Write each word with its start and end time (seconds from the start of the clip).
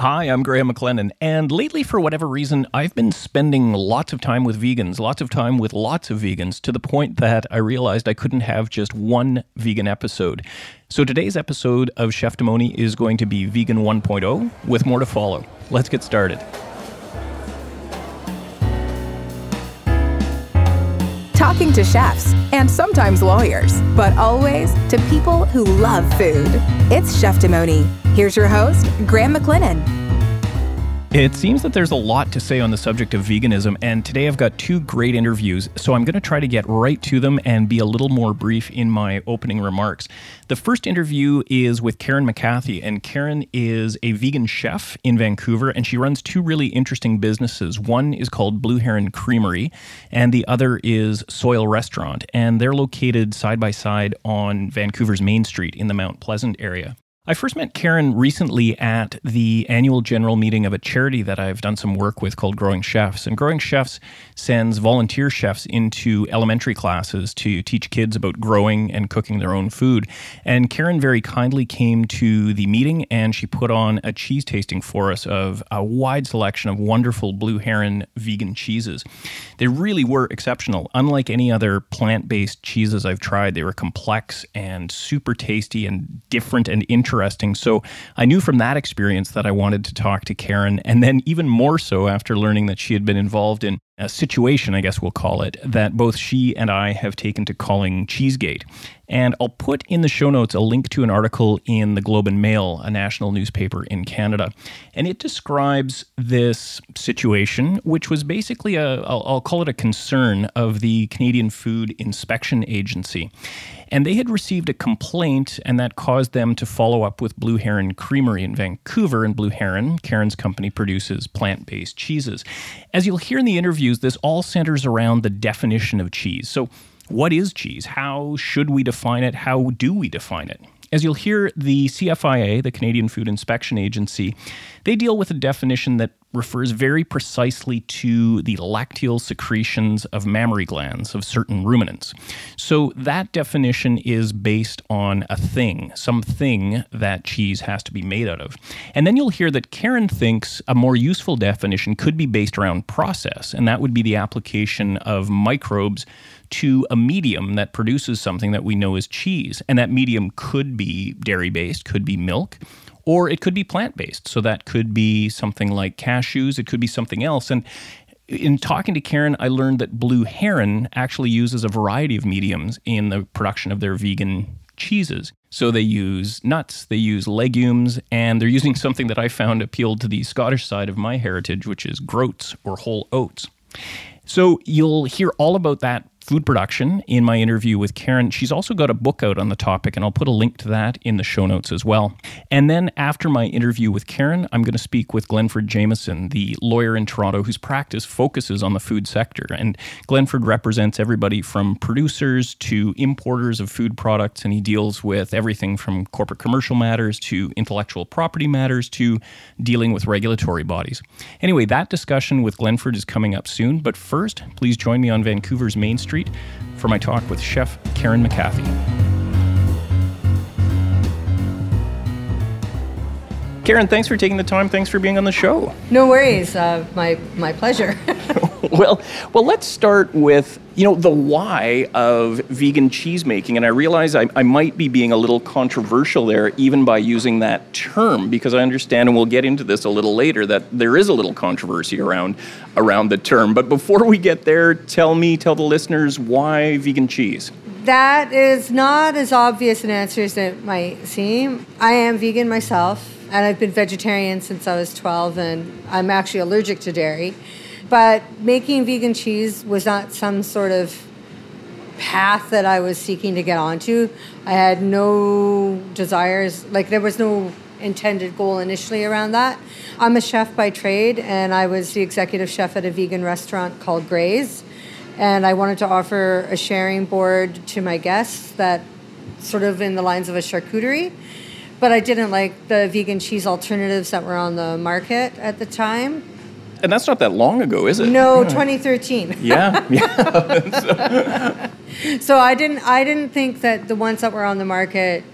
Hi, 0.00 0.24
I'm 0.24 0.42
Graham 0.42 0.72
McLennan, 0.72 1.10
and 1.20 1.52
lately, 1.52 1.82
for 1.82 2.00
whatever 2.00 2.26
reason, 2.26 2.66
I've 2.72 2.94
been 2.94 3.12
spending 3.12 3.74
lots 3.74 4.14
of 4.14 4.20
time 4.22 4.44
with 4.44 4.58
vegans, 4.58 4.98
lots 4.98 5.20
of 5.20 5.28
time 5.28 5.58
with 5.58 5.74
lots 5.74 6.08
of 6.08 6.20
vegans, 6.20 6.58
to 6.62 6.72
the 6.72 6.80
point 6.80 7.18
that 7.18 7.44
I 7.50 7.58
realized 7.58 8.08
I 8.08 8.14
couldn't 8.14 8.40
have 8.40 8.70
just 8.70 8.94
one 8.94 9.44
vegan 9.56 9.86
episode. 9.86 10.46
So 10.88 11.04
today's 11.04 11.36
episode 11.36 11.90
of 11.98 12.14
Chef 12.14 12.34
Demoni 12.38 12.74
is 12.76 12.94
going 12.94 13.18
to 13.18 13.26
be 13.26 13.44
Vegan 13.44 13.80
1.0, 13.80 14.50
with 14.66 14.86
more 14.86 15.00
to 15.00 15.04
follow. 15.04 15.44
Let's 15.70 15.90
get 15.90 16.02
started. 16.02 16.42
Talking 21.50 21.72
to 21.72 21.82
chefs 21.82 22.32
and 22.52 22.70
sometimes 22.70 23.24
lawyers, 23.24 23.80
but 23.96 24.16
always 24.16 24.72
to 24.88 25.04
people 25.10 25.46
who 25.46 25.64
love 25.64 26.08
food. 26.12 26.46
It's 26.92 27.18
Chef 27.18 27.40
Demoni. 27.40 27.84
Here's 28.14 28.36
your 28.36 28.46
host, 28.46 28.86
Graham 29.04 29.34
McLennan. 29.34 30.09
It 31.12 31.34
seems 31.34 31.62
that 31.62 31.72
there's 31.72 31.90
a 31.90 31.96
lot 31.96 32.30
to 32.30 32.38
say 32.38 32.60
on 32.60 32.70
the 32.70 32.76
subject 32.76 33.14
of 33.14 33.22
veganism, 33.22 33.76
and 33.82 34.06
today 34.06 34.28
I've 34.28 34.36
got 34.36 34.56
two 34.58 34.78
great 34.78 35.16
interviews, 35.16 35.68
so 35.74 35.92
I'm 35.92 36.04
going 36.04 36.14
to 36.14 36.20
try 36.20 36.38
to 36.38 36.46
get 36.46 36.64
right 36.68 37.02
to 37.02 37.18
them 37.18 37.40
and 37.44 37.68
be 37.68 37.80
a 37.80 37.84
little 37.84 38.08
more 38.08 38.32
brief 38.32 38.70
in 38.70 38.88
my 38.88 39.20
opening 39.26 39.60
remarks. 39.60 40.06
The 40.46 40.54
first 40.54 40.86
interview 40.86 41.42
is 41.50 41.82
with 41.82 41.98
Karen 41.98 42.24
McAthy, 42.24 42.78
and 42.80 43.02
Karen 43.02 43.44
is 43.52 43.98
a 44.04 44.12
vegan 44.12 44.46
chef 44.46 44.96
in 45.02 45.18
Vancouver, 45.18 45.70
and 45.70 45.84
she 45.84 45.96
runs 45.96 46.22
two 46.22 46.42
really 46.42 46.68
interesting 46.68 47.18
businesses. 47.18 47.80
One 47.80 48.14
is 48.14 48.28
called 48.28 48.62
Blue 48.62 48.78
Heron 48.78 49.10
Creamery, 49.10 49.72
and 50.12 50.32
the 50.32 50.46
other 50.46 50.78
is 50.84 51.24
Soil 51.28 51.66
Restaurant, 51.66 52.24
and 52.32 52.60
they're 52.60 52.72
located 52.72 53.34
side 53.34 53.58
by 53.58 53.72
side 53.72 54.14
on 54.24 54.70
Vancouver's 54.70 55.20
Main 55.20 55.42
Street 55.42 55.74
in 55.74 55.88
the 55.88 55.94
Mount 55.94 56.20
Pleasant 56.20 56.54
area. 56.60 56.96
I 57.26 57.34
first 57.34 57.54
met 57.54 57.74
Karen 57.74 58.14
recently 58.14 58.78
at 58.78 59.20
the 59.22 59.66
annual 59.68 60.00
general 60.00 60.36
meeting 60.36 60.64
of 60.64 60.72
a 60.72 60.78
charity 60.78 61.20
that 61.20 61.38
I've 61.38 61.60
done 61.60 61.76
some 61.76 61.92
work 61.92 62.22
with 62.22 62.34
called 62.36 62.56
Growing 62.56 62.80
Chefs. 62.80 63.26
And 63.26 63.36
Growing 63.36 63.58
Chefs 63.58 64.00
sends 64.34 64.78
volunteer 64.78 65.28
chefs 65.28 65.66
into 65.66 66.26
elementary 66.30 66.72
classes 66.72 67.34
to 67.34 67.62
teach 67.62 67.90
kids 67.90 68.16
about 68.16 68.40
growing 68.40 68.90
and 68.90 69.10
cooking 69.10 69.38
their 69.38 69.52
own 69.52 69.68
food. 69.68 70.08
And 70.46 70.70
Karen 70.70 70.98
very 70.98 71.20
kindly 71.20 71.66
came 71.66 72.06
to 72.06 72.54
the 72.54 72.66
meeting 72.66 73.04
and 73.10 73.34
she 73.34 73.46
put 73.46 73.70
on 73.70 74.00
a 74.02 74.14
cheese 74.14 74.46
tasting 74.46 74.80
for 74.80 75.12
us 75.12 75.26
of 75.26 75.62
a 75.70 75.84
wide 75.84 76.26
selection 76.26 76.70
of 76.70 76.78
wonderful 76.78 77.34
Blue 77.34 77.58
Heron 77.58 78.06
vegan 78.16 78.54
cheeses. 78.54 79.04
They 79.58 79.66
really 79.68 80.04
were 80.04 80.26
exceptional. 80.30 80.90
Unlike 80.94 81.28
any 81.28 81.52
other 81.52 81.80
plant 81.80 82.28
based 82.28 82.62
cheeses 82.62 83.04
I've 83.04 83.20
tried, 83.20 83.54
they 83.54 83.62
were 83.62 83.74
complex 83.74 84.46
and 84.54 84.90
super 84.90 85.34
tasty 85.34 85.84
and 85.84 86.22
different 86.30 86.66
and 86.66 86.86
interesting 86.88 87.09
interesting. 87.10 87.56
So 87.56 87.82
I 88.16 88.24
knew 88.24 88.40
from 88.40 88.58
that 88.58 88.76
experience 88.76 89.32
that 89.32 89.44
I 89.44 89.50
wanted 89.50 89.84
to 89.86 89.94
talk 89.94 90.24
to 90.26 90.34
Karen, 90.34 90.78
and 90.84 91.02
then 91.02 91.20
even 91.26 91.48
more 91.48 91.76
so 91.76 92.06
after 92.06 92.38
learning 92.38 92.66
that 92.66 92.78
she 92.78 92.94
had 92.94 93.04
been 93.04 93.16
involved 93.16 93.64
in 93.64 93.80
a 94.00 94.08
situation, 94.08 94.74
I 94.74 94.80
guess 94.80 95.00
we'll 95.00 95.10
call 95.10 95.42
it, 95.42 95.56
that 95.64 95.96
both 95.96 96.16
she 96.16 96.56
and 96.56 96.70
I 96.70 96.92
have 96.92 97.14
taken 97.14 97.44
to 97.44 97.54
calling 97.54 98.06
Cheesegate. 98.06 98.64
And 99.08 99.34
I'll 99.40 99.48
put 99.48 99.82
in 99.88 100.02
the 100.02 100.08
show 100.08 100.30
notes 100.30 100.54
a 100.54 100.60
link 100.60 100.88
to 100.90 101.02
an 101.02 101.10
article 101.10 101.58
in 101.66 101.96
the 101.96 102.00
Globe 102.00 102.28
and 102.28 102.40
Mail, 102.40 102.80
a 102.84 102.90
national 102.90 103.32
newspaper 103.32 103.82
in 103.84 104.04
Canada. 104.04 104.52
And 104.94 105.08
it 105.08 105.18
describes 105.18 106.04
this 106.16 106.80
situation, 106.96 107.80
which 107.82 108.08
was 108.08 108.22
basically 108.22 108.76
a, 108.76 109.02
I'll, 109.02 109.22
I'll 109.26 109.40
call 109.40 109.62
it 109.62 109.68
a 109.68 109.72
concern 109.72 110.44
of 110.54 110.78
the 110.78 111.08
Canadian 111.08 111.50
Food 111.50 111.94
Inspection 111.98 112.64
Agency. 112.68 113.32
And 113.92 114.06
they 114.06 114.14
had 114.14 114.30
received 114.30 114.68
a 114.68 114.74
complaint, 114.74 115.58
and 115.64 115.80
that 115.80 115.96
caused 115.96 116.32
them 116.32 116.54
to 116.54 116.64
follow 116.64 117.02
up 117.02 117.20
with 117.20 117.34
Blue 117.36 117.56
Heron 117.56 117.94
Creamery 117.94 118.44
in 118.44 118.54
Vancouver. 118.54 119.24
And 119.24 119.34
Blue 119.34 119.48
Heron, 119.48 119.98
Karen's 119.98 120.36
company, 120.36 120.70
produces 120.70 121.26
plant 121.26 121.66
based 121.66 121.96
cheeses. 121.96 122.44
As 122.94 123.04
you'll 123.04 123.16
hear 123.16 123.38
in 123.38 123.44
the 123.44 123.58
interviews, 123.90 124.00
this 124.00 124.16
all 124.22 124.42
centers 124.42 124.86
around 124.86 125.22
the 125.22 125.30
definition 125.30 126.00
of 126.00 126.10
cheese. 126.10 126.48
So, 126.48 126.68
what 127.08 127.32
is 127.32 127.52
cheese? 127.52 127.86
How 127.86 128.36
should 128.36 128.70
we 128.70 128.84
define 128.84 129.24
it? 129.24 129.34
How 129.34 129.70
do 129.70 129.92
we 129.92 130.08
define 130.08 130.48
it? 130.48 130.60
As 130.92 131.02
you'll 131.02 131.14
hear, 131.14 131.50
the 131.56 131.88
CFIA, 131.88 132.62
the 132.62 132.70
Canadian 132.70 133.08
Food 133.08 133.28
Inspection 133.28 133.78
Agency, 133.78 134.36
they 134.84 134.96
deal 134.96 135.16
with 135.16 135.30
a 135.30 135.34
definition 135.34 135.96
that 135.98 136.12
refers 136.32 136.70
very 136.70 137.02
precisely 137.02 137.80
to 137.80 138.42
the 138.42 138.56
lacteal 138.56 139.20
secretions 139.20 140.04
of 140.06 140.26
mammary 140.26 140.64
glands 140.64 141.14
of 141.14 141.24
certain 141.24 141.64
ruminants. 141.64 142.14
So 142.56 142.92
that 142.96 143.32
definition 143.32 143.98
is 143.98 144.32
based 144.32 144.82
on 144.88 145.24
a 145.28 145.36
thing, 145.36 145.92
something 145.94 146.84
that 146.92 147.24
cheese 147.24 147.62
has 147.62 147.82
to 147.84 147.92
be 147.92 148.02
made 148.02 148.28
out 148.28 148.40
of. 148.40 148.56
And 148.94 149.06
then 149.06 149.16
you'll 149.16 149.30
hear 149.30 149.50
that 149.50 149.70
Karen 149.70 150.08
thinks 150.08 150.62
a 150.68 150.74
more 150.74 150.96
useful 150.96 151.36
definition 151.36 151.96
could 151.96 152.16
be 152.16 152.26
based 152.26 152.58
around 152.58 152.86
process, 152.86 153.52
and 153.52 153.66
that 153.66 153.80
would 153.80 153.94
be 153.94 154.02
the 154.02 154.16
application 154.16 154.98
of 154.98 155.28
microbes 155.28 156.06
to 156.50 156.86
a 156.90 156.96
medium 156.96 157.54
that 157.54 157.72
produces 157.72 158.20
something 158.20 158.50
that 158.52 158.64
we 158.64 158.74
know 158.74 158.96
as 158.96 159.06
cheese. 159.06 159.62
And 159.68 159.78
that 159.78 159.90
medium 159.90 160.32
could 160.34 160.76
be 160.76 161.14
dairy 161.14 161.50
based, 161.50 161.84
could 161.84 162.04
be 162.04 162.16
milk, 162.16 162.58
or 163.04 163.28
it 163.28 163.40
could 163.40 163.54
be 163.54 163.64
plant 163.64 163.96
based. 163.96 164.28
So 164.28 164.40
that 164.40 164.64
could 164.64 164.94
be 164.94 165.28
something 165.28 165.70
like 165.70 165.96
cashews, 165.96 166.58
it 166.58 166.66
could 166.66 166.80
be 166.80 166.86
something 166.86 167.24
else. 167.24 167.50
And 167.50 167.64
in 168.28 168.58
talking 168.58 168.94
to 168.94 169.00
Karen, 169.00 169.36
I 169.40 169.48
learned 169.48 169.80
that 169.80 169.98
Blue 169.98 170.24
Heron 170.24 170.88
actually 170.94 171.30
uses 171.30 171.64
a 171.64 171.68
variety 171.68 172.16
of 172.16 172.24
mediums 172.24 172.78
in 172.84 173.08
the 173.08 173.26
production 173.34 173.72
of 173.72 173.80
their 173.80 173.94
vegan 173.94 174.58
cheeses. 174.76 175.32
So 175.50 175.70
they 175.70 175.80
use 175.80 176.42
nuts, 176.44 176.86
they 176.86 176.96
use 176.96 177.26
legumes, 177.26 178.00
and 178.12 178.40
they're 178.40 178.48
using 178.48 178.74
something 178.74 179.08
that 179.08 179.18
I 179.18 179.28
found 179.28 179.62
appealed 179.62 180.00
to 180.02 180.08
the 180.08 180.22
Scottish 180.22 180.64
side 180.64 180.88
of 180.88 180.96
my 180.96 181.16
heritage, 181.16 181.66
which 181.66 181.84
is 181.84 181.98
groats 181.98 182.56
or 182.64 182.76
whole 182.76 183.08
oats. 183.12 183.48
So 184.24 184.60
you'll 184.64 185.04
hear 185.04 185.30
all 185.38 185.56
about 185.56 185.80
that 185.80 186.08
food 186.30 186.46
production 186.46 187.02
in 187.08 187.24
my 187.24 187.38
interview 187.38 187.76
with 187.76 187.96
Karen. 187.96 188.30
She's 188.30 188.52
also 188.52 188.72
got 188.72 188.88
a 188.88 188.94
book 188.94 189.24
out 189.24 189.36
on 189.36 189.48
the 189.48 189.56
topic, 189.56 189.96
and 189.96 190.04
I'll 190.04 190.12
put 190.12 190.28
a 190.28 190.30
link 190.30 190.58
to 190.58 190.68
that 190.68 190.96
in 191.02 191.16
the 191.16 191.24
show 191.24 191.44
notes 191.44 191.72
as 191.72 191.84
well. 191.84 192.16
And 192.52 192.70
then 192.70 192.88
after 192.96 193.28
my 193.28 193.46
interview 193.46 193.90
with 193.90 194.06
Karen, 194.06 194.46
I'm 194.52 194.62
going 194.62 194.70
to 194.70 194.78
speak 194.78 195.12
with 195.12 195.26
Glenford 195.26 195.66
Jamieson, 195.66 196.28
the 196.28 196.56
lawyer 196.62 196.96
in 196.96 197.04
Toronto 197.04 197.42
whose 197.42 197.58
practice 197.58 198.04
focuses 198.04 198.62
on 198.62 198.74
the 198.74 198.78
food 198.78 199.08
sector. 199.08 199.44
And 199.58 199.76
Glenford 200.06 200.46
represents 200.46 201.00
everybody 201.00 201.42
from 201.42 201.74
producers 201.74 202.54
to 202.56 202.94
importers 202.96 203.58
of 203.58 203.68
food 203.68 203.96
products, 203.96 204.44
and 204.44 204.52
he 204.52 204.60
deals 204.60 205.02
with 205.02 205.34
everything 205.34 205.76
from 205.76 206.06
corporate 206.06 206.38
commercial 206.38 206.76
matters 206.76 207.18
to 207.20 207.50
intellectual 207.56 208.06
property 208.06 208.46
matters 208.46 208.88
to 208.90 209.18
dealing 209.60 209.92
with 209.92 210.06
regulatory 210.06 210.62
bodies. 210.62 211.02
Anyway, 211.40 211.64
that 211.64 211.90
discussion 211.90 212.42
with 212.42 212.56
Glenford 212.56 212.94
is 212.94 213.04
coming 213.04 213.34
up 213.34 213.48
soon, 213.48 213.80
but 213.80 213.96
first, 213.96 214.44
please 214.54 214.76
join 214.76 215.00
me 215.00 215.10
on 215.10 215.24
Vancouver's 215.24 215.76
Main 215.76 215.98
Street 215.98 216.19
Street 216.20 216.36
for 216.76 216.88
my 216.88 216.98
talk 216.98 217.28
with 217.28 217.40
Chef 217.40 217.78
Karen 217.94 218.24
McAthy. 218.26 219.09
Karen, 223.64 223.86
thanks 223.86 224.08
for 224.08 224.16
taking 224.16 224.38
the 224.38 224.44
time. 224.44 224.68
Thanks 224.68 224.88
for 224.88 224.98
being 224.98 225.18
on 225.18 225.24
the 225.24 225.32
show. 225.32 225.74
No 225.90 226.08
worries. 226.08 226.56
Uh, 226.56 226.84
my 226.94 227.18
my 227.36 227.52
pleasure. 227.52 227.98
well, 228.70 229.00
well, 229.34 229.44
let's 229.44 229.66
start 229.66 230.14
with 230.14 230.58
you 230.76 230.84
know 230.84 230.94
the 230.94 231.10
why 231.10 231.90
of 231.92 232.38
vegan 232.48 232.88
cheese 232.88 233.26
making, 233.26 233.58
and 233.58 233.66
I 233.66 233.68
realize 233.68 234.14
I, 234.14 234.28
I 234.34 234.42
might 234.44 234.78
be 234.78 234.88
being 234.88 235.12
a 235.12 235.16
little 235.16 235.40
controversial 235.40 236.24
there, 236.24 236.48
even 236.56 236.86
by 236.86 236.98
using 236.98 237.40
that 237.40 237.72
term, 237.74 238.30
because 238.30 238.54
I 238.54 238.62
understand, 238.62 239.10
and 239.10 239.16
we'll 239.16 239.26
get 239.26 239.44
into 239.44 239.62
this 239.62 239.84
a 239.84 239.90
little 239.90 240.14
later, 240.14 240.46
that 240.46 240.64
there 240.72 240.96
is 240.96 241.08
a 241.08 241.12
little 241.12 241.34
controversy 241.34 242.00
around 242.00 242.36
around 242.78 243.10
the 243.10 243.18
term. 243.18 243.52
But 243.52 243.68
before 243.68 244.06
we 244.06 244.16
get 244.16 244.42
there, 244.42 244.74
tell 244.74 245.14
me, 245.14 245.36
tell 245.36 245.54
the 245.54 245.62
listeners 245.62 246.18
why 246.18 246.78
vegan 246.78 247.08
cheese. 247.08 247.52
That 247.84 248.32
is 248.32 248.70
not 248.70 249.16
as 249.16 249.32
obvious 249.32 249.84
an 249.84 249.90
answer 249.90 250.22
as 250.22 250.36
it 250.38 250.64
might 250.64 251.06
seem. 251.06 251.66
I 251.78 251.92
am 251.92 252.16
vegan 252.16 252.48
myself 252.48 253.19
and 253.30 253.46
I've 253.46 253.58
been 253.58 253.70
vegetarian 253.70 254.40
since 254.40 254.66
I 254.66 254.76
was 254.76 254.92
12, 254.94 255.38
and 255.38 255.82
I'm 255.88 256.10
actually 256.10 256.40
allergic 256.40 256.80
to 256.80 256.92
dairy. 256.92 257.34
But 257.88 258.22
making 258.40 258.84
vegan 258.86 259.14
cheese 259.14 259.64
was 259.64 259.86
not 259.86 260.12
some 260.12 260.42
sort 260.42 260.72
of 260.72 261.06
path 261.98 262.50
that 262.50 262.64
I 262.64 262.80
was 262.80 262.98
seeking 262.98 263.34
to 263.34 263.42
get 263.42 263.58
onto. 263.58 264.08
I 264.46 264.52
had 264.52 264.82
no 264.82 265.80
desires, 265.94 266.64
like, 266.66 266.88
there 266.88 267.00
was 267.00 267.18
no 267.18 267.52
intended 267.80 268.36
goal 268.36 268.58
initially 268.58 269.04
around 269.04 269.32
that. 269.32 269.58
I'm 269.98 270.16
a 270.16 270.20
chef 270.20 270.54
by 270.56 270.70
trade, 270.70 271.18
and 271.18 271.54
I 271.54 271.66
was 271.66 271.92
the 271.92 272.02
executive 272.02 272.50
chef 272.50 272.76
at 272.76 272.84
a 272.84 272.90
vegan 272.90 273.22
restaurant 273.22 273.80
called 273.80 274.08
Graze. 274.08 274.64
And 275.18 275.46
I 275.46 275.54
wanted 275.54 275.78
to 275.78 275.86
offer 275.86 276.46
a 276.50 276.56
sharing 276.56 277.04
board 277.04 277.66
to 277.68 277.82
my 277.82 277.96
guests 277.98 278.52
that 278.52 278.80
sort 279.38 279.62
of 279.62 279.80
in 279.80 279.94
the 279.94 280.02
lines 280.02 280.28
of 280.28 280.36
a 280.36 280.40
charcuterie 280.40 281.12
but 281.80 281.90
I 281.92 282.00
didn't 282.00 282.30
like 282.30 282.68
the 282.68 282.88
vegan 282.92 283.18
cheese 283.18 283.46
alternatives 283.46 284.10
that 284.10 284.22
were 284.22 284.36
on 284.36 284.56
the 284.56 284.78
market 284.78 285.36
at 285.38 285.58
the 285.58 285.66
time. 285.66 286.22
And 286.82 286.92
that's 286.92 287.06
not 287.06 287.18
that 287.18 287.32
long 287.32 287.60
ago, 287.62 287.86
is 287.86 288.00
it? 288.00 288.08
No, 288.08 288.42
yeah. 288.42 288.48
2013. 288.48 289.36
Yeah, 289.40 289.86
yeah. 289.90 291.70
so 292.20 292.38
I 292.38 292.54
didn't 292.54 292.86
I 292.86 293.04
didn't 293.04 293.30
think 293.30 293.62
that 293.62 293.88
the 293.88 293.96
ones 293.96 294.20
that 294.20 294.32
were 294.32 294.44
on 294.44 294.58
the 294.58 294.64
market 294.64 295.24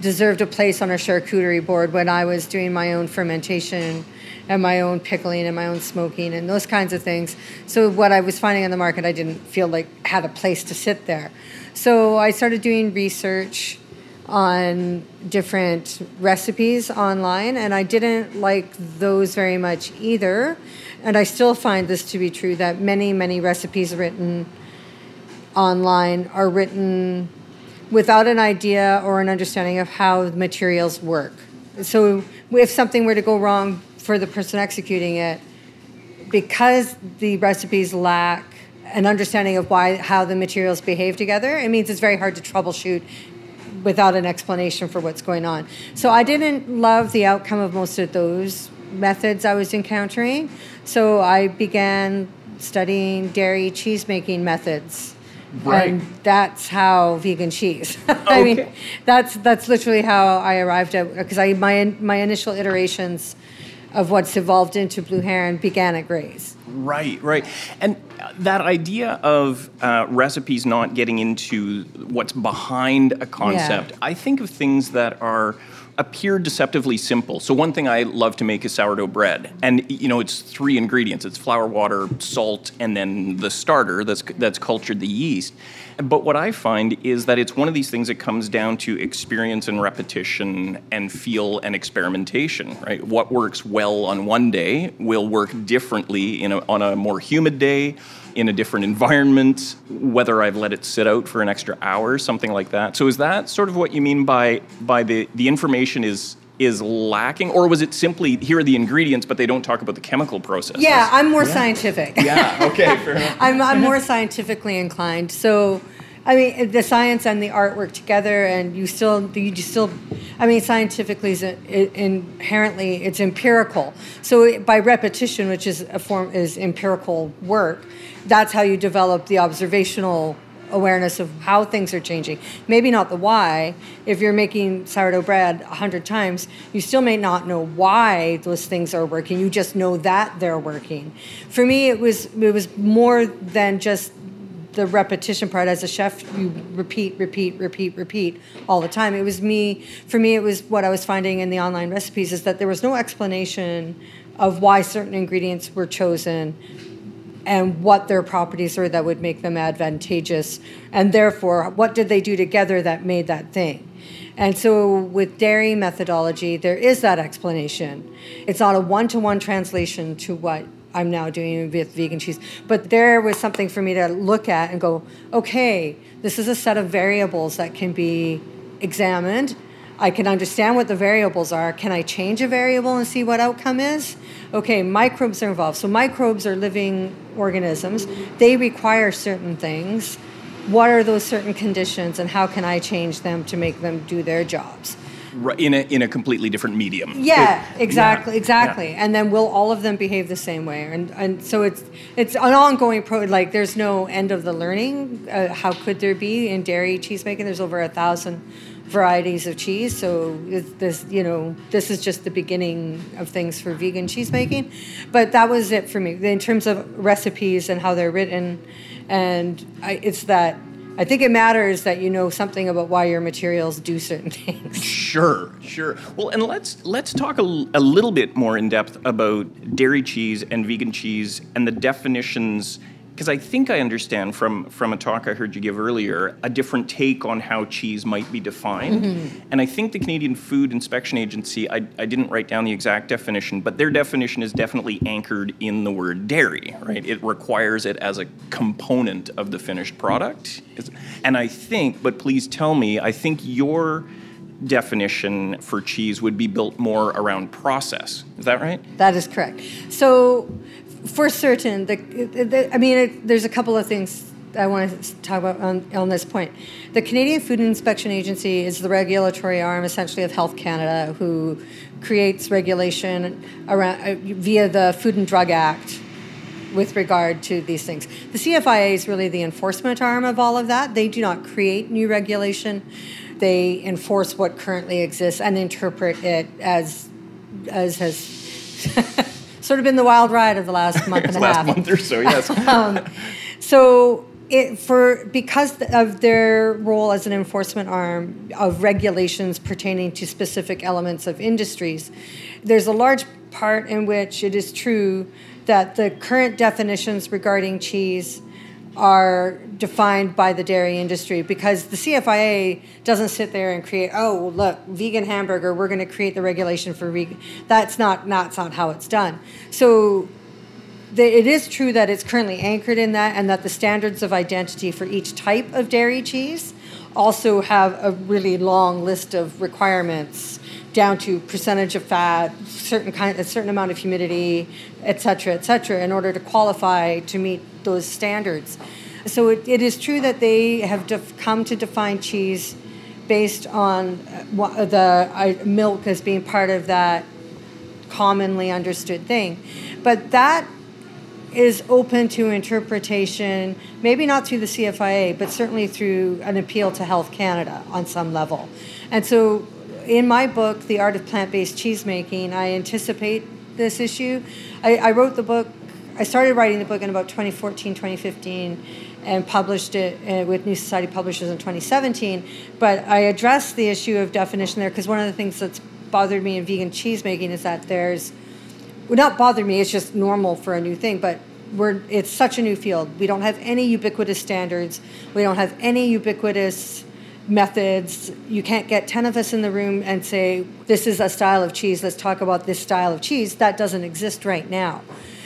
deserved 0.00 0.40
a 0.40 0.46
place 0.46 0.82
on 0.82 0.90
a 0.90 0.94
charcuterie 0.94 1.64
board 1.64 1.92
when 1.92 2.08
I 2.08 2.24
was 2.24 2.46
doing 2.46 2.72
my 2.72 2.92
own 2.92 3.06
fermentation 3.06 4.04
and 4.48 4.62
my 4.62 4.80
own 4.82 5.00
pickling 5.00 5.46
and 5.46 5.56
my 5.56 5.66
own 5.66 5.80
smoking 5.80 6.34
and 6.34 6.48
those 6.48 6.66
kinds 6.66 6.92
of 6.92 7.02
things. 7.02 7.36
So 7.66 7.88
what 7.88 8.12
I 8.12 8.20
was 8.20 8.38
finding 8.38 8.64
on 8.64 8.70
the 8.70 8.76
market, 8.76 9.04
I 9.04 9.12
didn't 9.12 9.36
feel 9.36 9.68
like 9.68 10.06
had 10.06 10.24
a 10.24 10.28
place 10.28 10.64
to 10.64 10.74
sit 10.74 11.06
there. 11.06 11.30
So 11.72 12.18
I 12.18 12.30
started 12.30 12.60
doing 12.60 12.92
research 12.92 13.78
on 14.26 15.04
different 15.28 16.06
recipes 16.18 16.90
online, 16.90 17.56
and 17.56 17.74
I 17.74 17.82
didn't 17.82 18.40
like 18.40 18.74
those 18.98 19.34
very 19.34 19.58
much 19.58 19.92
either. 20.00 20.56
And 21.02 21.18
I 21.18 21.24
still 21.24 21.54
find 21.54 21.88
this 21.88 22.10
to 22.12 22.18
be 22.18 22.30
true 22.30 22.56
that 22.56 22.80
many, 22.80 23.12
many 23.12 23.40
recipes 23.40 23.94
written 23.94 24.46
online 25.54 26.30
are 26.32 26.48
written 26.48 27.28
without 27.90 28.26
an 28.26 28.38
idea 28.38 29.02
or 29.04 29.20
an 29.20 29.28
understanding 29.28 29.78
of 29.78 29.88
how 29.88 30.30
the 30.30 30.36
materials 30.36 31.02
work. 31.02 31.34
So 31.82 32.24
if 32.50 32.70
something 32.70 33.04
were 33.04 33.14
to 33.14 33.22
go 33.22 33.38
wrong 33.38 33.82
for 33.98 34.18
the 34.18 34.26
person 34.26 34.58
executing 34.58 35.16
it, 35.16 35.40
because 36.30 36.96
the 37.18 37.36
recipes 37.36 37.92
lack 37.92 38.44
an 38.86 39.06
understanding 39.06 39.56
of 39.56 39.70
why 39.70 39.96
how 39.96 40.24
the 40.24 40.36
materials 40.36 40.80
behave 40.80 41.16
together, 41.16 41.58
it 41.58 41.68
means 41.68 41.90
it's 41.90 42.00
very 42.00 42.16
hard 42.16 42.36
to 42.36 42.42
troubleshoot 42.42 43.02
without 43.84 44.16
an 44.16 44.26
explanation 44.26 44.88
for 44.88 45.00
what's 45.00 45.22
going 45.22 45.44
on. 45.44 45.68
So 45.94 46.10
I 46.10 46.22
didn't 46.22 46.68
love 46.68 47.12
the 47.12 47.26
outcome 47.26 47.60
of 47.60 47.74
most 47.74 47.98
of 47.98 48.12
those 48.12 48.70
methods 48.92 49.44
I 49.44 49.54
was 49.54 49.74
encountering. 49.74 50.50
So 50.84 51.20
I 51.20 51.48
began 51.48 52.28
studying 52.58 53.28
dairy 53.28 53.70
cheese 53.70 54.08
making 54.08 54.44
methods. 54.44 55.14
Right. 55.62 55.90
And 55.90 56.00
that's 56.24 56.66
how 56.66 57.16
vegan 57.16 57.50
cheese. 57.50 57.96
Okay. 58.08 58.22
I 58.26 58.42
mean, 58.42 58.72
that's 59.04 59.34
that's 59.36 59.68
literally 59.68 60.02
how 60.02 60.38
I 60.38 60.56
arrived 60.56 60.96
at 60.96 61.14
because 61.14 61.38
I 61.38 61.52
my 61.52 61.84
my 62.00 62.16
initial 62.16 62.54
iterations 62.54 63.36
of 63.92 64.10
what's 64.10 64.36
evolved 64.36 64.74
into 64.74 65.00
Blue 65.00 65.20
Heron 65.20 65.56
began 65.56 65.94
at 65.94 66.08
Graze. 66.08 66.56
Right, 66.66 67.22
right. 67.22 67.46
And 67.80 67.96
that 68.38 68.60
idea 68.60 69.12
of 69.22 69.70
uh, 69.82 70.06
recipes 70.08 70.64
not 70.66 70.94
getting 70.94 71.18
into 71.18 71.84
what's 71.84 72.32
behind 72.32 73.12
a 73.20 73.26
concept, 73.26 73.92
I 74.02 74.14
think 74.14 74.40
of 74.40 74.50
things 74.50 74.90
that 74.90 75.20
are 75.22 75.56
appear 75.98 76.38
deceptively 76.38 76.96
simple. 76.96 77.40
So 77.40 77.54
one 77.54 77.72
thing 77.72 77.88
I 77.88 78.02
love 78.02 78.36
to 78.36 78.44
make 78.44 78.64
is 78.64 78.72
sourdough 78.72 79.08
bread. 79.08 79.52
And 79.62 79.90
you 79.90 80.08
know, 80.08 80.20
it's 80.20 80.40
three 80.40 80.76
ingredients. 80.76 81.24
It's 81.24 81.38
flour, 81.38 81.66
water, 81.66 82.08
salt, 82.18 82.72
and 82.80 82.96
then 82.96 83.36
the 83.36 83.50
starter 83.50 84.04
that's 84.04 84.22
that's 84.38 84.58
cultured 84.58 85.00
the 85.00 85.06
yeast. 85.06 85.54
But 85.96 86.24
what 86.24 86.34
I 86.34 86.50
find 86.50 86.96
is 87.06 87.26
that 87.26 87.38
it's 87.38 87.56
one 87.56 87.68
of 87.68 87.74
these 87.74 87.88
things 87.88 88.08
that 88.08 88.16
comes 88.16 88.48
down 88.48 88.78
to 88.78 88.98
experience 88.98 89.68
and 89.68 89.80
repetition 89.80 90.82
and 90.90 91.12
feel 91.12 91.60
and 91.60 91.74
experimentation, 91.74 92.76
right? 92.80 93.02
What 93.02 93.30
works 93.30 93.64
well 93.64 94.04
on 94.06 94.26
one 94.26 94.50
day 94.50 94.92
will 94.98 95.28
work 95.28 95.50
differently 95.66 96.42
in 96.42 96.50
a, 96.50 96.58
on 96.68 96.82
a 96.82 96.96
more 96.96 97.20
humid 97.20 97.60
day, 97.60 97.94
in 98.34 98.48
a 98.48 98.52
different 98.52 98.84
environment, 98.84 99.76
whether 99.88 100.42
I've 100.42 100.56
let 100.56 100.72
it 100.72 100.84
sit 100.84 101.06
out 101.06 101.28
for 101.28 101.42
an 101.42 101.48
extra 101.48 101.78
hour, 101.80 102.18
something 102.18 102.52
like 102.52 102.70
that. 102.70 102.96
So 102.96 103.06
is 103.06 103.16
that 103.18 103.48
sort 103.48 103.68
of 103.68 103.76
what 103.76 103.92
you 103.92 104.00
mean 104.00 104.24
by 104.24 104.62
by 104.80 105.02
the 105.02 105.28
the 105.34 105.48
information 105.48 106.04
is 106.04 106.36
is 106.58 106.80
lacking 106.80 107.50
or 107.50 107.66
was 107.66 107.82
it 107.82 107.92
simply 107.92 108.36
here 108.36 108.58
are 108.58 108.64
the 108.64 108.76
ingredients 108.76 109.26
but 109.26 109.36
they 109.36 109.46
don't 109.46 109.62
talk 109.62 109.82
about 109.82 109.94
the 109.94 110.00
chemical 110.00 110.38
process? 110.40 110.76
Yeah, 110.78 111.08
I'm 111.10 111.30
more 111.30 111.44
scientific. 111.44 112.16
Yeah, 112.16 112.70
okay, 112.72 112.96
fair 112.98 113.10
enough. 113.16 113.36
I'm, 113.40 113.60
I'm 113.60 113.80
more 113.80 113.98
scientifically 113.98 114.78
inclined. 114.78 115.32
So, 115.32 115.80
I 116.24 116.36
mean, 116.36 116.70
the 116.70 116.82
science 116.82 117.26
and 117.26 117.42
the 117.42 117.50
art 117.50 117.76
work 117.76 117.92
together, 117.92 118.46
and 118.46 118.76
you 118.76 118.86
still, 118.86 119.28
you 119.36 119.54
still, 119.56 119.90
I 120.38 120.46
mean, 120.46 120.60
scientifically 120.60 121.32
is 121.32 121.42
it, 121.42 121.58
inherently 121.94 123.04
it's 123.04 123.20
empirical. 123.20 123.92
So 124.22 124.60
by 124.60 124.78
repetition, 124.78 125.48
which 125.48 125.66
is 125.66 125.82
a 125.82 125.98
form 125.98 126.32
is 126.32 126.56
empirical 126.56 127.32
work, 127.42 127.84
that's 128.26 128.52
how 128.52 128.62
you 128.62 128.76
develop 128.76 129.26
the 129.26 129.38
observational 129.38 130.36
awareness 130.70 131.20
of 131.20 131.30
how 131.40 131.64
things 131.64 131.94
are 131.94 132.00
changing. 132.00 132.38
Maybe 132.66 132.90
not 132.90 133.08
the 133.08 133.16
why. 133.16 133.74
If 134.06 134.20
you're 134.20 134.32
making 134.32 134.86
sourdough 134.86 135.22
bread 135.22 135.62
a 135.62 135.74
hundred 135.74 136.04
times, 136.04 136.48
you 136.72 136.80
still 136.80 137.00
may 137.00 137.16
not 137.16 137.46
know 137.46 137.64
why 137.64 138.38
those 138.38 138.66
things 138.66 138.94
are 138.94 139.06
working. 139.06 139.38
You 139.38 139.50
just 139.50 139.76
know 139.76 139.96
that 139.98 140.40
they're 140.40 140.58
working. 140.58 141.12
For 141.48 141.64
me, 141.64 141.88
it 141.88 142.00
was 142.00 142.26
it 142.26 142.52
was 142.52 142.76
more 142.76 143.26
than 143.26 143.78
just 143.78 144.12
the 144.72 144.86
repetition 144.86 145.48
part. 145.48 145.68
As 145.68 145.82
a 145.82 145.88
chef, 145.88 146.22
you 146.36 146.52
repeat, 146.72 147.14
repeat, 147.18 147.54
repeat, 147.58 147.96
repeat 147.96 148.40
all 148.68 148.80
the 148.80 148.88
time. 148.88 149.14
It 149.14 149.22
was 149.22 149.40
me. 149.40 149.82
For 150.08 150.18
me, 150.18 150.34
it 150.34 150.42
was 150.42 150.62
what 150.64 150.84
I 150.84 150.90
was 150.90 151.04
finding 151.04 151.40
in 151.40 151.50
the 151.50 151.60
online 151.60 151.90
recipes 151.90 152.32
is 152.32 152.42
that 152.42 152.58
there 152.58 152.68
was 152.68 152.82
no 152.82 152.94
explanation 152.94 154.00
of 154.36 154.60
why 154.60 154.82
certain 154.82 155.14
ingredients 155.14 155.72
were 155.74 155.86
chosen 155.86 156.56
and 157.46 157.82
what 157.82 158.08
their 158.08 158.22
properties 158.22 158.78
are 158.78 158.88
that 158.88 159.04
would 159.04 159.20
make 159.20 159.42
them 159.42 159.56
advantageous, 159.56 160.60
and 160.92 161.12
therefore, 161.12 161.70
what 161.70 161.94
did 161.94 162.08
they 162.08 162.20
do 162.20 162.36
together 162.36 162.82
that 162.82 163.04
made 163.04 163.26
that 163.26 163.52
thing? 163.52 163.90
And 164.36 164.56
so, 164.56 164.98
with 164.98 165.38
dairy 165.38 165.74
methodology, 165.74 166.56
there 166.56 166.76
is 166.76 167.00
that 167.02 167.18
explanation. 167.18 168.14
It's 168.46 168.60
not 168.60 168.74
a 168.74 168.80
one 168.80 169.08
to 169.08 169.20
one 169.20 169.38
translation 169.38 170.16
to 170.16 170.34
what 170.34 170.66
I'm 170.92 171.10
now 171.10 171.30
doing 171.30 171.70
with 171.70 171.94
vegan 171.94 172.18
cheese, 172.18 172.38
but 172.66 172.90
there 172.90 173.20
was 173.20 173.36
something 173.36 173.68
for 173.68 173.82
me 173.82 173.94
to 173.94 174.08
look 174.08 174.48
at 174.48 174.70
and 174.70 174.80
go, 174.80 175.02
okay, 175.32 175.96
this 176.22 176.38
is 176.38 176.48
a 176.48 176.54
set 176.54 176.76
of 176.76 176.88
variables 176.88 177.56
that 177.56 177.74
can 177.74 177.92
be 177.92 178.40
examined. 178.80 179.56
I 179.98 180.10
can 180.10 180.26
understand 180.26 180.76
what 180.76 180.88
the 180.88 180.96
variables 180.96 181.52
are. 181.52 181.72
Can 181.72 181.92
I 181.92 182.02
change 182.02 182.42
a 182.42 182.48
variable 182.48 182.96
and 182.96 183.06
see 183.06 183.22
what 183.22 183.40
outcome 183.40 183.78
is? 183.78 184.16
Okay, 184.52 184.82
microbes 184.82 185.42
are 185.42 185.48
involved. 185.48 185.78
So 185.78 185.88
microbes 185.88 186.46
are 186.46 186.56
living 186.56 187.14
organisms. 187.36 188.06
They 188.38 188.56
require 188.56 189.12
certain 189.12 189.56
things. 189.56 190.16
What 190.66 190.90
are 190.90 191.04
those 191.04 191.22
certain 191.22 191.54
conditions 191.54 192.18
and 192.18 192.28
how 192.30 192.46
can 192.46 192.64
I 192.64 192.78
change 192.78 193.20
them 193.20 193.44
to 193.44 193.56
make 193.56 193.80
them 193.82 194.04
do 194.06 194.22
their 194.22 194.44
jobs? 194.44 194.96
Right, 195.34 195.58
in 195.58 195.74
a 195.74 195.80
in 195.80 196.00
a 196.00 196.06
completely 196.06 196.48
different 196.48 196.76
medium. 196.76 197.12
Yeah, 197.16 197.66
exactly, 197.76 198.34
yeah, 198.34 198.38
exactly. 198.38 198.90
yeah. 198.90 199.04
And 199.04 199.12
then 199.12 199.32
will 199.32 199.48
all 199.48 199.72
of 199.72 199.82
them 199.82 199.96
behave 199.96 200.28
the 200.28 200.36
same 200.36 200.64
way? 200.64 200.84
And 200.84 201.10
and 201.10 201.42
so 201.42 201.62
it's 201.62 201.82
it's 202.16 202.36
an 202.36 202.54
ongoing 202.54 203.02
pro. 203.02 203.24
Like 203.24 203.50
there's 203.50 203.74
no 203.76 204.06
end 204.06 204.30
of 204.30 204.44
the 204.44 204.52
learning. 204.52 205.26
Uh, 205.28 205.52
how 205.52 205.72
could 205.72 205.98
there 205.98 206.14
be 206.14 206.48
in 206.48 206.62
dairy 206.62 207.00
cheese 207.00 207.24
making? 207.24 207.46
There's 207.46 207.60
over 207.60 207.80
a 207.80 207.88
thousand 207.88 208.42
varieties 208.84 209.46
of 209.46 209.56
cheese. 209.56 209.96
So 209.96 210.36
this 210.46 211.04
you 211.08 211.22
know 211.22 211.56
this 211.70 211.90
is 211.90 212.00
just 212.02 212.24
the 212.24 212.30
beginning 212.30 213.02
of 213.18 213.28
things 213.28 213.60
for 213.60 213.74
vegan 213.74 214.08
cheese 214.08 214.30
making. 214.30 214.72
But 215.10 215.32
that 215.32 215.48
was 215.48 215.72
it 215.72 215.90
for 215.90 216.00
me 216.00 216.12
in 216.12 216.38
terms 216.38 216.66
of 216.66 216.98
recipes 216.98 217.68
and 217.68 217.80
how 217.80 217.94
they're 217.94 218.10
written. 218.10 218.64
And 219.08 219.64
I, 219.82 220.00
it's 220.02 220.24
that. 220.24 220.56
I 220.96 221.04
think 221.04 221.22
it 221.22 221.30
matters 221.32 221.82
that 221.82 221.98
you 221.98 222.08
know 222.08 222.30
something 222.30 222.68
about 222.68 222.88
why 222.88 223.06
your 223.06 223.20
materials 223.20 223.80
do 223.80 223.98
certain 223.98 224.30
things. 224.46 224.82
Sure, 224.82 225.50
sure. 225.60 225.96
Well, 226.16 226.28
and 226.28 226.42
let's 226.42 226.84
let's 226.84 227.12
talk 227.12 227.38
a 227.38 227.42
little 227.42 228.12
bit 228.12 228.36
more 228.36 228.56
in 228.56 228.68
depth 228.68 228.98
about 229.04 229.74
dairy 229.74 230.02
cheese 230.02 230.44
and 230.44 230.64
vegan 230.64 230.92
cheese 230.92 231.40
and 231.56 231.66
the 231.66 231.72
definitions 231.72 232.78
because 233.14 233.28
I 233.28 233.36
think 233.36 233.70
I 233.70 233.78
understand 233.78 234.34
from 234.34 234.64
from 234.70 234.92
a 234.92 234.96
talk 234.96 235.28
I 235.28 235.34
heard 235.34 235.54
you 235.54 235.60
give 235.60 235.78
earlier 235.78 236.36
a 236.42 236.50
different 236.50 236.88
take 236.88 237.24
on 237.24 237.38
how 237.38 237.64
cheese 237.66 238.04
might 238.04 238.30
be 238.32 238.40
defined. 238.40 239.04
Mm-hmm. 239.04 239.40
And 239.52 239.60
I 239.60 239.66
think 239.66 239.92
the 239.92 240.00
Canadian 240.00 240.34
Food 240.34 240.72
Inspection 240.72 241.16
Agency 241.16 241.70
I, 241.70 241.76
I 241.98 242.06
didn't 242.06 242.30
write 242.30 242.48
down 242.48 242.64
the 242.64 242.72
exact 242.72 243.08
definition, 243.08 243.60
but 243.60 243.78
their 243.78 243.90
definition 243.90 244.42
is 244.42 244.52
definitely 244.52 245.00
anchored 245.06 245.54
in 245.60 245.84
the 245.84 245.92
word 245.92 246.26
dairy, 246.26 246.74
right? 246.80 247.04
It 247.06 247.22
requires 247.22 247.86
it 247.86 247.96
as 247.98 248.18
a 248.18 248.26
component 248.50 249.30
of 249.36 249.52
the 249.52 249.60
finished 249.60 249.96
product. 249.96 250.62
And 251.22 251.36
I 251.36 251.46
think, 251.46 252.02
but 252.02 252.18
please 252.18 252.48
tell 252.48 252.74
me, 252.74 252.98
I 252.98 253.12
think 253.12 253.40
your 253.42 254.04
definition 254.66 255.60
for 255.60 255.80
cheese 255.80 256.22
would 256.22 256.36
be 256.36 256.46
built 256.46 256.78
more 256.78 257.10
around 257.10 257.52
process. 257.52 258.24
Is 258.38 258.44
that 258.44 258.60
right? 258.60 258.80
That 258.98 259.14
is 259.14 259.26
correct. 259.26 259.60
So, 259.90 260.50
for 261.06 261.28
certain, 261.28 261.86
the, 261.86 261.96
the 261.96 262.74
I 262.74 262.78
mean, 262.78 262.98
it, 262.98 263.28
there's 263.28 263.44
a 263.44 263.48
couple 263.48 263.76
of 263.76 263.86
things 263.86 264.30
I 264.56 264.66
want 264.66 265.02
to 265.02 265.14
talk 265.16 265.38
about 265.38 265.60
on, 265.60 265.90
on 265.94 266.08
this 266.08 266.24
point. 266.24 266.52
The 266.92 267.02
Canadian 267.02 267.40
Food 267.40 267.60
Inspection 267.60 268.10
Agency 268.10 268.64
is 268.64 268.80
the 268.80 268.88
regulatory 268.88 269.60
arm, 269.60 269.84
essentially, 269.84 270.22
of 270.22 270.32
Health 270.32 270.56
Canada, 270.56 271.12
who 271.14 271.60
creates 272.00 272.50
regulation 272.50 273.44
around 273.68 274.00
uh, 274.00 274.14
via 274.20 274.68
the 274.68 274.96
Food 274.98 275.16
and 275.16 275.26
Drug 275.26 275.50
Act 275.50 276.00
with 276.74 276.96
regard 276.96 277.42
to 277.44 277.60
these 277.62 277.84
things. 277.84 278.06
The 278.32 278.38
CFIA 278.38 278.94
is 278.94 279.06
really 279.06 279.28
the 279.28 279.42
enforcement 279.42 280.02
arm 280.02 280.24
of 280.24 280.38
all 280.38 280.58
of 280.58 280.66
that. 280.68 280.94
They 280.94 281.08
do 281.08 281.20
not 281.20 281.44
create 281.44 281.90
new 281.90 282.08
regulation. 282.08 282.84
They 283.38 283.82
enforce 283.84 284.36
what 284.36 284.58
currently 284.58 285.00
exists 285.00 285.40
and 285.40 285.56
interpret 285.56 286.22
it 286.24 286.48
as 286.60 287.08
as 287.70 287.98
has 287.98 289.24
sort 289.64 289.80
of 289.80 289.84
been 289.84 289.96
the 289.96 290.04
wild 290.04 290.30
ride 290.30 290.56
of 290.58 290.66
the 290.66 290.72
last 290.72 291.08
month 291.08 291.24
and 291.24 291.36
a 291.36 291.40
Last 291.40 291.56
half. 291.56 291.66
month 291.66 291.88
or 291.88 291.96
so, 291.96 292.20
yes. 292.20 292.50
Um, 292.68 293.04
so 293.60 294.26
it 294.50 294.78
for 294.78 295.24
because 295.26 295.80
of 295.90 296.20
their 296.20 296.74
role 296.74 297.12
as 297.12 297.26
an 297.26 297.32
enforcement 297.32 297.88
arm 297.88 298.50
of 298.58 298.82
regulations 298.82 299.58
pertaining 299.58 300.12
to 300.12 300.26
specific 300.26 300.84
elements 300.84 301.26
of 301.26 301.40
industries, 301.40 302.10
there's 302.62 302.86
a 302.86 302.92
large 302.92 303.24
part 303.50 303.88
in 303.88 304.04
which 304.04 304.44
it 304.44 304.54
is 304.54 304.70
true 304.72 305.30
that 305.66 305.96
the 305.96 306.10
current 306.10 306.58
definitions 306.58 307.32
regarding 307.32 307.78
cheese 307.78 308.42
are 308.96 309.58
defined 309.76 310.36
by 310.36 310.52
the 310.52 310.62
dairy 310.62 310.98
industry 310.98 311.42
because 311.42 311.86
the 311.86 311.96
CFIA 311.96 312.80
doesn't 313.02 313.28
sit 313.30 313.52
there 313.52 313.72
and 313.72 313.84
create, 313.84 314.10
oh, 314.14 314.52
look, 314.54 314.78
vegan 314.86 315.24
hamburger, 315.24 315.74
we're 315.74 315.88
going 315.88 315.98
to 315.98 316.06
create 316.06 316.34
the 316.34 316.42
regulation 316.42 316.94
for 316.94 317.10
vegan. 317.10 317.38
That's 317.66 317.98
not, 317.98 318.28
that's 318.28 318.56
not 318.56 318.74
how 318.74 318.90
it's 318.90 319.08
done. 319.08 319.40
So 319.70 320.28
the, 321.12 321.24
it 321.24 321.46
is 321.46 321.68
true 321.68 321.92
that 321.92 322.10
it's 322.10 322.22
currently 322.22 322.60
anchored 322.60 322.98
in 322.98 323.12
that 323.12 323.36
and 323.36 323.48
that 323.50 323.62
the 323.62 323.68
standards 323.68 324.22
of 324.22 324.32
identity 324.32 324.90
for 324.90 325.04
each 325.04 325.34
type 325.34 325.72
of 325.72 325.88
dairy 325.88 326.22
cheese 326.22 326.72
also 327.16 327.60
have 327.60 327.98
a 328.02 328.10
really 328.10 328.58
long 328.58 329.04
list 329.04 329.34
of 329.34 329.60
requirements 329.60 330.58
down 330.92 331.18
to 331.18 331.40
percentage 331.40 331.94
of 331.94 332.02
fat, 332.04 332.54
certain 332.66 333.12
kind, 333.12 333.38
a 333.38 333.44
certain 333.44 333.70
amount 333.70 333.90
of 333.90 333.98
humidity, 333.98 334.68
et 335.02 335.20
cetera, 335.20 335.54
et 335.54 335.64
cetera, 335.64 336.02
in 336.02 336.12
order 336.12 336.32
to 336.32 336.40
qualify 336.40 337.18
to 337.20 337.38
meet 337.38 337.60
those 337.84 338.06
standards. 338.06 338.78
So 339.26 339.48
it, 339.48 339.66
it 339.68 339.80
is 339.80 339.96
true 339.98 340.20
that 340.20 340.40
they 340.40 340.80
have 340.80 341.06
come 341.38 341.64
to 341.64 341.76
define 341.76 342.20
cheese 342.20 342.76
based 343.26 343.66
on 343.66 344.20
uh, 344.58 344.84
the 344.84 345.30
uh, 345.32 345.64
milk 345.64 346.06
as 346.06 346.20
being 346.20 346.42
part 346.42 346.70
of 346.70 346.86
that 346.88 347.24
commonly 348.10 348.70
understood 348.70 349.26
thing. 349.26 349.62
But 350.02 350.30
that 350.30 350.66
is 351.54 351.82
open 351.88 352.28
to 352.28 352.50
interpretation, 352.50 353.76
maybe 354.02 354.26
not 354.26 354.46
through 354.46 354.58
the 354.58 354.66
CFIA, 354.66 355.38
but 355.38 355.50
certainly 355.50 355.86
through 355.86 356.40
an 356.42 356.56
appeal 356.56 356.90
to 356.92 357.04
Health 357.04 357.32
Canada 357.32 357.82
on 357.90 358.06
some 358.06 358.32
level. 358.32 358.68
And 359.10 359.24
so 359.24 359.66
in 360.06 360.28
my 360.28 360.46
book, 360.46 360.82
The 360.82 361.00
Art 361.00 361.16
of 361.16 361.26
Plant 361.26 361.52
Based 361.52 361.76
Cheesemaking, 361.76 362.52
I 362.52 362.72
anticipate 362.72 363.76
this 363.76 364.00
issue. 364.00 364.42
I, 364.82 364.96
I, 364.96 365.10
wrote 365.12 365.36
the 365.36 365.42
book, 365.42 365.66
I 366.16 366.22
started 366.22 366.54
writing 366.54 366.78
the 366.78 366.84
book 366.84 367.02
in 367.02 367.10
about 367.10 367.28
2014, 367.28 367.94
2015, 367.94 368.84
and 369.24 369.44
published 369.44 369.96
it 369.96 370.16
uh, 370.28 370.46
with 370.46 370.64
New 370.64 370.76
Society 370.76 371.08
Publishers 371.08 371.48
in 371.48 371.58
2017. 371.58 372.46
But 372.78 373.00
I 373.00 373.18
addressed 373.18 373.74
the 373.74 373.88
issue 373.88 374.18
of 374.18 374.30
definition 374.30 374.78
there 374.78 374.90
because 374.90 375.08
one 375.08 375.18
of 375.18 375.26
the 375.26 375.32
things 375.32 375.58
that's 375.58 375.80
bothered 376.12 376.44
me 376.44 376.56
in 376.56 376.64
vegan 376.64 376.92
cheesemaking 376.92 377.50
is 377.50 377.64
that 377.64 377.88
there's, 377.88 378.32
well, 379.08 379.16
not 379.16 379.36
bothered 379.36 379.66
me, 379.66 379.80
it's 379.80 379.90
just 379.90 380.14
normal 380.14 380.54
for 380.54 380.74
a 380.74 380.80
new 380.80 380.94
thing, 380.94 381.18
but 381.18 381.40
we're, 381.74 382.00
it's 382.08 382.30
such 382.30 382.58
a 382.58 382.62
new 382.62 382.76
field. 382.76 383.18
We 383.18 383.26
don't 383.26 383.42
have 383.42 383.58
any 383.60 383.84
ubiquitous 383.86 384.38
standards, 384.38 385.00
we 385.34 385.42
don't 385.42 385.56
have 385.56 385.74
any 385.80 386.06
ubiquitous 386.10 387.04
methods. 387.48 388.30
You 388.48 388.62
can't 388.62 388.86
get 388.86 389.08
10 389.08 389.26
of 389.26 389.36
us 389.36 389.52
in 389.52 389.62
the 389.62 389.70
room 389.72 390.00
and 390.04 390.24
say, 390.24 390.64
this 390.86 391.08
is 391.08 391.18
a 391.18 391.28
style 391.28 391.64
of 391.64 391.72
cheese, 391.72 392.04
let's 392.04 392.14
talk 392.14 392.40
about 392.40 392.66
this 392.66 392.78
style 392.78 393.12
of 393.12 393.20
cheese. 393.20 393.56
That 393.56 393.76
doesn't 393.76 394.04
exist 394.04 394.44
right 394.44 394.70
now. 394.70 395.02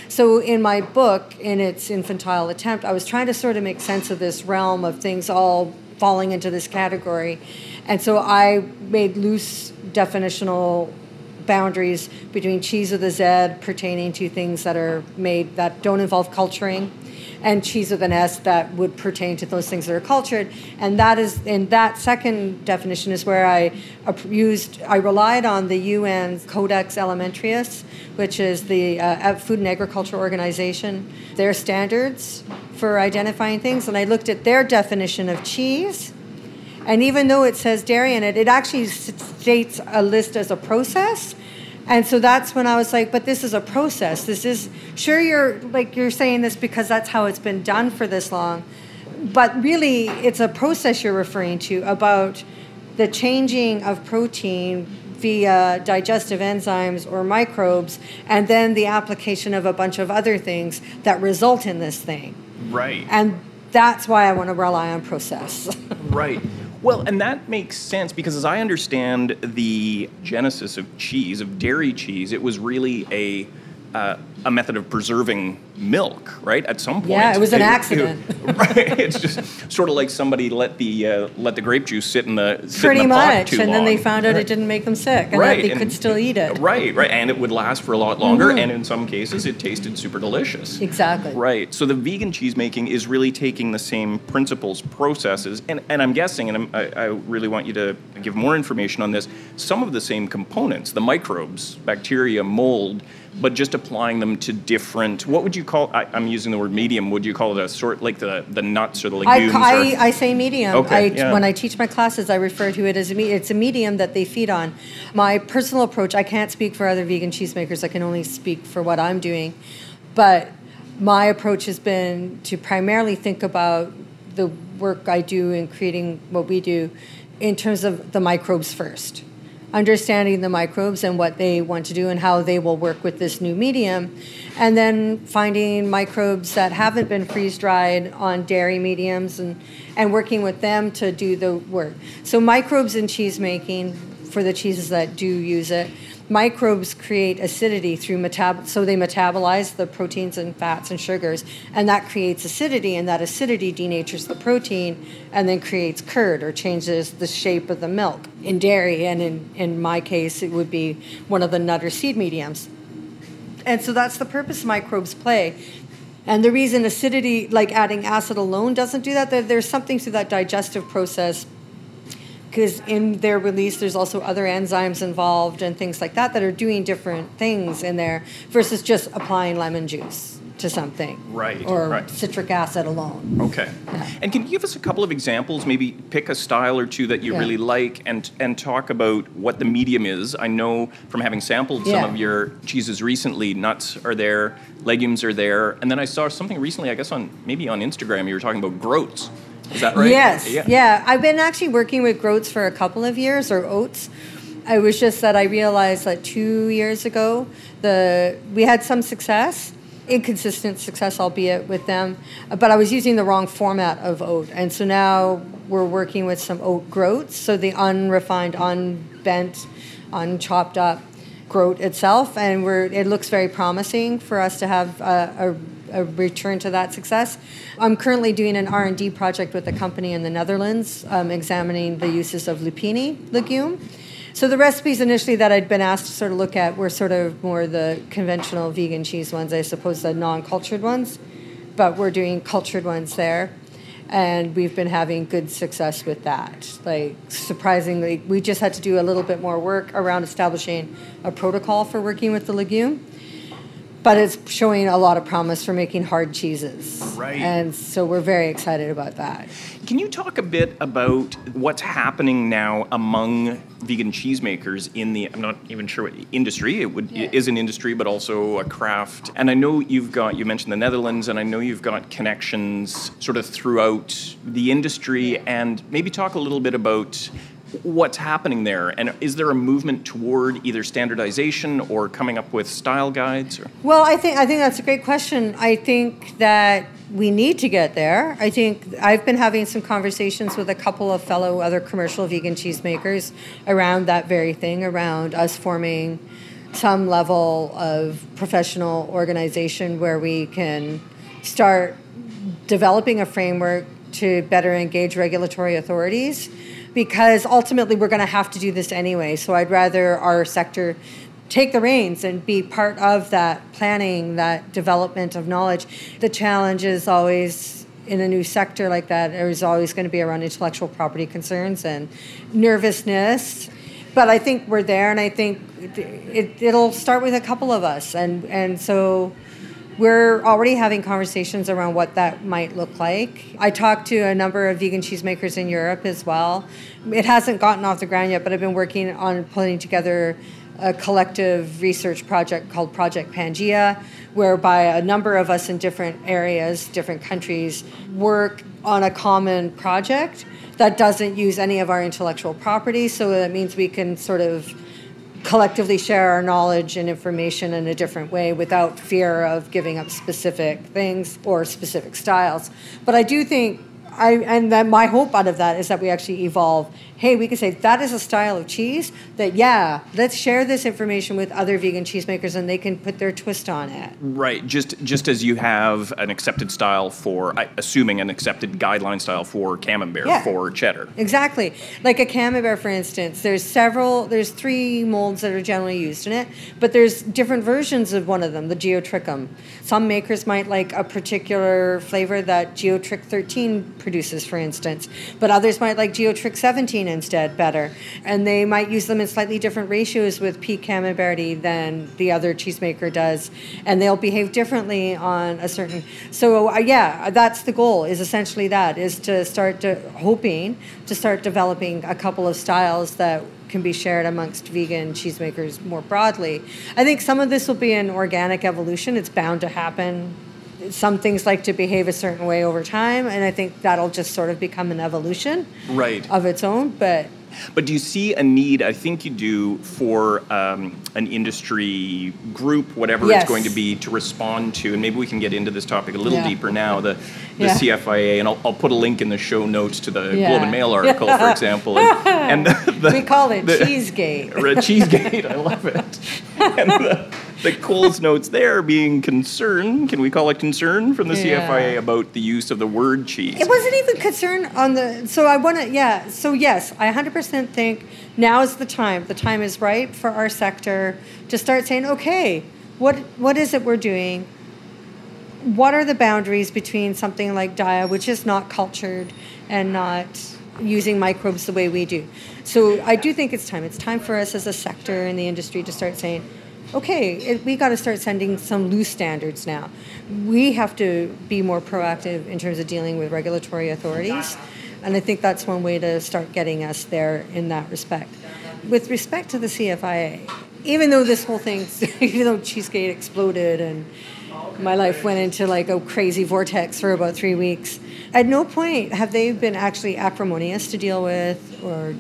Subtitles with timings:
[0.09, 3.81] So, in my book, in its infantile attempt, I was trying to sort of make
[3.81, 7.38] sense of this realm of things all falling into this category.
[7.87, 10.93] And so I made loose definitional
[11.47, 16.93] boundaries between cheese a Z pertaining to things that are made that don't involve culturing
[17.42, 20.50] and cheese with an S that would pertain to those things that are cultured.
[20.78, 23.73] And that is, in that second definition, is where I
[24.28, 27.83] used, I relied on the UN Codex Alimentarius,
[28.16, 32.42] which is the uh, Food and Agriculture Organization, their standards
[32.75, 33.88] for identifying things.
[33.88, 36.12] And I looked at their definition of cheese.
[36.87, 40.57] And even though it says dairy in it, it actually states a list as a
[40.57, 41.35] process.
[41.88, 44.25] And so that's when I was like, but this is a process.
[44.25, 48.07] This is sure you're like you're saying this because that's how it's been done for
[48.07, 48.62] this long.
[49.33, 52.45] But really it's a process you're referring to about
[52.97, 59.73] the changing of protein via digestive enzymes or microbes and then the application of a
[59.73, 62.35] bunch of other things that result in this thing.
[62.71, 63.07] Right.
[63.11, 63.40] And
[63.73, 65.75] that's why I want to rely on process.
[66.04, 66.40] right.
[66.80, 71.92] Well, and that makes sense because as I understand the genesis of cheese, of dairy
[71.92, 73.49] cheese, it was really a
[73.95, 76.64] uh, a method of preserving milk, right?
[76.66, 78.23] At some point, yeah, it was an it, accident.
[78.28, 82.07] It, right, it's just sort of like somebody let the uh, let the grape juice
[82.07, 83.71] sit in the sit pretty in the much, and long.
[83.71, 84.42] then they found out right.
[84.42, 85.57] it didn't make them sick, and right.
[85.57, 86.59] that they and, could still eat it.
[86.59, 88.59] Right, right, and it would last for a lot longer, mm-hmm.
[88.59, 90.80] and in some cases, it tasted super delicious.
[90.80, 91.33] Exactly.
[91.35, 91.73] Right.
[91.73, 96.12] So the vegan cheese making is really taking the same principles, processes, and, and I'm
[96.12, 99.28] guessing, and I'm, I, I really want you to give more information on this.
[99.57, 103.02] Some of the same components, the microbes, bacteria, mold
[103.40, 105.26] but just applying them to different.
[105.26, 105.90] What would you call?
[105.92, 107.11] I, am using the word medium.
[107.11, 109.54] Would you call it a sort like the the nuts or the legumes?
[109.54, 110.75] I, I, I say medium.
[110.76, 111.33] Okay, I, yeah.
[111.33, 113.97] When I teach my classes, I refer to it as a me- it's a medium
[113.99, 114.75] that they feed on.
[115.14, 116.14] My personal approach.
[116.14, 117.85] I can't speak for other vegan cheesemakers.
[117.85, 119.54] I can only speak for what I'm doing,
[120.14, 120.49] but
[120.99, 123.92] my approach has been to primarily think about
[124.35, 126.90] the work I do in creating what we do
[127.40, 129.25] in terms of the microbes first
[129.73, 133.19] understanding the microbes and what they want to do and how they will work with
[133.19, 134.17] this new medium.
[134.57, 139.61] And then finding microbes that haven't been freeze dried on dairy mediums and,
[139.97, 141.95] and working with them to do the work.
[142.25, 145.91] So, microbes in cheese making for the cheeses that do use it
[146.28, 151.88] microbes create acidity through metab so they metabolize the proteins and fats and sugars and
[151.88, 157.12] that creates acidity and that acidity denatures the protein and then creates curd or changes
[157.12, 158.26] the shape of the milk.
[158.42, 160.94] In dairy and in, in my case it would be
[161.28, 162.68] one of the nut or seed mediums.
[163.64, 165.54] And so that's the purpose microbes play.
[166.26, 170.28] And the reason acidity like adding acid alone doesn't do that there's something through that
[170.28, 171.47] digestive process
[172.59, 176.50] because in their release there's also other enzymes involved and things like that that are
[176.50, 181.17] doing different things in there versus just applying lemon juice to something.
[181.33, 182.11] Right, Or right.
[182.11, 183.38] citric acid alone.
[183.43, 183.71] Okay.
[184.21, 185.67] And can you give us a couple of examples?
[185.67, 187.38] Maybe pick a style or two that you Yeah.
[187.38, 190.35] really like, and and talk about what the medium is.
[190.37, 195.33] I know from having sampled some of your cheeses recently, nuts are there, legumes are
[195.33, 196.91] there, and then I saw something recently.
[196.91, 199.31] I guess on maybe on Instagram you were talking about groats.
[199.73, 200.11] Is that right?
[200.11, 200.49] Yes.
[200.67, 201.05] Yeah.
[201.07, 204.09] I've been actually working with groats for a couple of years, or oats.
[204.69, 207.47] It was just that I realized that two years ago,
[207.81, 209.73] the we had some success,
[210.09, 212.19] inconsistent success, albeit with them,
[212.51, 216.39] but I was using the wrong format of oat, and so now we're working with
[216.39, 219.67] some oat groats, so the unrefined, unbent,
[220.13, 221.01] unchopped up
[221.49, 226.04] groat itself, and we're it looks very promising for us to have a, a, a
[226.04, 227.38] return to that success.
[227.78, 231.30] I'm currently doing an R and D project with a company in the Netherlands, um,
[231.30, 233.80] examining the uses of lupini legume.
[234.35, 237.12] So the recipes initially that I'd been asked to sort of look at were sort
[237.12, 241.18] of more the conventional vegan cheese ones, I suppose the non-cultured ones,
[241.75, 243.50] but we're doing cultured ones there
[244.09, 246.78] and we've been having good success with that.
[246.85, 251.30] Like surprisingly, we just had to do a little bit more work around establishing a
[251.30, 253.04] protocol for working with the legume.
[254.02, 257.02] But it's showing a lot of promise for making hard cheeses.
[257.17, 257.40] Right.
[257.40, 259.49] And so we're very excited about that.
[259.87, 265.40] Can you talk a bit about what's happening now among vegan cheesemakers in the I'm
[265.40, 267.25] not even sure what industry it would Yeah.
[267.25, 269.31] it is an industry but also a craft.
[269.35, 273.11] And I know you've got you mentioned the Netherlands and I know you've got connections
[273.21, 277.31] sort of throughout the industry and maybe talk a little bit about
[277.83, 282.67] what's happening there and is there a movement toward either standardization or coming up with
[282.67, 285.55] style guides or Well, I think I think that's a great question.
[285.59, 288.37] I think that we need to get there.
[288.39, 292.55] I think I've been having some conversations with a couple of fellow other commercial vegan
[292.55, 293.33] cheesemakers
[293.67, 296.19] around that very thing, around us forming
[296.73, 301.01] some level of professional organization where we can
[301.43, 301.97] start
[302.67, 306.51] developing a framework to better engage regulatory authorities
[306.99, 309.37] because ultimately we're going to have to do this anyway.
[309.37, 310.97] So I'd rather our sector
[311.49, 315.87] take the reins and be part of that planning, that development of knowledge.
[316.19, 320.21] The challenge is always in a new sector like that, there's always going to be
[320.21, 322.09] around intellectual property concerns and
[322.52, 323.71] nervousness.
[324.12, 327.71] But I think we're there, and I think it, it, it'll start with a couple
[327.71, 328.17] of us.
[328.17, 329.33] And, and so
[329.99, 333.45] we're already having conversations around what that might look like.
[333.58, 336.65] I talked to a number of vegan cheesemakers in Europe as well.
[337.11, 340.37] It hasn't gotten off the ground yet, but I've been working on putting together
[340.78, 344.00] a collective research project called Project Pangea,
[344.34, 347.82] whereby a number of us in different areas, different countries,
[348.15, 350.45] work on a common project
[350.76, 353.08] that doesn't use any of our intellectual property.
[353.08, 354.73] So that means we can sort of
[355.45, 360.11] collectively share our knowledge and information in a different way without fear of giving up
[360.11, 362.71] specific things or specific styles.
[363.05, 363.81] But I do think
[364.19, 366.93] I and that my hope out of that is that we actually evolve.
[367.17, 370.85] Hey, we can say that is a style of cheese that yeah, let's share this
[370.85, 374.13] information with other vegan cheesemakers and they can put their twist on it.
[374.21, 379.45] Right, just just as you have an accepted style for, assuming an accepted guideline style
[379.45, 380.43] for camembert, Yeah.
[380.45, 381.09] for cheddar.
[381.17, 381.73] Exactly.
[382.04, 386.33] Like a camembert, for instance, there's several, there's three molds that are generally used in
[386.33, 386.49] it,
[386.81, 389.49] but there's different versions of one of them, the Geotrichum.
[389.83, 395.06] Some makers might like a particular flavor that Geotrick 13 produces, for instance,
[395.38, 397.92] but others might like Geotrick 17 instead better.
[398.25, 400.78] And they might use them in slightly different ratios with P.
[400.78, 403.50] camemberti than the other cheesemaker does,
[403.84, 406.02] and they'll behave differently on a certain.
[406.30, 411.14] So, uh, yeah, that's the goal, is essentially that, is to start to, hoping to
[411.14, 416.62] start developing a couple of styles that can be shared amongst vegan cheesemakers more broadly.
[416.97, 419.18] I think some of this will be an organic evolution.
[419.18, 420.34] It's bound to happen.
[420.91, 424.33] Some things like to behave a certain way over time, and I think that'll just
[424.33, 426.29] sort of become an evolution Right.
[426.31, 426.91] of its own.
[426.91, 427.27] But
[427.75, 428.83] But do you see a need?
[428.83, 433.43] I think you do for um, an industry group, whatever Yes.
[433.43, 434.93] it's going to be, to respond to.
[434.93, 436.49] And maybe we can get into this topic a little Yeah.
[436.49, 437.01] deeper now.
[437.01, 437.15] The
[437.59, 437.75] the Yeah.
[437.75, 440.51] CFIA, and I'll, I'll put a link in the show notes to the Yeah.
[440.51, 441.99] Globe and Mail article, for example.
[441.99, 444.55] And, and the, the, we call it the- Cheesegate.
[444.55, 447.29] Red Cheesegate, I love it.
[447.58, 451.36] And the, the Coles notes there being concern, can we call it concern from the
[451.36, 451.68] Yeah.
[451.68, 453.60] CFIA about the use of the word cheese?
[453.60, 455.26] It wasn't even concern on the.
[455.26, 456.28] So I want to, yeah.
[456.28, 459.26] So yes, I 100% think now is the time.
[459.26, 461.18] The time is right for our sector
[461.49, 462.62] to start saying, okay,
[462.99, 464.47] what what is it we're doing?
[465.62, 469.32] What are the boundaries between something like Daiya, which is not cultured
[469.68, 470.26] and not
[470.80, 472.26] using microbes the way we do?
[472.64, 473.82] So I do think it's time.
[473.82, 476.49] It's time for us as a sector in the industry to start saying,
[476.95, 479.91] okay, it, we got to start sending some loose standards now.
[480.47, 484.57] We have to be more proactive in terms of dealing with regulatory authorities.
[485.03, 488.35] And I think that's one way to start getting us there in that respect.
[488.89, 490.51] With respect to the CFIA,
[490.85, 491.87] even though this whole thing,
[492.21, 494.07] even though Cheesegate exploded and
[494.79, 498.01] my life went into like a crazy vortex for about three weeks,
[498.33, 502.15] at no point have they been actually acrimonious to deal with or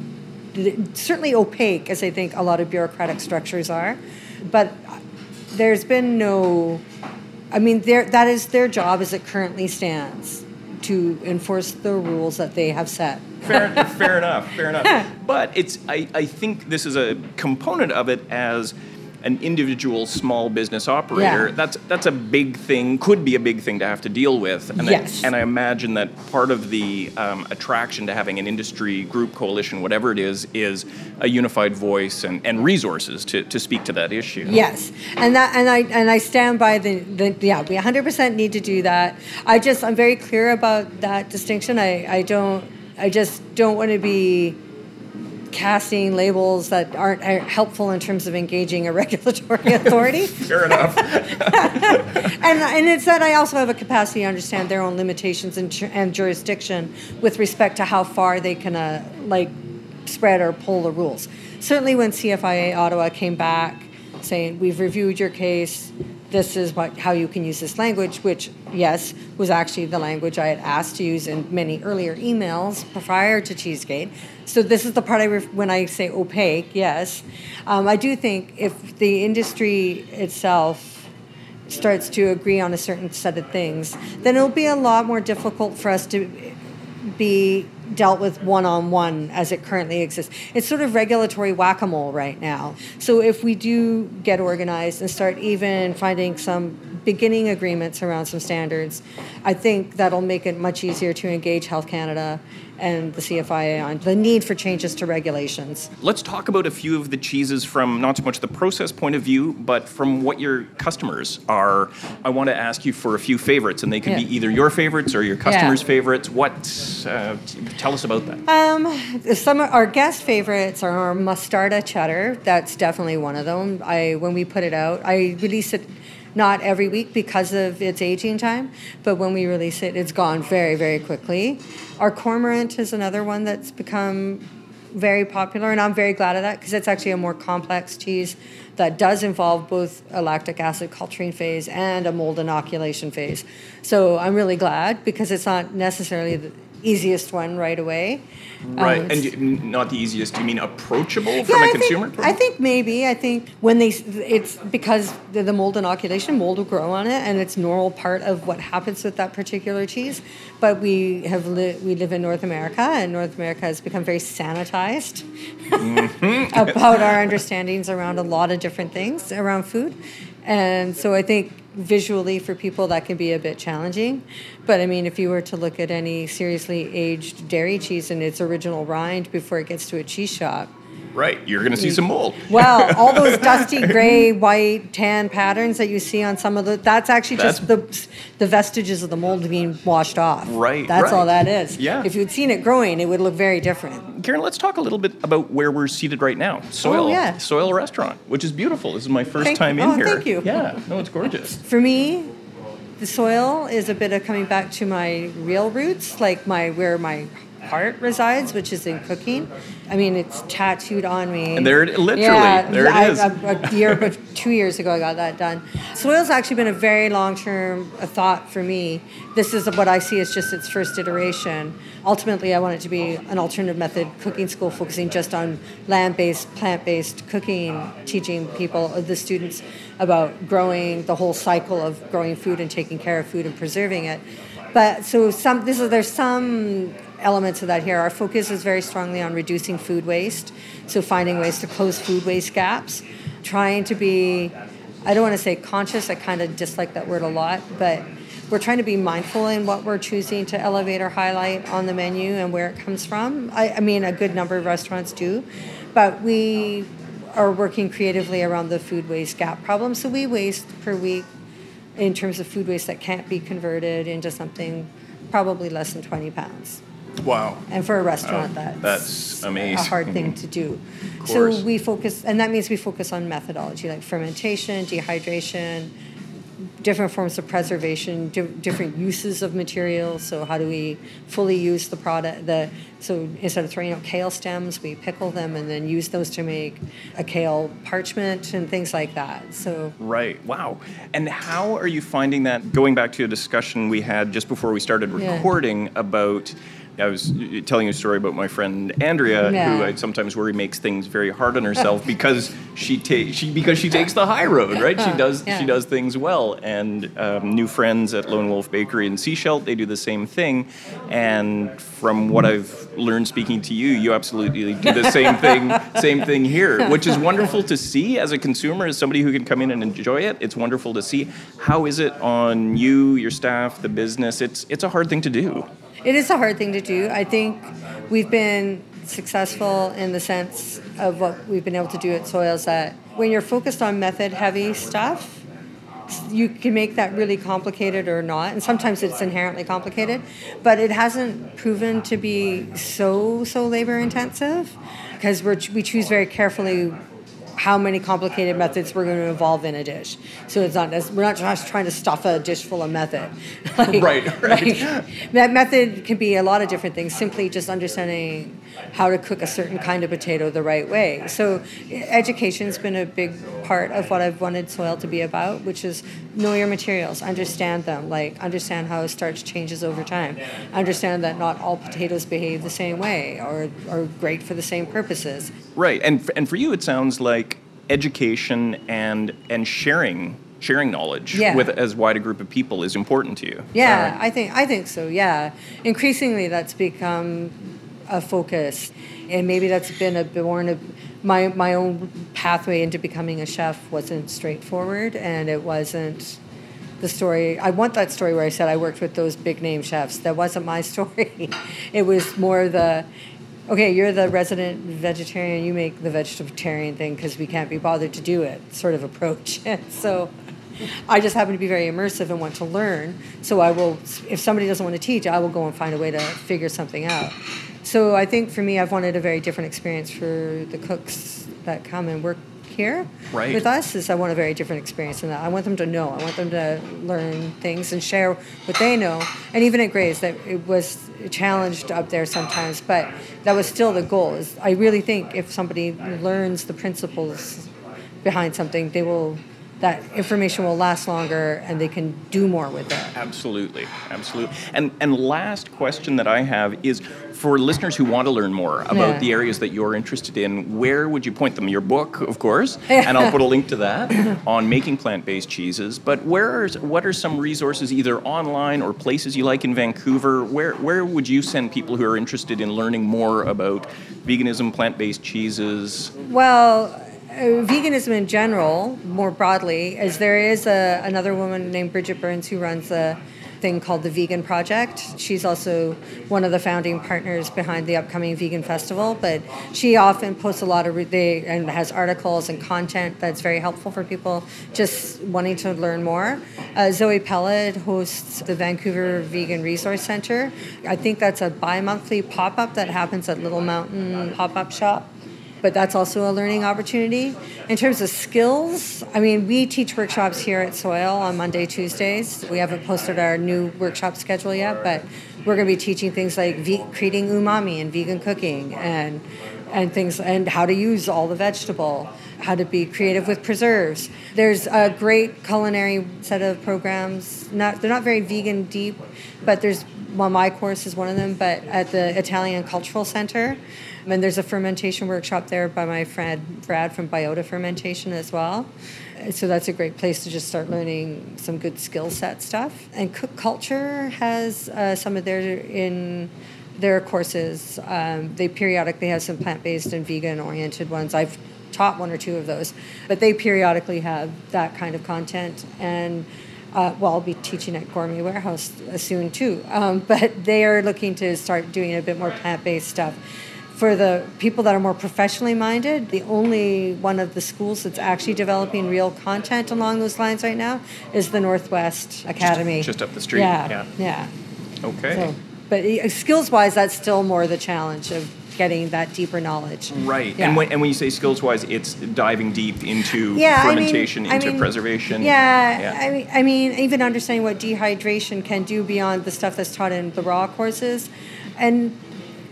[0.94, 3.96] certainly opaque, as I think a lot of bureaucratic structures are.
[4.50, 4.72] But
[5.52, 6.80] there's been no,
[7.52, 10.44] I mean, that is their job as it currently stands
[10.82, 13.20] to enforce the rules that they have set.
[13.40, 15.06] fair, fair enough, fair enough.
[15.26, 18.72] But it's, I, I think this is a component of it as
[19.22, 21.54] an individual small business operator, yeah.
[21.54, 22.98] that's that's a big thing.
[22.98, 24.70] Could be a big thing to have to deal with.
[24.70, 25.22] And yes.
[25.22, 29.34] I, and I imagine that part of the um, attraction to having an industry group,
[29.34, 30.84] coalition, whatever it is, is
[31.20, 34.46] a unified voice and, and resources to, to speak to that issue.
[34.48, 38.52] Yes, and that and I and I stand by the, the yeah we 100% need
[38.52, 39.16] to do that.
[39.46, 41.78] I just I'm very clear about that distinction.
[41.78, 42.64] I I don't
[42.96, 44.56] I just don't want to be
[45.52, 50.26] casting labels that aren't helpful in terms of engaging a regulatory authority.
[50.26, 50.96] Fair enough.
[50.98, 55.74] and, and it's that I also have a capacity to understand their own limitations and,
[55.92, 59.50] and jurisdiction with respect to how far they can uh, like
[60.06, 61.28] spread or pull the rules.
[61.60, 63.82] Certainly, when CFIA Ottawa came back
[64.20, 65.92] saying we've reviewed your case,
[66.30, 70.38] this is what how you can use this language, which yes was actually the language
[70.38, 74.10] I had asked to use in many earlier emails prior to Cheesegate.
[74.44, 76.70] So this is the part I when I say opaque.
[76.74, 77.22] Yes,
[77.66, 81.08] um, I do think if the industry itself
[81.68, 85.20] starts to agree on a certain set of things, then it'll be a lot more
[85.20, 86.30] difficult for us to
[87.16, 90.34] be dealt with one on one as it currently exists.
[90.54, 92.76] It's sort of regulatory whack a mole right now.
[92.98, 98.40] So if we do get organized and start even finding some beginning agreements around some
[98.40, 99.02] standards,
[99.44, 102.40] I think that'll make it much easier to engage Health Canada
[102.78, 105.90] and the CFIA on the need for changes to regulations.
[106.00, 109.14] Let's talk about a few of the cheeses from not so much the process point
[109.14, 111.90] of view, but from what your customers are.
[112.24, 114.26] I want to ask you for a few favorites, and they can yeah.
[114.26, 115.86] be either your favorites or your customers' yeah.
[115.86, 116.28] favorites.
[116.28, 116.52] What?
[117.06, 117.36] Uh,
[117.76, 118.48] tell us about that.
[118.48, 122.38] Um, some of our guest favorites are our Mustarda cheddar.
[122.44, 123.82] That's definitely one of them.
[123.84, 125.82] I when we put it out, I release it
[126.38, 128.70] not every week because of its aging time,
[129.02, 131.58] but when we release it, it's gone very, very quickly.
[131.98, 134.38] Our cormorant is another one that's become
[134.94, 138.36] very popular, and I'm very glad of that because it's actually a more complex cheese
[138.76, 143.44] that does involve both a lactic acid culturing phase and a mold inoculation phase.
[143.82, 148.20] So I'm really glad because it's not necessarily easiest one right away.
[148.64, 150.34] Right, um, and not the easiest.
[150.34, 152.10] Do you mean approachable from yeah, a consumer?
[152.10, 153.06] Think, I think maybe.
[153.06, 157.12] I think when they, it's because the, the mold inoculation, mold will grow on it,
[157.12, 160.20] and it's normal part of what happens with that particular cheese.
[160.58, 164.18] But we have li- we live in North America, and North America has become very
[164.18, 166.58] sanitized mm-hmm.
[166.58, 169.94] about our understandings around a lot of different things around food,
[170.48, 174.22] and so I think visually for people that can be a bit challenging.
[174.64, 178.22] But I mean, if you were to look at any seriously aged dairy cheese in
[178.22, 180.70] its original rind before it gets to a cheese shop,
[181.14, 182.34] Right, you're going to see some mold.
[182.50, 186.76] Well, all those dusty gray, white, tan patterns that you see on some of the
[186.76, 190.46] that's actually that's, just the the vestiges of the mold being washed off.
[190.50, 191.12] Right, that's right.
[191.12, 191.76] all that is.
[191.78, 192.02] Yeah.
[192.04, 194.24] If you'd seen it growing, it would look very different.
[194.24, 196.60] Karen, let's talk a little bit about where we're seated right now.
[196.62, 197.38] Oh, soil, oh, yeah.
[197.38, 198.94] Soil Restaurant, which is beautiful.
[198.94, 200.06] This is my first thank, time in oh, here.
[200.06, 200.42] Thank you.
[200.44, 201.56] Yeah, no, it's gorgeous.
[201.56, 202.28] For me,
[202.98, 206.98] the soil is a bit of coming back to my real roots, like my where
[206.98, 207.26] my
[207.62, 209.50] heart resides, which is in cooking.
[209.90, 211.56] I mean, it's tattooed on me.
[211.56, 213.18] And there, it, literally, yeah, there it I, is.
[213.20, 215.62] A year, but two years ago, I got that done.
[215.94, 219.00] Soil's actually been a very long-term thought for me.
[219.34, 221.78] This is what I see as just its first iteration.
[222.04, 226.54] Ultimately, I want it to be an alternative method cooking school focusing just on land-based,
[226.54, 229.62] plant-based cooking, teaching people, uh, the students,
[229.98, 234.04] about growing the whole cycle of growing food and taking care of food and preserving
[234.04, 234.20] it.
[234.72, 237.98] But so some, this is there's some elements of that here.
[237.98, 240.52] Our focus is very strongly on reducing food waste,
[240.86, 243.02] so finding ways to close food waste gaps,
[243.42, 244.52] trying to be,
[245.04, 248.02] I don't want to say conscious, I kind of dislike that word a lot, but
[248.50, 251.92] we're trying to be mindful in what we're choosing to elevate or highlight on the
[251.92, 253.50] menu and where it comes from.
[253.52, 255.44] I, I mean, a good number of restaurants do,
[255.92, 256.86] but we
[257.34, 259.94] are working creatively around the food waste gap problem.
[259.94, 261.24] So we waste per week
[261.96, 264.88] in terms of food waste that can't be converted into something
[265.30, 266.80] probably less than 20 pounds.
[267.20, 267.58] Wow.
[267.70, 269.78] And for a restaurant, that's, that's amazing.
[269.78, 270.80] a hard thing to do.
[271.26, 275.90] So we focus, and that means we focus on methodology like fermentation, dehydration,
[276.82, 280.22] different forms of preservation, di- different uses of materials.
[280.22, 282.46] So how do we fully use the product?
[282.46, 286.30] The so instead of throwing out kale stems, we pickle them and then use those
[286.30, 286.76] to make
[287.16, 289.54] a kale parchment and things like that.
[289.54, 290.44] So Right.
[290.46, 290.78] Wow.
[291.14, 292.72] And how are you finding that?
[292.72, 295.36] Going back to a discussion we had just before we started Yeah.
[295.36, 296.52] recording about.
[296.98, 297.32] I was
[297.66, 299.76] telling a story about my friend Andrea, Yeah.
[299.76, 303.78] who I sometimes worry makes things very hard on herself because she ta- she because
[303.78, 305.00] she takes the high road, right?
[305.00, 305.60] She does Yeah.
[305.60, 306.58] she does things well.
[306.62, 310.66] And um, new friends at Lone Wolf Bakery in Sechelt, they do the same thing.
[311.08, 316.24] And from what I've learned speaking to you, you absolutely do the same thing, same
[316.24, 319.62] thing here, which is wonderful to see as a consumer, as somebody who can come
[319.62, 320.36] in and enjoy it.
[320.40, 321.28] It's wonderful to see.
[321.58, 324.40] How is it on you, your staff, the business?
[324.40, 325.64] It's it's a hard thing to do.
[326.04, 327.08] It is a hard thing to do.
[327.08, 327.60] I think
[328.08, 332.66] we've been successful in the sense of what we've been able to do at Soils
[332.66, 335.44] that when you're focused on method heavy stuff,
[336.30, 338.52] you can make that really complicated or not.
[338.52, 340.22] And sometimes it's inherently complicated,
[340.62, 344.76] but it hasn't proven to be so, so labor intensive
[345.14, 346.94] because we choose very carefully
[347.58, 350.16] how many complicated methods we're going to involve in a dish.
[350.46, 353.30] So it's not we're not just trying to stuff a dish full of method.
[353.78, 354.80] Like- Right, right.
[354.80, 357.14] like, that method can be a lot of different things.
[357.14, 358.57] Simply just understanding
[358.92, 361.24] how to cook a certain kind of potato the right way.
[361.28, 361.62] So
[361.92, 363.32] education's been a big
[363.64, 366.02] part of what I've wanted Soil to be about, which is
[366.34, 370.38] know your materials, understand them, like understand how starch changes over time,
[370.72, 374.86] understand that not all potatoes behave the same way or are great for the same
[374.86, 375.52] purposes.
[375.76, 377.58] Right, and f- and for you, it sounds like
[377.90, 381.54] education and and sharing sharing knowledge Yeah.
[381.54, 383.62] with as wide a group of people is important to you.
[383.74, 385.06] Yeah, I think I think so.
[385.06, 385.52] Yeah,
[385.84, 387.50] increasingly that's become
[388.08, 388.92] a focus,
[389.28, 393.90] and maybe that's been a born of my my own pathway into becoming a chef
[393.90, 396.38] wasn't straightforward, and it wasn't
[397.00, 397.58] the story.
[397.58, 400.18] I want that story where I said I worked with those big name chefs.
[400.18, 401.50] That wasn't my story.
[401.92, 403.04] it was more the.
[403.68, 405.62] Okay, you're the resident vegetarian.
[405.62, 408.74] You make the vegetarian thing because we can't be bothered to do it.
[408.74, 409.60] Sort of approach.
[409.90, 410.30] so,
[411.08, 413.18] I just happen to be very immersive and want to learn.
[413.42, 415.98] So I will, if somebody doesn't want to teach, I will go and find a
[415.98, 417.32] way to figure something out.
[417.88, 421.84] So I think for me, I've wanted a very different experience for the cooks that
[421.84, 422.36] come and work
[422.68, 423.54] here Right.
[423.54, 423.94] with us.
[423.94, 425.40] Is I want a very different experience that.
[425.40, 426.10] I want them to know.
[426.10, 428.34] I want them to learn things and share
[428.66, 429.22] what they know.
[429.54, 430.98] And even at Graze, that it was
[431.30, 433.08] challenged up there sometimes, but
[433.44, 434.34] that was still the goal.
[434.34, 437.70] Is I really think if somebody learns the principles
[438.22, 439.38] behind something, they will
[439.80, 443.16] that information will last longer and they can do more with it.
[443.16, 444.54] Absolutely, absolutely.
[444.74, 447.00] And and last question that I have is
[447.38, 449.18] for listeners who want to learn more about Yeah.
[449.20, 450.76] the areas that you're interested in.
[450.76, 451.68] Where would you point them?
[451.68, 454.06] Your book, of course, and I'll put a link to that
[454.46, 456.00] on making plant-based cheeses.
[456.00, 460.42] But where are what are some resources either online or places you like in Vancouver?
[460.42, 463.86] Where where would you send people who are interested in learning more about
[464.26, 466.10] veganism, plant-based cheeses?
[466.30, 466.86] Well,
[467.30, 472.48] uh, veganism in general, more broadly, is there is a, another woman named Bridget Burns
[472.48, 473.16] who runs a
[473.60, 475.18] thing called the Vegan Project.
[475.18, 475.94] She's also
[476.28, 479.42] one of the founding partners behind the upcoming Vegan Festival, but
[479.72, 483.90] she often posts a lot of they, and has articles and content that's very helpful
[483.90, 484.44] for people
[484.74, 486.40] just wanting to learn more.
[486.76, 490.52] Uh, Zoe Peled hosts the Vancouver Vegan Resource Center.
[490.86, 495.08] I think that's a bi-monthly pop-up that happens at Little Mountain Pop-Up Shop
[495.62, 497.34] but that's also a learning opportunity.
[497.68, 502.44] In terms of skills, I mean, we teach workshops here at Soil on Monday, Tuesdays.
[502.50, 505.04] We haven't posted our new workshop schedule yet, but
[505.44, 509.20] we're going to be teaching things like ve- creating umami and vegan cooking and
[509.72, 512.08] and things and how to use all the vegetable
[512.40, 517.90] how to be creative with preserves there's a great culinary set of programs not they're
[517.90, 518.96] not very vegan deep
[519.44, 523.56] but there's well my course is one of them but at the italian cultural center
[524.10, 528.66] and there's a fermentation workshop there by my friend Brad from Biota Fermentation as well.
[529.30, 532.88] So that's a great place to just start learning some good skill set stuff.
[532.94, 536.30] And Cook Culture has uh, some of their in
[536.78, 537.78] their courses.
[537.84, 541.12] Um, they periodically have some plant-based and vegan-oriented ones.
[541.12, 541.36] I've
[541.72, 542.72] taught one or two of those,
[543.08, 546.24] but they periodically have that kind of content and.
[546.70, 551.14] Uh, well, I'll be teaching at Gourmet Warehouse soon too, um, but they are looking
[551.14, 553.18] to start doing a bit more plant-based stuff
[553.78, 557.98] for the people that are more professionally minded, the only one of the schools that's
[557.98, 560.80] actually developing real content along those lines right now
[561.12, 562.82] is the Northwest Academy.
[562.82, 563.86] just up the street, Yeah, yeah.
[563.96, 564.88] yeah.
[564.88, 565.14] Okay.
[565.14, 565.34] So
[565.68, 569.92] But skills wise, that's still more the challenge of getting that deeper knowledge.
[569.92, 570.36] Right.
[570.36, 570.48] Yeah.
[570.48, 574.26] And, when, and when you say skills wise, it's diving deep into yeah, fermentation, I
[574.26, 575.22] mean, into I mean, preservation.
[575.22, 579.54] Yeah, yeah, I mean, I mean, even understanding what dehydration can do beyond the stuff
[579.54, 581.08] that's taught in the raw courses,
[581.56, 581.96] and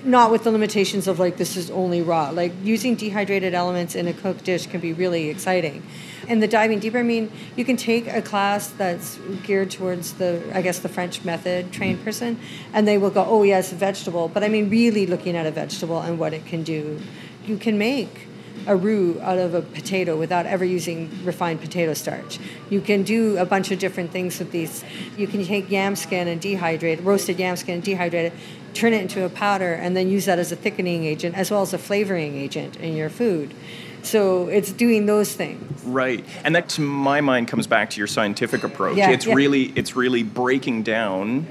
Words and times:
not 0.06 0.30
with 0.30 0.44
the 0.44 0.50
limitations 0.50 1.06
of 1.06 1.18
like 1.18 1.36
this 1.36 1.56
is 1.56 1.70
only 1.70 2.00
raw. 2.00 2.30
Like 2.30 2.52
using 2.62 2.94
dehydrated 2.94 3.52
elements 3.54 3.94
in 3.94 4.06
a 4.06 4.12
cooked 4.12 4.44
dish 4.44 4.66
can 4.66 4.80
be 4.80 4.92
really 4.92 5.28
exciting 5.28 5.82
and 6.28 6.42
the 6.42 6.48
diving 6.48 6.80
deeper, 6.80 6.98
I 6.98 7.02
mean, 7.02 7.30
you 7.54 7.64
can 7.64 7.76
take 7.76 8.06
a 8.08 8.20
class 8.20 8.68
that's 8.68 9.18
geared 9.44 9.70
towards 9.70 10.14
the, 10.14 10.42
I 10.52 10.62
guess, 10.62 10.80
the 10.80 10.88
French 10.88 11.24
method 11.24 11.72
trained 11.72 11.96
mm-hmm. 11.96 12.04
person, 12.04 12.40
and 12.72 12.86
they 12.86 12.98
will 12.98 13.10
go, 13.10 13.24
oh, 13.24 13.42
yes, 13.42 13.72
a 13.72 13.76
vegetable. 13.76 14.28
But 14.28 14.42
I 14.42 14.48
mean, 14.48 14.68
really 14.68 15.06
looking 15.06 15.36
at 15.36 15.46
a 15.46 15.50
vegetable 15.50 16.00
and 16.00 16.18
what 16.18 16.32
it 16.32 16.44
can 16.46 16.62
do. 16.62 17.00
You 17.46 17.56
can 17.56 17.78
make 17.78 18.26
a 18.66 18.74
roux 18.74 19.20
out 19.20 19.38
of 19.38 19.54
a 19.54 19.62
potato 19.62 20.16
without 20.16 20.44
ever 20.46 20.64
using 20.64 21.08
refined 21.24 21.60
potato 21.60 21.94
starch. 21.94 22.40
You 22.68 22.80
can 22.80 23.04
do 23.04 23.36
a 23.36 23.46
bunch 23.46 23.70
of 23.70 23.78
different 23.78 24.10
things 24.10 24.40
with 24.40 24.50
these. 24.50 24.82
You 25.16 25.28
can 25.28 25.44
take 25.44 25.70
yam 25.70 25.94
skin 25.94 26.26
and 26.26 26.40
dehydrate, 26.40 27.04
roasted 27.04 27.38
yam 27.38 27.54
skin 27.54 27.76
and 27.76 27.84
dehydrate 27.84 28.14
it, 28.14 28.32
turn 28.76 28.92
it 28.92 29.02
into 29.02 29.24
a 29.24 29.28
powder, 29.28 29.74
and 29.74 29.96
then 29.96 30.08
use 30.08 30.26
that 30.26 30.38
as 30.38 30.52
a 30.52 30.56
thickening 30.56 31.04
agent 31.04 31.36
as 31.36 31.50
well 31.50 31.62
as 31.62 31.72
a 31.72 31.78
flavoring 31.78 32.36
agent 32.36 32.76
in 32.76 32.94
your 32.94 33.10
food. 33.10 33.54
So 34.02 34.46
it's 34.46 34.70
doing 34.70 35.06
those 35.06 35.32
things. 35.32 35.84
Right. 35.84 36.24
And 36.44 36.54
that 36.54 36.68
to 36.70 36.80
my 36.80 37.20
mind 37.20 37.48
comes 37.48 37.66
back 37.66 37.90
to 37.90 37.98
your 37.98 38.06
scientific 38.06 38.62
approach. 38.62 38.96
Yeah, 38.96 39.10
it's 39.10 39.26
yeah. 39.26 39.34
really 39.34 39.72
it's 39.74 39.96
really 39.96 40.22
breaking 40.22 40.84
down 40.84 41.46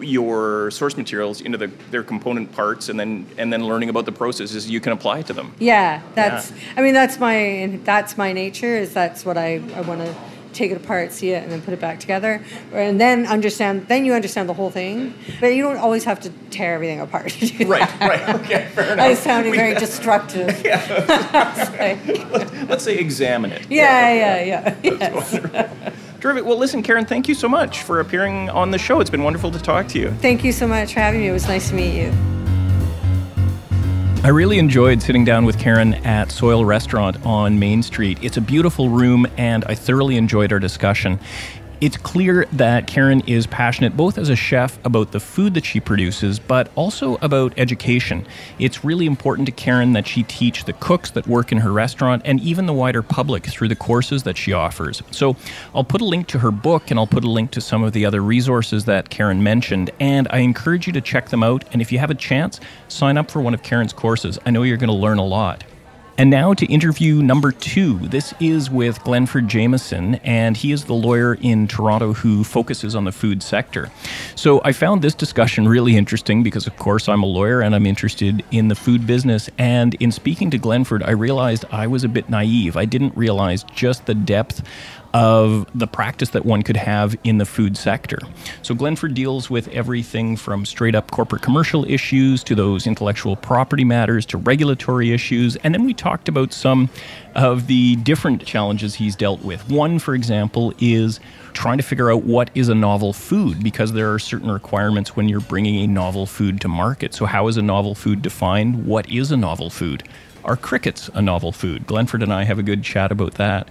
your 0.00 0.70
source 0.70 0.96
materials 0.96 1.40
into 1.40 1.58
the, 1.58 1.66
their 1.90 2.02
component 2.02 2.52
parts 2.52 2.88
and 2.88 3.00
then 3.00 3.26
and 3.38 3.52
then 3.52 3.66
learning 3.66 3.88
about 3.88 4.04
the 4.04 4.12
processes 4.12 4.70
you 4.70 4.80
can 4.80 4.92
apply 4.92 5.22
to 5.22 5.32
them. 5.32 5.54
Yeah, 5.58 6.02
that's 6.14 6.50
yeah. 6.50 6.56
I 6.76 6.82
mean 6.82 6.94
that's 6.94 7.18
my 7.18 7.78
that's 7.84 8.18
my 8.18 8.32
nature 8.32 8.76
is 8.76 8.92
that's 8.92 9.24
what 9.24 9.38
I, 9.38 9.62
I 9.74 9.80
want 9.80 10.02
to 10.02 10.14
take 10.58 10.70
it 10.72 10.76
apart, 10.76 11.12
see 11.12 11.30
it, 11.30 11.42
and 11.42 11.50
then 11.50 11.62
put 11.62 11.72
it 11.72 11.80
back 11.80 12.00
together, 12.00 12.42
and 12.72 13.00
then 13.00 13.26
understand. 13.26 13.88
Then 13.88 14.04
you 14.04 14.12
understand 14.12 14.48
the 14.48 14.54
whole 14.54 14.70
thing, 14.70 15.14
but 15.40 15.48
you 15.48 15.62
don't 15.62 15.78
always 15.78 16.04
have 16.04 16.20
to 16.20 16.30
tear 16.50 16.74
everything 16.74 17.00
apart. 17.00 17.34
right, 17.60 18.00
right, 18.00 18.28
okay, 18.40 18.68
fair 18.74 18.92
enough. 18.92 19.06
I 19.06 19.14
sounded 19.14 19.54
very 19.54 19.74
destructive. 19.86 20.64
yeah, 20.64 20.82
let's, 22.68 22.84
say 22.84 22.98
examine 22.98 23.52
it. 23.52 23.66
Yeah, 23.70 24.12
yeah, 24.12 24.42
yeah. 24.42 24.76
yeah. 24.82 24.92
Yes. 24.98 25.30
Terrific. 26.20 26.44
Well, 26.44 26.58
listen, 26.58 26.82
Karen, 26.82 27.06
thank 27.06 27.28
you 27.28 27.34
so 27.34 27.48
much 27.48 27.82
for 27.82 28.00
appearing 28.00 28.50
on 28.50 28.72
the 28.72 28.78
show. 28.78 29.00
It's 29.00 29.10
been 29.10 29.22
wonderful 29.22 29.52
to 29.52 29.58
talk 29.58 29.86
to 29.88 29.98
you. 30.00 30.10
Thank 30.20 30.42
you 30.42 30.50
so 30.50 30.66
much 30.66 30.94
for 30.94 31.00
having 31.00 31.20
me. 31.20 31.28
It 31.28 31.32
was 31.32 31.46
nice 31.46 31.68
to 31.68 31.74
meet 31.76 31.96
you. 31.96 32.37
I 34.24 34.30
really 34.30 34.58
enjoyed 34.58 35.00
sitting 35.00 35.24
down 35.24 35.44
with 35.44 35.60
Karen 35.60 35.94
at 35.94 36.32
Soil 36.32 36.64
Restaurant 36.64 37.24
on 37.24 37.60
Main 37.60 37.84
Street. 37.84 38.18
It's 38.20 38.36
a 38.36 38.40
beautiful 38.40 38.88
room, 38.88 39.28
and 39.36 39.64
I 39.66 39.76
thoroughly 39.76 40.16
enjoyed 40.16 40.52
our 40.52 40.58
discussion. 40.58 41.20
It's 41.80 41.96
clear 41.96 42.44
that 42.54 42.88
Karen 42.88 43.20
is 43.28 43.46
passionate 43.46 43.96
both 43.96 44.18
as 44.18 44.30
a 44.30 44.34
chef 44.34 44.84
about 44.84 45.12
the 45.12 45.20
food 45.20 45.54
that 45.54 45.64
she 45.64 45.78
produces, 45.78 46.40
but 46.40 46.72
also 46.74 47.18
about 47.22 47.54
education. 47.56 48.26
It's 48.58 48.84
really 48.84 49.06
important 49.06 49.46
to 49.46 49.52
Karen 49.52 49.92
that 49.92 50.04
she 50.04 50.24
teach 50.24 50.64
the 50.64 50.72
cooks 50.72 51.12
that 51.12 51.28
work 51.28 51.52
in 51.52 51.58
her 51.58 51.70
restaurant 51.70 52.22
and 52.24 52.40
even 52.40 52.66
the 52.66 52.72
wider 52.72 53.00
public 53.00 53.46
through 53.46 53.68
the 53.68 53.76
courses 53.76 54.24
that 54.24 54.36
she 54.36 54.52
offers. 54.52 55.04
So 55.12 55.36
I'll 55.72 55.84
put 55.84 56.00
a 56.00 56.04
link 56.04 56.26
to 56.28 56.40
her 56.40 56.50
book 56.50 56.90
and 56.90 56.98
I'll 56.98 57.06
put 57.06 57.22
a 57.22 57.30
link 57.30 57.52
to 57.52 57.60
some 57.60 57.84
of 57.84 57.92
the 57.92 58.04
other 58.04 58.22
resources 58.22 58.84
that 58.86 59.08
Karen 59.08 59.44
mentioned. 59.44 59.92
And 60.00 60.26
I 60.30 60.38
encourage 60.38 60.88
you 60.88 60.92
to 60.94 61.00
check 61.00 61.28
them 61.28 61.44
out. 61.44 61.64
And 61.72 61.80
if 61.80 61.92
you 61.92 62.00
have 62.00 62.10
a 62.10 62.16
chance, 62.16 62.58
sign 62.88 63.16
up 63.16 63.30
for 63.30 63.40
one 63.40 63.54
of 63.54 63.62
Karen's 63.62 63.92
courses. 63.92 64.36
I 64.44 64.50
know 64.50 64.64
you're 64.64 64.78
going 64.78 64.88
to 64.88 64.94
learn 64.94 65.18
a 65.18 65.24
lot. 65.24 65.62
And 66.18 66.30
now 66.30 66.52
to 66.52 66.66
interview 66.66 67.22
number 67.22 67.52
two. 67.52 67.96
This 68.00 68.34
is 68.40 68.68
with 68.68 69.04
Glenford 69.04 69.46
Jameson, 69.46 70.16
and 70.16 70.56
he 70.56 70.72
is 70.72 70.86
the 70.86 70.92
lawyer 70.92 71.34
in 71.34 71.68
Toronto 71.68 72.12
who 72.12 72.42
focuses 72.42 72.96
on 72.96 73.04
the 73.04 73.12
food 73.12 73.40
sector. 73.40 73.88
So 74.34 74.60
I 74.64 74.72
found 74.72 75.00
this 75.00 75.14
discussion 75.14 75.68
really 75.68 75.96
interesting 75.96 76.42
because, 76.42 76.66
of 76.66 76.76
course, 76.76 77.08
I'm 77.08 77.22
a 77.22 77.26
lawyer 77.26 77.60
and 77.60 77.72
I'm 77.72 77.86
interested 77.86 78.44
in 78.50 78.66
the 78.66 78.74
food 78.74 79.06
business. 79.06 79.48
And 79.58 79.94
in 80.00 80.10
speaking 80.10 80.50
to 80.50 80.58
Glenford, 80.58 81.04
I 81.04 81.12
realized 81.12 81.64
I 81.70 81.86
was 81.86 82.02
a 82.02 82.08
bit 82.08 82.28
naive. 82.28 82.76
I 82.76 82.84
didn't 82.84 83.16
realize 83.16 83.62
just 83.72 84.06
the 84.06 84.14
depth 84.16 84.64
of 85.18 85.66
the 85.74 85.88
practice 85.88 86.30
that 86.30 86.44
one 86.44 86.62
could 86.62 86.76
have 86.76 87.16
in 87.24 87.38
the 87.38 87.44
food 87.44 87.76
sector. 87.76 88.20
So 88.62 88.72
Glenford 88.72 89.14
deals 89.14 89.50
with 89.50 89.66
everything 89.68 90.36
from 90.36 90.64
straight 90.64 90.94
up 90.94 91.10
corporate 91.10 91.42
commercial 91.42 91.84
issues 91.90 92.44
to 92.44 92.54
those 92.54 92.86
intellectual 92.86 93.34
property 93.34 93.82
matters 93.82 94.24
to 94.26 94.38
regulatory 94.38 95.12
issues. 95.12 95.56
And 95.56 95.74
then 95.74 95.84
we 95.84 95.92
talked 95.92 96.28
about 96.28 96.52
some 96.52 96.88
of 97.34 97.66
the 97.66 97.96
different 97.96 98.46
challenges 98.46 98.94
he's 98.94 99.16
dealt 99.16 99.42
with. 99.42 99.68
One, 99.68 99.98
for 99.98 100.14
example, 100.14 100.72
is 100.78 101.18
trying 101.52 101.78
to 101.78 101.82
figure 101.82 102.12
out 102.12 102.22
what 102.22 102.50
is 102.54 102.68
a 102.68 102.74
novel 102.74 103.12
food 103.12 103.60
because 103.60 103.94
there 103.94 104.14
are 104.14 104.20
certain 104.20 104.52
requirements 104.52 105.16
when 105.16 105.28
you're 105.28 105.40
bringing 105.40 105.82
a 105.82 105.88
novel 105.88 106.26
food 106.26 106.60
to 106.60 106.68
market. 106.68 107.12
So, 107.12 107.26
how 107.26 107.48
is 107.48 107.56
a 107.56 107.62
novel 107.62 107.96
food 107.96 108.22
defined? 108.22 108.86
What 108.86 109.10
is 109.10 109.32
a 109.32 109.36
novel 109.36 109.68
food? 109.68 110.04
Are 110.48 110.56
crickets 110.56 111.10
a 111.12 111.20
novel 111.20 111.52
food? 111.52 111.86
Glenford 111.86 112.22
and 112.22 112.32
I 112.32 112.44
have 112.44 112.58
a 112.58 112.62
good 112.62 112.82
chat 112.82 113.12
about 113.12 113.34
that. 113.34 113.68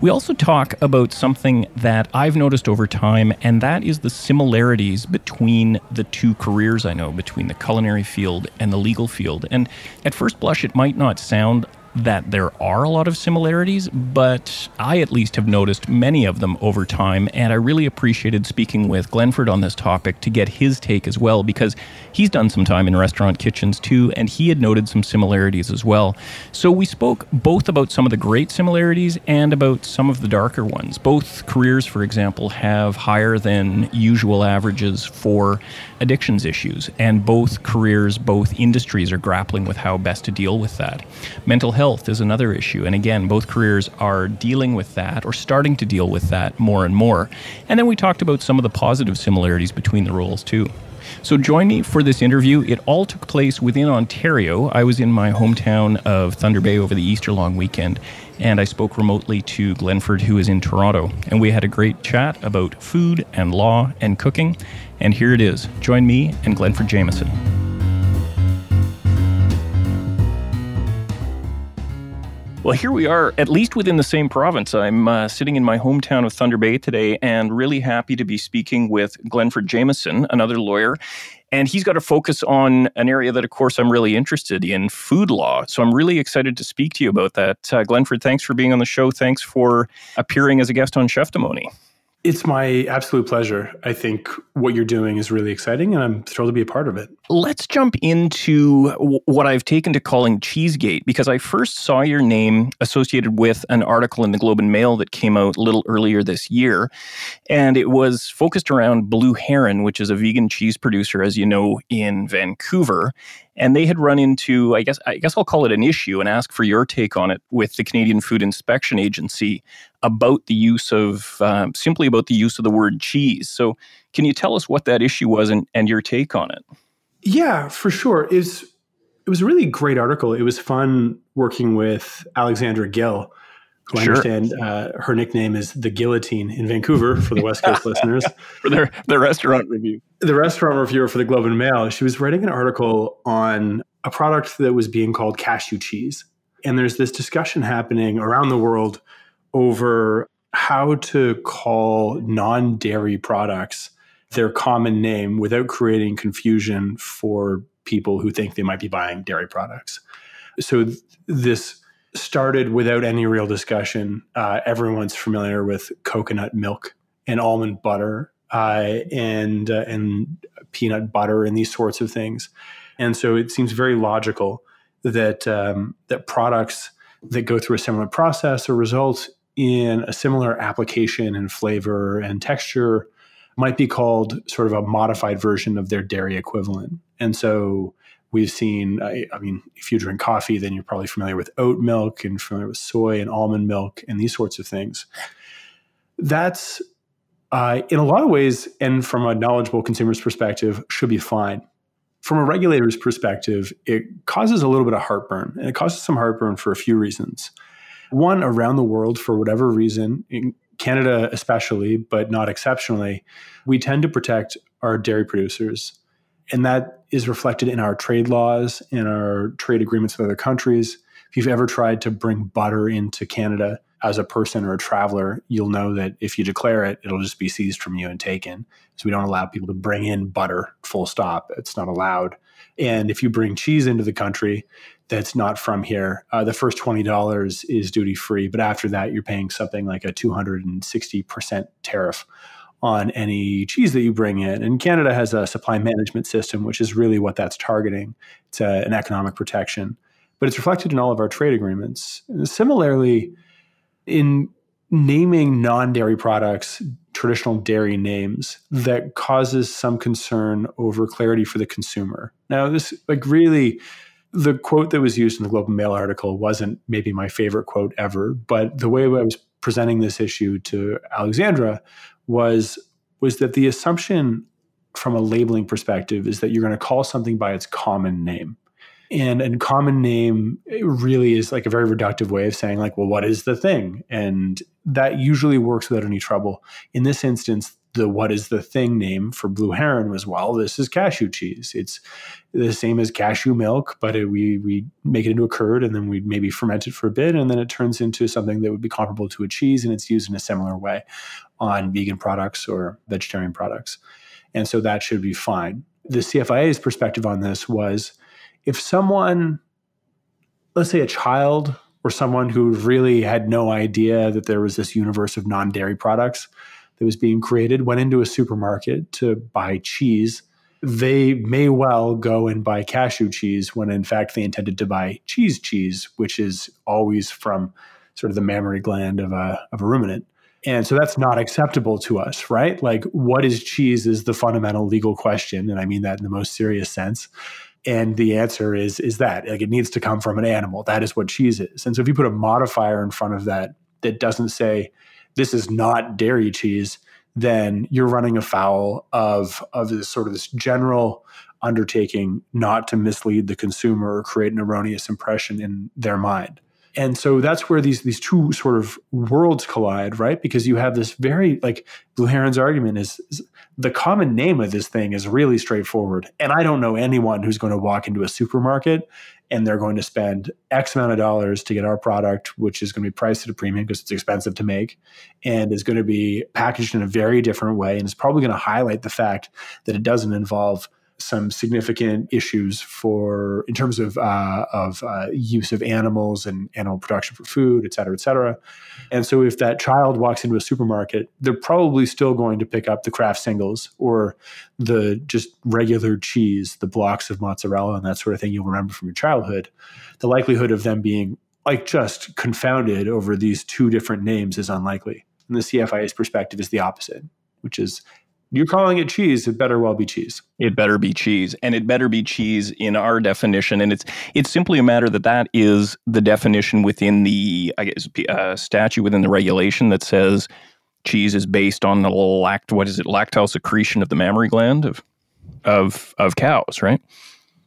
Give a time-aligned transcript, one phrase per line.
[0.00, 5.04] We also talk about something that I've noticed over time, and that is the similarities
[5.04, 9.44] between the two careers I know, between the culinary field and the legal field.
[9.50, 9.68] And
[10.06, 14.68] at first blush, it might not sound that there are a lot of similarities, but
[14.80, 18.88] I at least have noticed many of them over time, and I really appreciated speaking
[18.88, 21.76] with Glenford on this topic to get his take as well, because
[22.12, 25.84] he's done some time in restaurant kitchens too, and he had noted some similarities as
[25.84, 26.16] well.
[26.50, 30.28] So we spoke both about some of the great similarities and about some of the
[30.28, 30.98] darker ones.
[30.98, 35.60] Both careers, for example, have higher than usual averages for
[36.00, 40.76] addictions issues, and both careers, both industries are grappling with how best to deal with
[40.78, 41.04] that.
[41.46, 42.86] Mental health health is another issue.
[42.86, 46.86] And again, both careers are dealing with that or starting to deal with that more
[46.86, 47.28] and more.
[47.68, 50.66] And then we talked about some of the positive similarities between the roles, too.
[51.22, 52.62] So join me for this interview.
[52.62, 54.68] It all took place within Ontario.
[54.68, 58.00] I was in my hometown of Thunder Bay over the Easter long weekend,
[58.38, 61.10] and I spoke remotely to Glenford, who is in Toronto.
[61.28, 64.56] And we had a great chat about food and law and cooking.
[65.00, 65.68] And here it is.
[65.80, 67.73] Join me and Glenford Jameson.
[72.64, 74.72] Well, here we are, at least within the same province.
[74.72, 78.38] I'm uh, sitting in my hometown of Thunder Bay today and really happy to be
[78.38, 80.96] speaking with Glenford Jameson, another lawyer.
[81.52, 84.88] And he's got a focus on an area that, of course, I'm really interested in
[84.88, 85.66] food law.
[85.66, 87.70] So I'm really excited to speak to you about that.
[87.70, 89.10] Uh, Glenford, thanks for being on the show.
[89.10, 91.66] Thanks for appearing as a guest on Cheftimony.
[92.24, 93.70] It's my absolute pleasure.
[93.84, 96.88] I think what you're doing is really exciting, and I'm thrilled to be a part
[96.88, 97.10] of it.
[97.28, 98.90] Let's jump into
[99.26, 103.82] what I've taken to calling Cheesegate because I first saw your name associated with an
[103.82, 106.90] article in the Globe and Mail that came out a little earlier this year.
[107.50, 111.44] And it was focused around Blue Heron, which is a vegan cheese producer, as you
[111.44, 113.12] know, in Vancouver
[113.56, 116.28] and they had run into i guess i guess i'll call it an issue and
[116.28, 119.62] ask for your take on it with the canadian food inspection agency
[120.04, 123.48] about the use of um, simply about the use of the word cheese.
[123.48, 123.76] So,
[124.12, 126.64] can you tell us what that issue was and, and your take on it?
[127.22, 128.28] Yeah, for sure.
[128.30, 130.34] It's it was a really great article.
[130.34, 133.32] It was fun working with Alexandra Gill,
[133.86, 134.14] who sure.
[134.14, 138.24] I understand uh, her nickname is the Guillotine in Vancouver for the West Coast listeners.
[138.60, 141.88] For their the restaurant review, the restaurant reviewer for the Globe and Mail.
[141.88, 146.26] She was writing an article on a product that was being called cashew cheese,
[146.62, 149.00] and there's this discussion happening around the world
[149.54, 153.90] over how to call non-dairy products
[154.30, 159.48] their common name without creating confusion for people who think they might be buying dairy
[159.48, 160.00] products.
[160.60, 161.80] So th- this
[162.14, 164.22] started without any real discussion.
[164.34, 166.94] Uh, everyone's familiar with coconut milk
[167.26, 170.36] and almond butter uh, and uh, and
[170.72, 172.50] peanut butter and these sorts of things.
[172.98, 174.62] And so it seems very logical
[175.02, 176.90] that um, that products
[177.22, 182.42] that go through a similar process or result in a similar application and flavor and
[182.42, 183.08] texture
[183.56, 186.94] might be called sort of a modified version of their dairy equivalent.
[187.20, 187.94] And so
[188.32, 191.78] we've seen, I, I, mean, if you drink coffee, then you're probably familiar with oat
[191.78, 195.06] milk and familiar with soy and almond milk and these sorts of things.
[196.18, 196.82] That's
[197.52, 201.62] uh, in a lot of ways, and from a knowledgeable consumer's perspective, should be fine.
[202.20, 206.16] From a regulator's perspective, it causes a little bit of heartburn, and it causes some
[206.16, 207.52] heartburn for a few reasons.
[208.10, 213.24] One, around the world, for whatever reason, in Canada especially, but not exceptionally,
[213.66, 215.98] we tend to protect our dairy producers
[216.52, 220.98] and that is reflected in our trade laws, in our trade agreements with other countries.
[221.30, 225.42] If you've ever tried to bring butter into Canada as a person or a traveler,
[225.48, 228.66] you'll know that if you declare it, it'll just be seized from you and taken.
[228.96, 231.50] So we don't allow people to bring in butter, full stop.
[231.56, 232.36] It's not allowed.
[232.78, 234.64] And if you bring cheese into the country
[235.08, 238.48] that's not from here, uh, the first $20 is duty free.
[238.48, 242.26] But after that, you're paying something like a 260% tariff
[242.82, 244.62] on any cheese that you bring in.
[244.62, 248.14] And Canada has a supply management system, which is really what that's targeting.
[248.48, 249.96] It's a, an economic protection,
[250.38, 252.22] but it's reflected in all of our trade agreements.
[252.44, 253.32] Similarly,
[254.06, 254.50] in
[254.90, 256.82] naming non-dairy products
[257.14, 262.32] traditional dairy names that causes some concern over clarity for the consumer.
[262.50, 263.80] Now, this like really
[264.34, 267.66] the quote that was used in the Globe and Mail article wasn't maybe my favorite
[267.66, 271.80] quote ever, but the way I was presenting this issue to Alexandra
[272.26, 272.78] was
[273.20, 274.44] was that the assumption
[274.94, 278.56] from a labeling perspective is that you're going to call something by its common name.
[279.10, 283.06] And a common name really is like a very reductive way of saying, like, well,
[283.06, 284.02] what is the thing?
[284.10, 286.62] And that usually works without any trouble.
[286.92, 290.78] In this instance, the what is the thing name for blue heron was well this
[290.78, 291.72] is cashew cheese.
[291.74, 292.00] It's
[292.52, 295.94] the same as cashew milk but it, we we make it into a curd and
[295.94, 298.70] then we maybe ferment it for a bit and then it turns into something that
[298.70, 301.02] would be comparable to a cheese and it's used in a similar way
[301.60, 303.98] on vegan products or vegetarian products.
[304.52, 305.84] And so that should be fine.
[306.04, 308.12] The cfia's perspective on this was
[308.64, 309.60] if someone
[310.74, 314.94] let's say a child or someone who really had no idea that there was this
[314.94, 316.48] universe of non-dairy products
[316.98, 320.42] that was being created went into a supermarket to buy cheese,
[320.82, 325.20] they may well go and buy cashew cheese when in fact they intended to buy
[325.26, 327.72] cheese cheese, which is always from
[328.14, 330.26] sort of the mammary gland of a, of a ruminant.
[330.66, 332.82] And so that's not acceptable to us, right?
[332.82, 335.68] Like, what is cheese is the fundamental legal question.
[335.68, 337.28] And I mean that in the most serious sense.
[337.86, 340.82] And the answer is is that like it needs to come from an animal.
[340.84, 341.84] That is what cheese is.
[341.84, 344.90] And so if you put a modifier in front of that that doesn't say
[345.36, 346.98] this is not dairy cheese,
[347.36, 351.24] then you're running afoul of of this sort of this general
[351.62, 356.60] undertaking not to mislead the consumer or create an erroneous impression in their mind.
[356.96, 360.40] And so that's where these these two sort of worlds collide, right?
[360.40, 363.42] Because you have this very like Blue Heron's argument is, is
[363.76, 366.30] the common name of this thing is really straightforward.
[366.38, 369.08] And I don't know anyone who's going to walk into a supermarket
[369.50, 372.92] and they're going to spend X amount of dollars to get our product, which is
[372.92, 374.98] going to be priced at a premium because it's expensive to make
[375.44, 377.94] and is going to be packaged in a very different way.
[377.94, 379.50] And it's probably going to highlight the fact
[379.84, 380.88] that it doesn't involve
[381.18, 386.98] some significant issues for in terms of uh, of uh, use of animals and animal
[386.98, 388.58] production for food, et cetera, et cetera.
[389.10, 392.88] And so, if that child walks into a supermarket, they're probably still going to pick
[392.88, 394.36] up the Kraft singles or
[394.78, 398.92] the just regular cheese, the blocks of mozzarella and that sort of thing you'll remember
[398.92, 399.68] from your childhood.
[400.18, 405.24] The likelihood of them being like just confounded over these two different names is unlikely.
[405.48, 407.24] And the CFIA's perspective is the opposite,
[407.62, 408.02] which is
[408.54, 409.48] You're calling it cheese.
[409.48, 410.40] It better well be cheese.
[410.60, 413.80] It better be cheese, and it better be cheese in our definition.
[413.80, 418.08] And it's it's simply a matter that that is the definition within the I guess
[418.28, 420.46] uh, statute within the regulation that says
[421.04, 424.84] cheese is based on the lact what is it lactose secretion of the mammary gland
[424.84, 425.02] of
[425.64, 427.00] of of cows, right?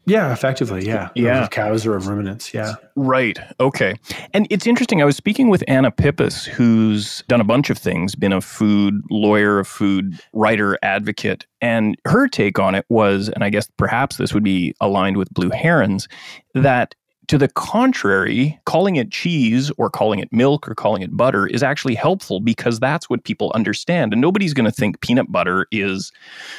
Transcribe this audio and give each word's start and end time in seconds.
Yeah, 0.08 0.32
effectively. 0.32 0.86
Yeah. 0.86 1.10
Yeah. 1.16 1.44
Of 1.44 1.50
cows 1.50 1.86
or 1.86 1.96
of 1.96 2.08
ruminants. 2.08 2.54
Yeah. 2.54 2.76
Right. 2.96 3.38
Okay. 3.60 3.96
And 4.34 4.48
it's 4.50 4.66
interesting. 4.66 5.02
I 5.02 5.06
was 5.06 5.18
speaking 5.18 5.50
with 5.50 5.64
Anna 5.68 5.92
Pippus, 5.92 6.46
who's 6.46 7.24
done 7.28 7.42
a 7.42 7.44
bunch 7.44 7.70
of 7.70 7.78
things, 7.78 8.16
been 8.16 8.32
a 8.32 8.40
food 8.40 9.02
lawyer, 9.12 9.60
a 9.60 9.66
food 9.66 10.20
writer, 10.32 10.80
advocate. 10.82 11.46
And 11.60 11.98
her 12.06 12.30
take 12.30 12.58
on 12.58 12.74
it 12.74 12.86
was, 12.88 13.28
and 13.28 13.44
I 13.44 13.50
guess 13.50 13.70
perhaps 13.78 14.16
this 14.16 14.34
would 14.34 14.44
be 14.44 14.74
aligned 14.80 15.18
with 15.18 15.30
Blue 15.32 15.50
Herons, 15.50 16.08
that 16.54 16.96
to 17.28 17.38
the 17.38 17.50
contrary, 17.50 18.60
calling 18.66 18.96
it 18.96 19.12
cheese 19.12 19.72
or 19.78 19.90
calling 19.90 20.20
it 20.20 20.32
milk 20.32 20.68
or 20.68 20.74
calling 20.74 21.02
it 21.02 21.16
butter 21.16 21.46
is 21.46 21.62
actually 21.62 21.96
helpful 21.96 22.40
because 22.40 22.80
that's 22.80 23.10
what 23.10 23.24
people 23.26 23.52
understand. 23.54 24.14
And 24.14 24.22
nobody's 24.22 24.54
going 24.54 24.70
to 24.70 24.72
think 24.72 25.02
peanut 25.02 25.32
butter 25.32 25.68
is 25.72 26.12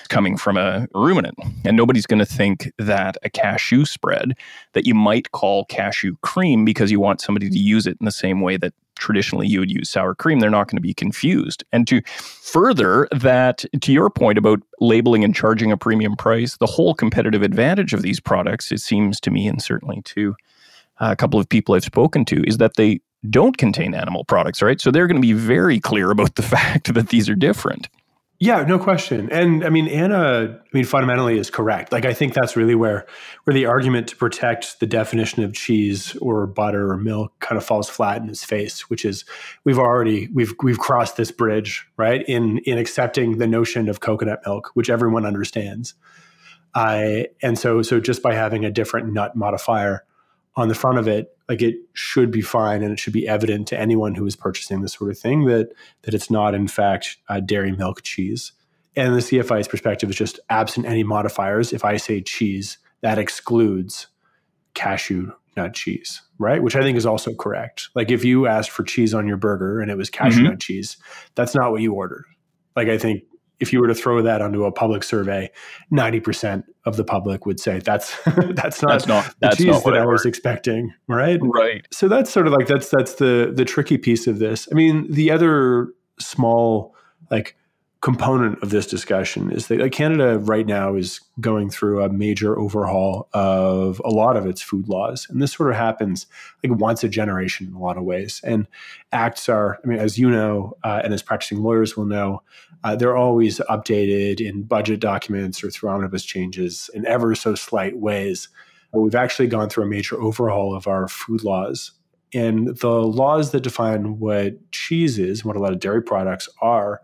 coming 0.09 0.37
from 0.37 0.57
a 0.59 0.87
ruminant. 0.95 1.39
And 1.65 1.77
nobody's 1.77 2.07
going 2.07 2.19
to 2.19 2.27
think 2.27 2.71
that 2.79 3.17
a 3.23 3.31
cashew 3.31 3.87
spread 3.87 4.37
that 4.75 4.87
you 4.87 4.95
might 4.95 5.33
call 5.33 5.65
cashew 5.67 6.17
cream 6.23 6.65
because 6.65 6.91
you 6.91 7.01
want 7.01 7.21
somebody 7.21 7.49
to 7.49 7.59
use 7.59 7.87
it 7.87 7.97
in 8.01 8.05
the 8.05 8.13
same 8.13 8.41
way 8.43 8.59
that 8.59 8.75
traditionally 8.99 9.47
you 9.47 9.61
would 9.61 9.71
use 9.71 9.89
sour 9.89 10.15
cream, 10.15 10.41
they're 10.41 10.51
not 10.51 10.69
going 10.69 10.77
to 10.77 10.83
be 10.83 10.93
confused. 10.93 11.65
And 11.73 11.87
to 11.87 12.03
further 12.07 13.09
that, 13.13 13.65
to 13.81 13.93
your 13.93 14.11
point 14.11 14.39
about 14.39 14.61
labeling 14.81 15.25
and 15.25 15.35
charging 15.35 15.73
a 15.73 15.77
premium 15.77 16.17
price, 16.17 16.57
the 16.57 16.67
whole 16.67 16.95
competitive 16.95 17.43
advantage 17.43 17.93
of 17.95 18.03
these 18.03 18.21
products, 18.21 18.73
it 18.73 18.81
seems 18.81 19.21
to 19.21 19.31
me, 19.31 19.47
and 19.47 19.63
certainly 19.63 20.03
to 20.07 20.35
Uh, 21.01 21.11
a 21.11 21.17
couple 21.17 21.39
of 21.39 21.49
people 21.49 21.75
I've 21.75 21.85
spoken 21.85 22.25
to 22.27 22.43
is 22.47 22.59
that 22.59 22.77
they 22.77 23.01
don't 23.29 23.57
contain 23.57 23.95
animal 23.95 24.25
products, 24.25 24.63
right? 24.63 24.81
So 24.81 24.91
they're 24.91 25.07
going 25.07 25.21
to 25.21 25.27
be 25.27 25.33
very 25.33 25.81
clear 25.81 26.11
about 26.11 26.37
the 26.37 26.43
fact 26.55 26.93
that 26.95 27.09
these 27.09 27.29
are 27.29 27.35
different. 27.35 27.89
Yeah, 28.41 28.63
no 28.63 28.79
question. 28.79 29.29
And 29.33 29.65
I 29.65 29.69
mean, 29.69 29.89
Anna, 29.89 30.61
I 30.63 30.69
mean, 30.73 30.85
fundamentally 30.85 31.39
is 31.39 31.51
correct. 31.51 31.91
Like, 31.91 32.05
I 32.05 32.15
think 32.15 32.35
that's 32.35 32.55
really 32.55 32.77
where 32.77 33.05
where 33.43 33.53
the 33.53 33.67
argument 33.67 34.07
to 34.09 34.17
protect 34.17 34.79
the 34.79 34.87
definition 34.87 35.43
of 35.43 35.55
cheese 35.55 36.15
or 36.21 36.47
butter 36.47 36.93
or 36.93 36.97
milk 36.97 37.33
kind 37.41 37.59
of 37.59 37.65
falls 37.65 37.91
flat 37.91 38.23
in 38.23 38.29
its 38.29 38.45
face, 38.45 38.89
which 38.89 39.05
is 39.05 39.25
we've 39.65 39.79
already 39.79 40.29
we've 40.33 40.55
we've 40.63 40.79
crossed 40.79 41.17
this 41.17 41.33
bridge, 41.33 41.89
right? 41.97 42.25
In 42.29 42.59
in 42.59 42.79
accepting 42.79 43.39
the 43.39 43.49
notion 43.49 43.89
of 43.89 43.99
coconut 43.99 44.41
milk, 44.47 44.71
which 44.75 44.89
everyone 44.89 45.27
understands. 45.27 45.95
I 46.77 47.29
and 47.43 47.59
so 47.59 47.83
so 47.83 47.99
just 47.99 48.23
by 48.23 48.35
having 48.35 48.65
a 48.65 48.71
different 48.71 49.13
nut 49.13 49.35
modifier 49.35 50.05
on 50.59 50.67
the 50.67 50.75
front 50.75 50.99
of 50.99 51.07
it, 51.07 51.37
like 51.49 51.63
it 51.63 51.77
should 51.93 52.33
be 52.33 52.41
fine 52.41 52.83
and 52.83 52.93
it 52.93 52.99
should 52.99 53.13
be 53.13 53.29
evident 53.29 53.69
to 53.69 53.79
anyone 53.79 54.17
who 54.17 54.27
is 54.27 54.35
purchasing 54.35 54.83
this 54.83 54.95
sort 54.95 55.09
of 55.09 55.17
thing 55.17 55.45
that 55.45 55.73
that 56.03 56.15
it's 56.15 56.33
not 56.33 56.53
in 56.53 56.67
fact 56.67 57.17
dairy 57.47 57.71
milk 57.71 58.03
cheese. 58.03 58.53
And 58.97 59.15
the 59.15 59.21
CFI's 59.21 59.69
perspective 59.69 60.11
is 60.11 60.17
just 60.17 60.41
absent 60.51 60.85
any 60.85 61.05
modifiers. 61.05 61.73
If 61.73 61.85
I 61.85 61.97
say 61.97 62.21
cheese, 62.21 62.79
that 63.03 63.19
excludes 63.19 64.09
cashew 64.75 65.33
nut 65.57 65.75
cheese, 65.75 66.23
right? 66.41 66.61
Which 66.61 66.75
I 66.75 66.81
think 66.81 66.99
is 66.99 67.07
also 67.07 67.33
correct. 67.35 67.89
Like 67.95 68.11
if 68.11 68.25
you 68.25 68.49
asked 68.49 68.71
for 68.71 68.83
cheese 68.83 69.15
on 69.15 69.29
your 69.29 69.37
burger 69.37 69.81
and 69.81 69.93
it 69.93 69.97
was 69.97 70.11
cashew 70.11 70.41
mm-hmm. 70.41 70.49
nut 70.49 70.61
cheese, 70.61 70.97
that's 71.37 71.55
not 71.55 71.71
what 71.71 71.83
you 71.83 71.95
ordered. 71.95 72.25
Like 72.75 72.89
I 72.89 72.99
think 72.99 73.23
if 73.61 73.73
you 73.73 73.81
were 73.81 73.89
to 73.89 73.95
throw 73.95 74.23
that 74.23 74.41
onto 74.41 74.65
a 74.65 74.73
public 74.73 75.03
survey, 75.03 75.51
90% 75.93 76.65
of 76.85 76.97
the 76.97 77.05
public 77.05 77.45
would 77.47 77.61
say 77.61 77.81
that's 77.81 78.17
that's 78.55 78.83
not, 78.83 78.91
that's 78.91 79.07
not 79.07 79.35
the 79.41 79.49
cheese 79.51 79.67
not 79.67 79.85
that 79.85 79.95
I, 79.95 80.03
I 80.03 80.07
was 80.07 80.25
expecting, 80.25 80.93
right? 81.07 81.41
Right. 81.43 81.87
So 81.91 82.09
that's 82.09 82.31
sort 82.31 82.47
of 82.47 82.53
like 82.53 82.67
that's 82.67 82.89
that's 82.89 83.15
the 83.15 83.53
the 83.55 83.65
tricky 83.65 83.99
piece 83.99 84.27
of 84.27 84.39
this. 84.39 84.69
I 84.71 84.75
mean, 84.75 85.11
the 85.11 85.31
other 85.31 85.89
small 86.19 86.95
like 87.31 87.57
component 88.01 88.63
of 88.63 88.71
this 88.71 88.87
discussion 88.87 89.51
is 89.51 89.67
that 89.67 89.91
Canada 89.91 90.39
right 90.39 90.67
now 90.67 90.95
is 90.95 91.21
going 91.41 91.69
through 91.69 92.01
a 92.01 92.09
major 92.09 92.57
overhaul 92.57 93.29
of 93.33 94.01
a 94.05 94.11
lot 94.11 94.37
of 94.37 94.47
its 94.47 94.63
food 94.63 94.89
laws. 94.89 95.27
And 95.29 95.43
this 95.43 95.53
sort 95.53 95.71
of 95.71 95.77
happens 95.77 96.27
like 96.63 96.79
once 96.79 97.03
a 97.03 97.09
generation 97.09 97.67
in 97.67 97.75
a 97.75 97.81
lot 97.81 97.97
of 97.97 98.05
ways. 98.05 98.41
And 98.45 98.69
acts 99.11 99.49
are, 99.49 99.81
I 99.83 99.87
mean, 99.89 99.99
as 99.99 100.17
you 100.17 100.31
know, 100.31 100.77
uh, 100.85 101.01
and 101.03 101.13
as 101.13 101.23
practicing 101.23 101.61
lawyers 101.61 101.97
will 101.97 102.05
know, 102.05 102.43
uh, 102.85 102.95
they're 102.95 103.17
always 103.17 103.59
updated 103.69 104.41
in 104.41 104.63
budget 104.63 105.01
documents 105.01 105.65
or 105.65 105.71
through 105.71 105.91
omnibus 105.91 106.25
changes 106.25 106.89
in 106.95 107.05
ever 107.05 107.35
so 107.35 107.57
slight 107.57 107.99
ways. 107.99 108.49
But 108.93 109.01
we've 109.01 109.17
actually 109.17 109.49
gone 109.49 109.69
through 109.69 109.85
a 109.85 109.89
major 109.89 110.21
overhaul 110.21 110.73
of 110.73 110.87
our 110.87 111.09
food 111.09 111.43
laws. 111.43 111.93
And 112.33 112.77
the 112.77 112.91
laws 112.91 113.51
that 113.51 113.63
define 113.63 114.21
what 114.21 114.71
cheese 114.71 115.19
is, 115.19 115.41
and 115.41 115.47
what 115.47 115.57
a 115.57 115.61
lot 115.61 115.73
of 115.73 115.81
dairy 115.81 116.03
products 116.03 116.49
are, 116.63 117.01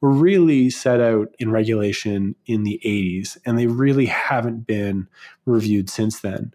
were 0.00 0.10
really 0.10 0.70
set 0.70 1.00
out 1.00 1.34
in 1.38 1.50
regulation 1.50 2.34
in 2.46 2.64
the 2.64 2.80
80s, 2.84 3.38
and 3.44 3.58
they 3.58 3.66
really 3.66 4.06
haven't 4.06 4.66
been 4.66 5.08
reviewed 5.44 5.88
since 5.88 6.20
then. 6.20 6.52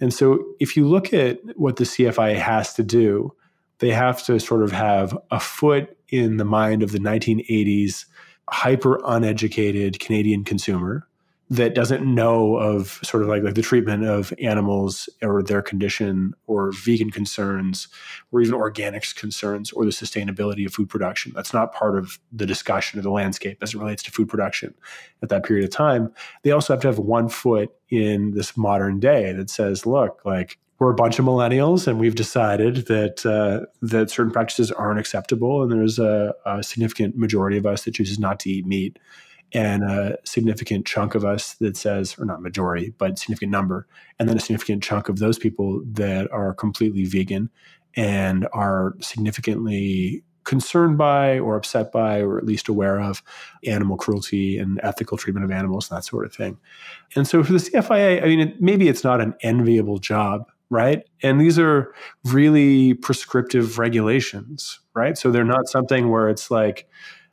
And 0.00 0.14
so, 0.14 0.44
if 0.60 0.76
you 0.76 0.86
look 0.86 1.12
at 1.12 1.40
what 1.56 1.76
the 1.76 1.84
CFI 1.84 2.36
has 2.36 2.72
to 2.74 2.82
do, 2.82 3.34
they 3.80 3.90
have 3.90 4.22
to 4.24 4.38
sort 4.38 4.62
of 4.62 4.72
have 4.72 5.16
a 5.30 5.40
foot 5.40 5.96
in 6.08 6.36
the 6.36 6.44
mind 6.44 6.82
of 6.82 6.92
the 6.92 6.98
1980s 6.98 8.06
hyper 8.48 9.00
uneducated 9.04 10.00
Canadian 10.00 10.44
consumer 10.44 11.06
that 11.50 11.74
doesn't 11.74 12.04
know 12.04 12.56
of 12.56 13.00
sort 13.02 13.22
of 13.22 13.28
like, 13.28 13.42
like 13.42 13.54
the 13.54 13.62
treatment 13.62 14.04
of 14.04 14.34
animals 14.40 15.08
or 15.22 15.42
their 15.42 15.62
condition 15.62 16.34
or 16.46 16.72
vegan 16.72 17.10
concerns 17.10 17.88
or 18.30 18.42
even 18.42 18.54
organics 18.54 19.16
concerns 19.16 19.72
or 19.72 19.84
the 19.86 19.90
sustainability 19.90 20.66
of 20.66 20.74
food 20.74 20.90
production. 20.90 21.32
That's 21.34 21.54
not 21.54 21.72
part 21.72 21.96
of 21.96 22.18
the 22.32 22.44
discussion 22.44 22.98
of 22.98 23.02
the 23.02 23.10
landscape 23.10 23.58
as 23.62 23.72
it 23.74 23.78
relates 23.78 24.02
to 24.04 24.10
food 24.10 24.28
production 24.28 24.74
at 25.22 25.30
that 25.30 25.44
period 25.44 25.64
of 25.64 25.70
time. 25.70 26.12
They 26.42 26.50
also 26.50 26.74
have 26.74 26.82
to 26.82 26.88
have 26.88 26.98
one 26.98 27.30
foot 27.30 27.70
in 27.88 28.32
this 28.32 28.56
modern 28.56 29.00
day 29.00 29.32
that 29.32 29.48
says, 29.48 29.86
look, 29.86 30.20
like 30.26 30.58
we're 30.78 30.92
a 30.92 30.94
bunch 30.94 31.18
of 31.18 31.24
millennials 31.24 31.88
and 31.88 31.98
we've 31.98 32.14
decided 32.14 32.86
that 32.86 33.24
uh, 33.24 33.66
that 33.80 34.10
certain 34.10 34.32
practices 34.32 34.70
aren't 34.70 35.00
acceptable 35.00 35.62
and 35.62 35.72
there's 35.72 35.98
a, 35.98 36.34
a 36.44 36.62
significant 36.62 37.16
majority 37.16 37.56
of 37.56 37.64
us 37.64 37.84
that 37.84 37.94
chooses 37.94 38.18
not 38.18 38.38
to 38.40 38.50
eat 38.50 38.66
meat 38.66 38.98
and 39.52 39.82
a 39.82 40.18
significant 40.24 40.86
chunk 40.86 41.14
of 41.14 41.24
us 41.24 41.54
that 41.54 41.76
says, 41.76 42.16
or 42.18 42.24
not 42.24 42.42
majority, 42.42 42.94
but 42.98 43.18
significant 43.18 43.50
number, 43.50 43.86
and 44.18 44.28
then 44.28 44.36
a 44.36 44.40
significant 44.40 44.82
chunk 44.82 45.08
of 45.08 45.18
those 45.18 45.38
people 45.38 45.82
that 45.84 46.30
are 46.32 46.52
completely 46.52 47.04
vegan 47.04 47.50
and 47.96 48.46
are 48.52 48.94
significantly 49.00 50.22
concerned 50.44 50.96
by 50.96 51.38
or 51.38 51.56
upset 51.56 51.92
by 51.92 52.20
or 52.20 52.38
at 52.38 52.44
least 52.44 52.68
aware 52.68 52.98
of 52.98 53.22
animal 53.66 53.98
cruelty 53.98 54.56
and 54.56 54.80
ethical 54.82 55.18
treatment 55.18 55.44
of 55.44 55.50
animals 55.50 55.90
and 55.90 55.96
that 55.96 56.04
sort 56.04 56.24
of 56.24 56.34
thing. 56.34 56.56
And 57.14 57.28
so 57.28 57.44
for 57.44 57.52
the 57.52 57.58
CFIA, 57.58 58.22
I 58.22 58.26
mean, 58.26 58.40
it, 58.40 58.60
maybe 58.60 58.88
it's 58.88 59.04
not 59.04 59.20
an 59.20 59.34
enviable 59.42 59.98
job, 59.98 60.50
right? 60.70 61.02
And 61.22 61.38
these 61.38 61.58
are 61.58 61.92
really 62.24 62.94
prescriptive 62.94 63.78
regulations, 63.78 64.80
right? 64.94 65.18
So 65.18 65.30
they're 65.30 65.44
not 65.44 65.68
something 65.68 66.08
where 66.08 66.30
it's 66.30 66.50
like, 66.50 66.88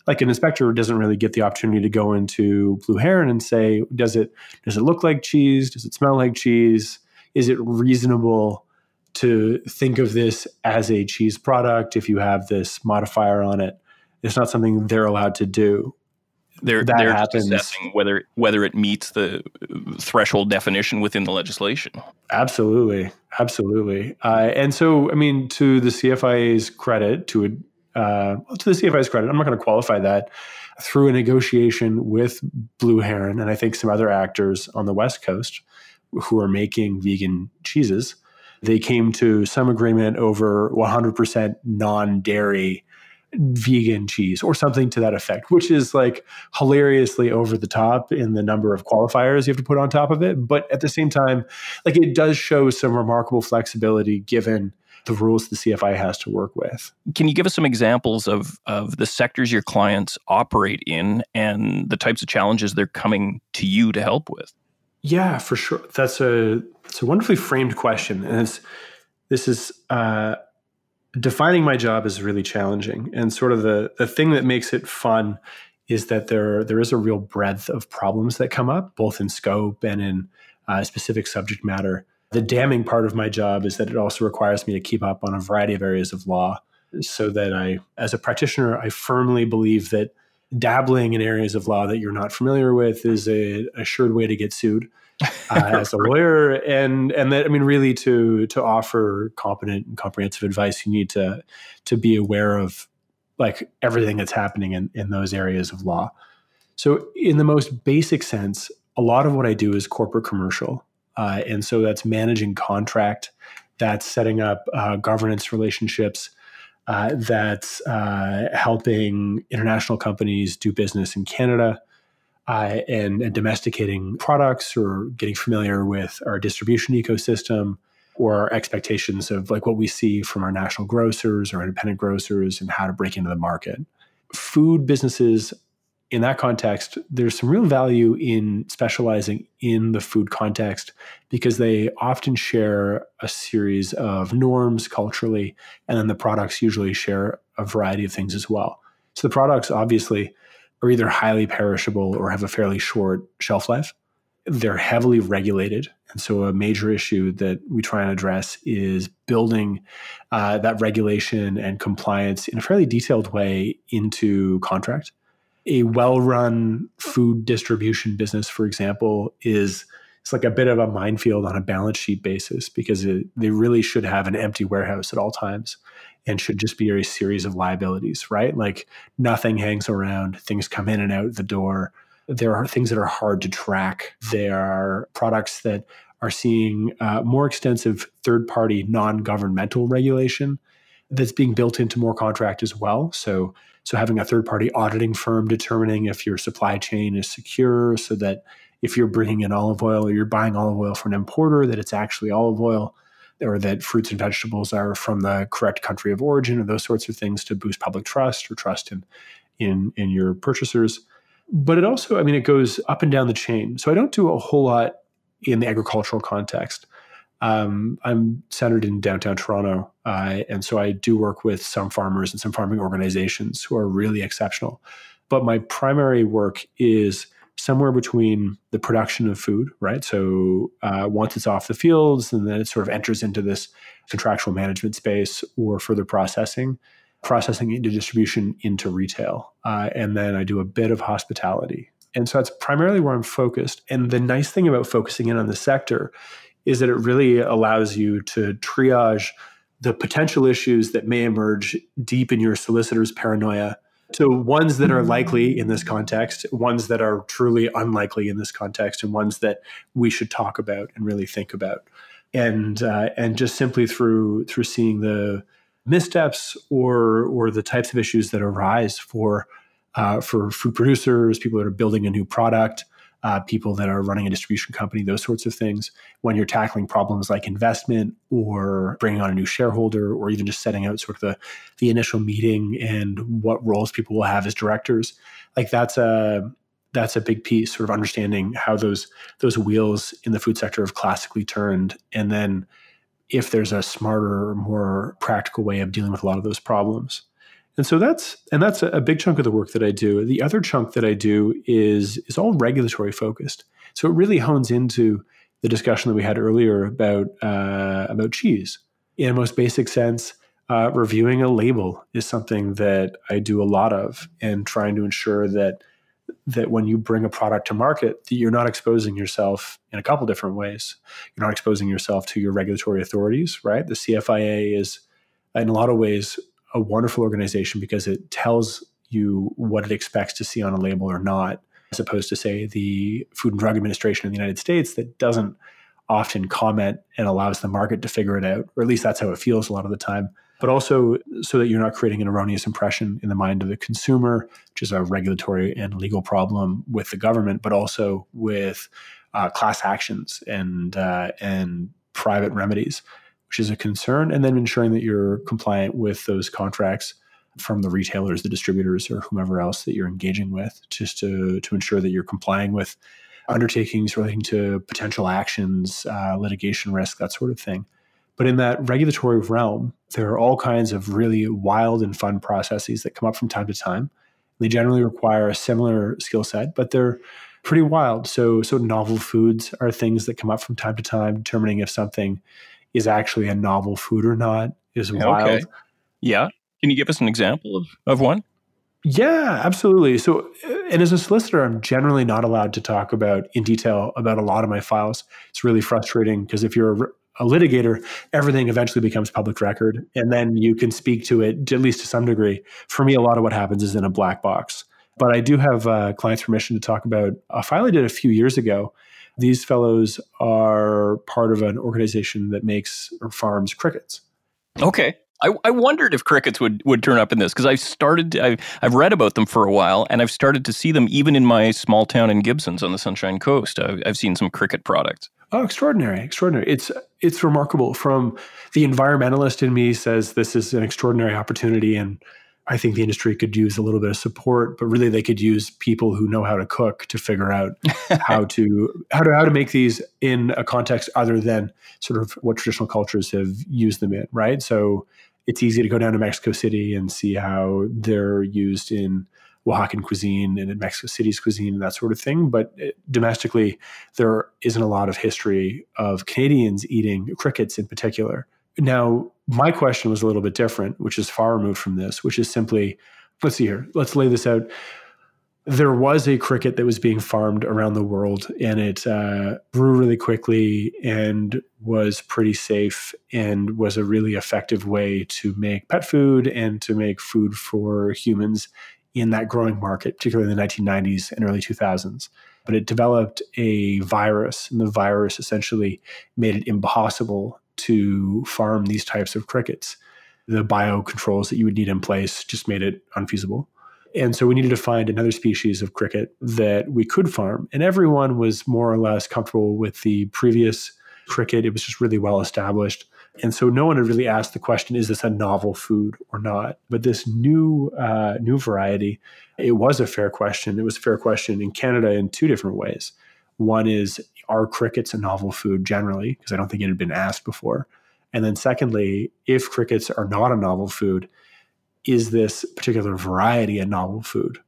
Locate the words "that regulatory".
368.58-369.40